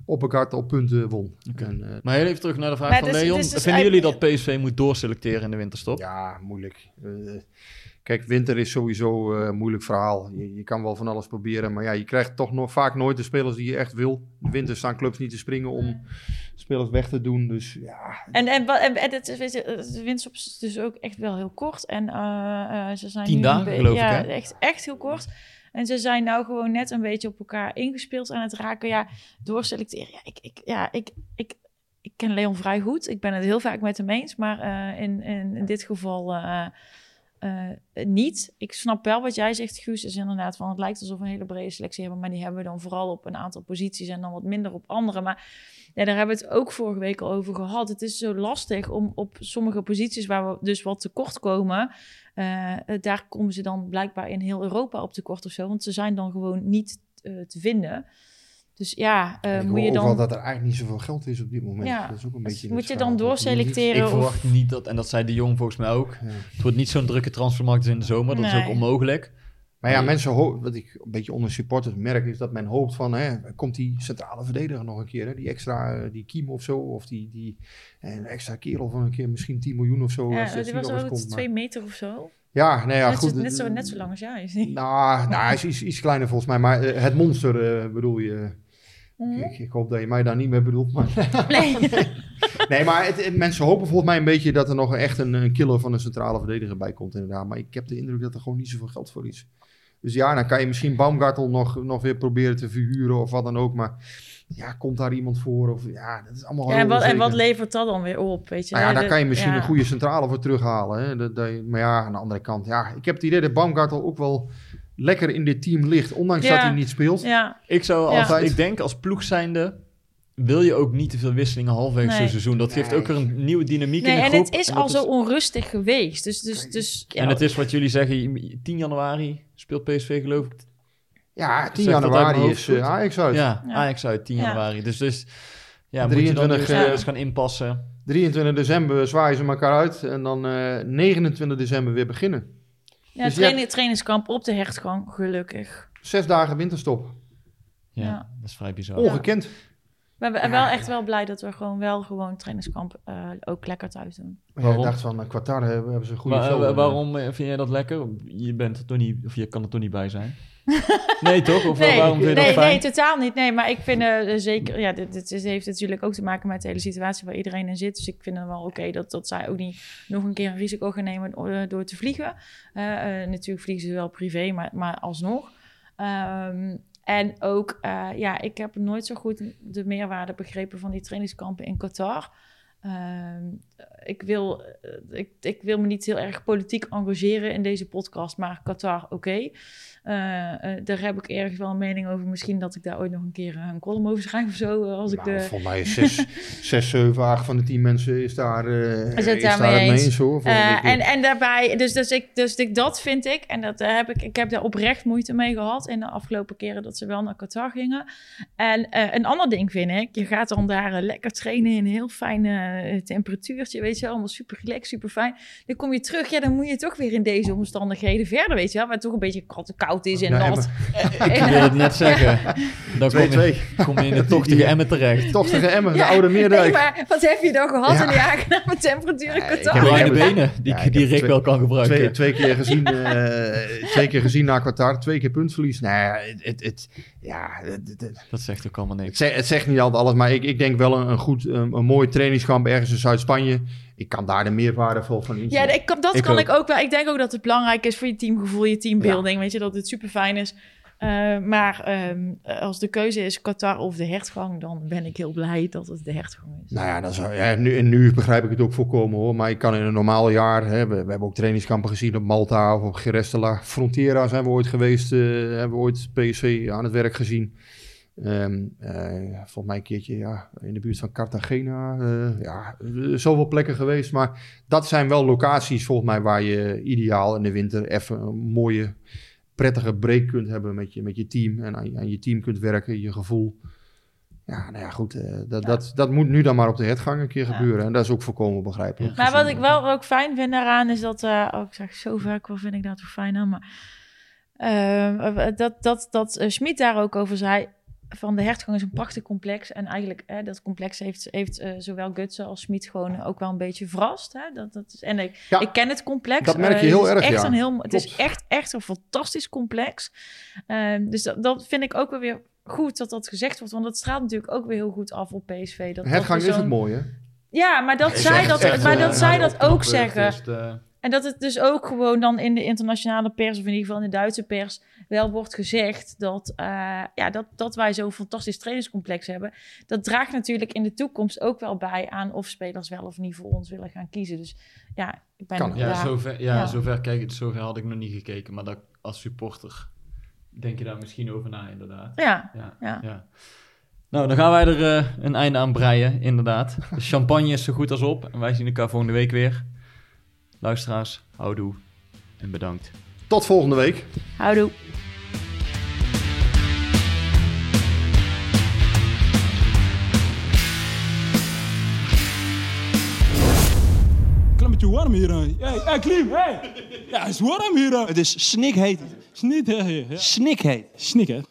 [0.00, 1.34] eh Oppergaard op punten won.
[1.56, 3.38] En, eh, Maar heel even terug naar de vraag van is- Leon.
[3.38, 5.98] is dus Vinden jullie dat PSV moet doorselecteren in de winterstop?
[5.98, 6.88] ja, moeilijk.
[7.04, 7.10] Eh,
[8.02, 10.30] kijk, winter is sowieso eh, een moeilijk verhaal.
[10.36, 13.16] Je, je kan wel van alles proberen, maar ja, je krijgt toch nog vaak nooit
[13.16, 14.10] de spelers die je echt wil.
[14.12, 16.00] In de winter staan clubs niet te springen om
[16.54, 17.48] spelers weg te doen.
[17.48, 21.36] Dus ja, En, en, en, en het, is- de winterstop is dus ook echt wel
[21.36, 21.86] heel kort.
[21.86, 24.20] En eh, eh, ze zijn Tien nu dagen, be- geloof ik, ja, hè?
[24.22, 25.26] Echt, echt heel kort.
[25.72, 28.88] En ze zijn nou gewoon net een beetje op elkaar ingespeeld aan het raken.
[28.88, 29.08] Ja,
[29.42, 30.12] doorselecteren.
[30.12, 31.54] Ja, ik, ik, ja, ik, ik,
[32.00, 33.08] ik ken Leon vrij goed.
[33.08, 34.36] Ik ben het heel vaak met hem eens.
[34.36, 36.66] Maar eh, in, in, in dit geval eh,
[37.38, 38.54] eh, niet.
[38.58, 40.04] Ik snap wel wat jij zegt, Guus.
[40.04, 42.20] Is inderdaad van het lijkt alsof we een hele brede selectie hebben.
[42.20, 44.84] Maar die hebben we dan vooral op een aantal posities en dan wat minder op
[44.86, 45.20] andere.
[45.20, 45.46] Maar
[45.94, 47.88] ja, daar hebben we het ook vorige week al over gehad.
[47.88, 51.90] Het is zo lastig om op sommige posities waar we dus wat tekort komen.
[52.34, 55.68] eh, daar komen ze dan blijkbaar in heel Europa op tekort of zo.
[55.68, 58.04] Want ze zijn dan gewoon niet eh, te vinden.
[58.74, 60.04] Dus ja, eh, ik moet je ook dan.
[60.04, 61.88] wel dat er eigenlijk niet zoveel geld is op dit moment.
[61.88, 63.96] Ja, dat is ook een dus beetje moet je dan doorselecteren?
[63.96, 66.18] Ik of- verwacht niet dat, en dat zei de Jong volgens mij ook.
[66.22, 66.26] Ja.
[66.52, 68.36] Het wordt niet zo'n drukke transfermarkt als in de zomer.
[68.36, 69.32] Dat is ook onmogelijk.
[69.80, 70.06] Maar ja, Nee.
[70.06, 73.74] mensen wat ik een beetje onder supporters merk, is dat men hoopt van, hè, komt
[73.74, 77.06] die centrale verdediger nog een keer, hè, die extra, eh, die Kiem of zo, of
[77.06, 77.56] die, die
[78.00, 80.24] eh, een extra kerel van een keer, misschien 10 miljoen of zo.
[80.26, 81.10] als- Ja, als die die was ook komt.
[81.10, 82.30] Maar- twee meter of zo.
[82.50, 83.30] Ja, nee, ja, net, goed.
[83.30, 84.42] zo, net, zo, eh, net zo lang als jij.
[84.42, 84.72] is niet?
[84.74, 88.18] Nou, nou, hij is iets, iets kleiner volgens mij, maar eh, het monster eh, bedoel
[88.18, 88.50] je.
[89.16, 89.38] Mhm.
[89.40, 90.92] Ik, ik hoop dat je mij daar niet mee bedoelt.
[90.92, 91.76] Maar Nee.
[92.68, 95.32] nee, maar het, het- mensen hopen volgens mij een beetje dat er nog echt een,
[95.34, 97.46] een killer van een centrale verdediger bij komt inderdaad.
[97.48, 99.48] Maar ik heb de indruk dat er gewoon niet zoveel geld voor is.
[100.00, 103.44] Dus ja, dan kan je misschien Baumgartel nog, nog weer proberen te verhuren of wat
[103.44, 103.74] dan ook.
[103.74, 103.94] Maar
[104.46, 105.68] ja, komt daar iemand voor?
[105.72, 108.18] Of, ja, dat is allemaal Ja, heel en, wat, en wat levert dat dan weer
[108.18, 108.48] op?
[108.48, 108.74] Weet je?
[108.74, 109.56] Nou ja, daar kan je misschien ja.
[109.56, 111.02] een goede centrale voor terughalen.
[111.02, 111.16] Hè?
[111.16, 112.66] Dat, dat maar ja, aan de andere kant.
[112.66, 114.50] Ja, ik heb het idee dat Baumgartel ook wel
[114.96, 116.12] lekker in dit team ligt.
[116.12, 116.52] Ondanks Ja.
[116.54, 117.22] dat hij niet speelt.
[117.22, 118.22] Ja, Ik zou Ja.
[118.22, 119.74] als, ik denk als ploeg zijnde,
[120.34, 122.16] wil je ook niet te veel wisselingen halverwege Nee.
[122.18, 122.58] zo'n seizoen.
[122.58, 122.98] Dat geeft Nee.
[123.00, 124.44] ook weer een nieuwe dynamiek nee, in de en groep.
[124.44, 126.24] het is al zo onrustig geweest.
[126.24, 130.46] Dus, dus, dus ja, En het is wat jullie zeggen, 10 januari speelt PSV geloof
[130.46, 130.52] ik.
[131.34, 132.84] Ja, 10 Zeg dat uit januari is eh, goed?
[132.84, 133.34] Ajax uit.
[133.34, 133.74] Ja, Ja.
[133.74, 134.42] Ajax uit 10 Ja.
[134.42, 134.82] januari.
[134.82, 135.26] Dus, dus
[135.88, 138.00] ja, moet je dan 23, dus eh, uh, eens gaan inpassen.
[138.06, 140.02] 23 december zwaaien ze elkaar uit.
[140.02, 142.60] En dan eh 29 december weer beginnen.
[143.12, 145.88] ja, dus trainingskamp op de hertgang, gelukkig.
[146.00, 147.12] Zes dagen winterstop.
[147.92, 148.28] Ja, Ja.
[148.40, 148.96] dat is vrij bizar.
[148.96, 149.48] Ongekend.
[150.20, 153.88] We zijn wel echt wel blij dat we gewoon wel gewoon trainingskamp eh, ook lekker
[153.88, 154.38] thuis doen.
[154.54, 154.76] Ja, Waarom?
[154.84, 157.48] ik dacht van, uh, Qatar hebben, hebben ze een goede Maar, eh, waarom eh, vind
[157.48, 158.06] jij dat lekker?
[158.24, 160.34] Je bent er toch niet, of je kan er toch niet bij zijn?
[161.20, 161.66] nee, toch?
[161.66, 162.68] Of Nee, waarom vind je dat nee, fijn?
[162.70, 163.34] nee, totaal niet.
[163.34, 166.48] Nee, maar ik vind eh, zeker, ja, dit, dit is- heeft natuurlijk ook te maken
[166.48, 167.96] met de hele situatie waar iedereen in zit.
[167.96, 170.56] Dus ik vind het wel oké dat, dat zij ook niet nog een keer een
[170.56, 172.34] risico gaan nemen eh, door te vliegen.
[172.74, 175.50] Eh, eh, natuurlijk vliegen ze wel privé, maar, maar alsnog.
[175.96, 176.76] Ehm,
[177.10, 181.64] en ook, eh, ja, ik heb nooit zo goed de meerwaarde begrepen van die trainingskampen
[181.64, 182.32] in Qatar.
[182.80, 183.44] Ehm,
[184.04, 188.36] ik, wil, eh, ik, ik wil me niet heel erg politiek engageren in deze podcast,
[188.36, 189.50] maar Qatar, oké.
[190.02, 192.26] Eh, eh, daar heb ik ergens wel een mening over.
[192.26, 194.82] Misschien dat ik daar ooit nog een keer een column over schrijf of zo.
[194.82, 195.40] Als ik Nou, de...
[195.40, 196.26] Volgens mij is zes,
[196.68, 200.16] zes, zeven, acht van de tien mensen is daar, het is daarmee daar mee eens.
[200.16, 200.42] hoor.
[200.44, 204.22] En, en daarbij, dus, dus, ik, dus ik, dat vind ik, en dat heb ik,
[204.22, 207.36] ik heb daar oprecht moeite mee gehad in de afgelopen keren dat ze wel naar
[207.36, 208.04] Qatar gingen.
[208.56, 212.44] En een ander ding vind ik, je gaat dan daar lekker trainen in heel fijn
[212.44, 213.00] eh,
[213.70, 215.34] temperatuurtje, weet je wel, allemaal super relaxed, super fijn.
[215.66, 218.72] Dan kom je terug, ja, dan moet je toch weer in deze omstandigheden verder, weet
[218.72, 219.44] je wel, waar het toch een beetje
[219.76, 220.68] koud is en Ja, nat.
[221.34, 222.38] Ik wil het net zeggen.
[222.98, 223.84] Dan kom je, 2-2.
[223.84, 225.32] kom je in de tochtige emmer terecht.
[225.32, 226.62] Tochtige Emmen, Ja, de oude Meerdijk.
[226.62, 228.02] Nee, maar wat heb je dan gehad Ja.
[228.02, 231.28] in die aangename temperatuur in Ja, ik heb- heb- benen, die, Ja, die Rick twee-
[231.30, 231.96] wel kan gebruiken.
[231.96, 235.80] Twee, twee keer gezien, eh, twee keer gezien naar Qatar, twee keer puntverlies.
[235.80, 236.88] Nou ja, het, het-
[237.20, 237.48] ja,
[238.30, 239.18] Dat zegt ook allemaal het, niks.
[239.18, 241.72] zegt, het zegt niet altijd alles, maar ik, ik denk wel een, een goed, een,
[241.72, 243.60] een mooi trainingskamp ergens in Zuid-Spanje.
[243.96, 245.50] Ik kan daar de meerwaarde van van inzien.
[245.50, 246.40] Ja, ik, kan- dat Ik kan ook.
[246.40, 246.78] ik ook wel.
[246.78, 249.38] Ik denk ook dat het belangrijk is voor je teamgevoel, je teambuilding.
[249.38, 250.54] Weet je, dat het super fijn is.
[251.00, 255.32] Eh, maar ehm, als de keuze is Qatar of de hertgang, dan ben ik heel
[255.32, 256.70] blij dat het de hertgang is.
[256.70, 259.34] Nou ja, dan zou, ja nu, en nu begrijp ik het ook volkomen hoor.
[259.34, 262.76] Maar ik kan in een normaal jaar, hè, we, hebben ook trainingskampen gezien op Malta
[262.76, 265.12] of op Geres de la Frontera zijn we ooit geweest.
[265.12, 267.54] eh, hebben we ooit PSV aan het werk gezien.
[268.24, 271.96] Ehm, eh, volgens mij een keertje ja, in de buurt van Cartagena.
[271.98, 274.12] eh, ja, eh, zoveel plekken geweest.
[274.12, 278.36] Maar dat zijn wel locaties volgens mij waar je ideaal in de winter even een
[278.36, 278.94] mooie,
[279.60, 281.58] prettige break kunt hebben met je, met je team.
[281.64, 283.60] En aan, aan je team kunt werken, je gevoel.
[284.46, 285.14] Ja, nou ja, goed.
[285.14, 287.52] eh, dat, Dat, dat moet nu dan maar op de hertgang een keer Ja.
[287.56, 287.84] gebeuren.
[287.86, 289.16] En dat is ook volkomen begrijpelijk.
[289.16, 292.16] Maar wat ik wel ook fijn vind daaraan is dat, eh oh, ik zeg zo
[292.16, 293.68] vaak, wat vind ik daar toch fijn aan, maar
[294.56, 297.68] eh, dat, dat, dat Schmid daar ook over zei,
[298.16, 301.72] van de hertgang is een prachtig complex en eigenlijk eh, dat complex heeft, heeft eh,
[301.78, 304.32] zowel Gutsen als Schmid gewoon ook wel een beetje verrast.
[304.32, 304.40] Hè?
[304.54, 306.46] Dat, dat is, en ik, Ja, ik ken het complex.
[306.46, 307.44] dat merk je eh, heel erg, Echt ja.
[307.44, 310.12] een heel, het is echt, echt een fantastisch complex.
[310.66, 313.84] Ehm, dus dat, dat vind ik ook wel weer goed dat dat gezegd wordt, want
[313.84, 315.94] dat straalt natuurlijk ook weer heel goed af op PSV.
[315.94, 316.94] Dat, hertgang dat is het mooie.
[316.94, 317.00] hè?
[317.50, 320.32] Ja, maar dat zij echt- dat, echt, maar eh, dat, zij Ja, dat ook zeggen.
[321.00, 324.02] En dat het dus ook gewoon dan in de internationale pers, of in ieder geval
[324.02, 326.66] in de Duitse pers, wel wordt gezegd dat, eh,
[327.14, 329.52] ja, dat, dat wij zo'n fantastisch trainingscomplex hebben.
[329.86, 333.34] Dat draagt natuurlijk in de toekomst ook wel bij aan of spelers wel of niet
[333.34, 334.36] voor ons willen gaan kiezen.
[334.36, 334.56] Dus
[334.94, 335.76] ja, ik ben Kan.
[335.76, 336.66] Ja, daar- zover, ja, ja.
[336.66, 338.54] Zover, kijk, zover had ik nog niet gekeken.
[338.54, 339.88] Maar dat, als supporter
[340.50, 342.12] denk je daar misschien over na, inderdaad.
[342.20, 342.98] ja, Ja, Ja.
[343.02, 343.26] ja.
[344.08, 346.76] Nou, dan gaan wij er eh, een einde aan breien, inderdaad.
[346.94, 348.24] De champagne is zo goed als op.
[348.32, 349.64] En wij zien elkaar volgende week weer.
[350.60, 351.74] Luisteraars, houdoe
[352.38, 352.90] en bedankt.
[353.30, 354.04] Tot volgende week.
[354.36, 354.70] houdoe.
[364.56, 365.30] Klein beetje warm hier.
[365.30, 366.60] Hey, hey, Klim, hey.
[367.10, 368.06] Ja, het is warm hier.
[368.06, 369.00] Het is snikheet.
[369.32, 370.20] Snikheet.
[370.20, 370.84] Snikheet.
[370.94, 371.46] Snikheet.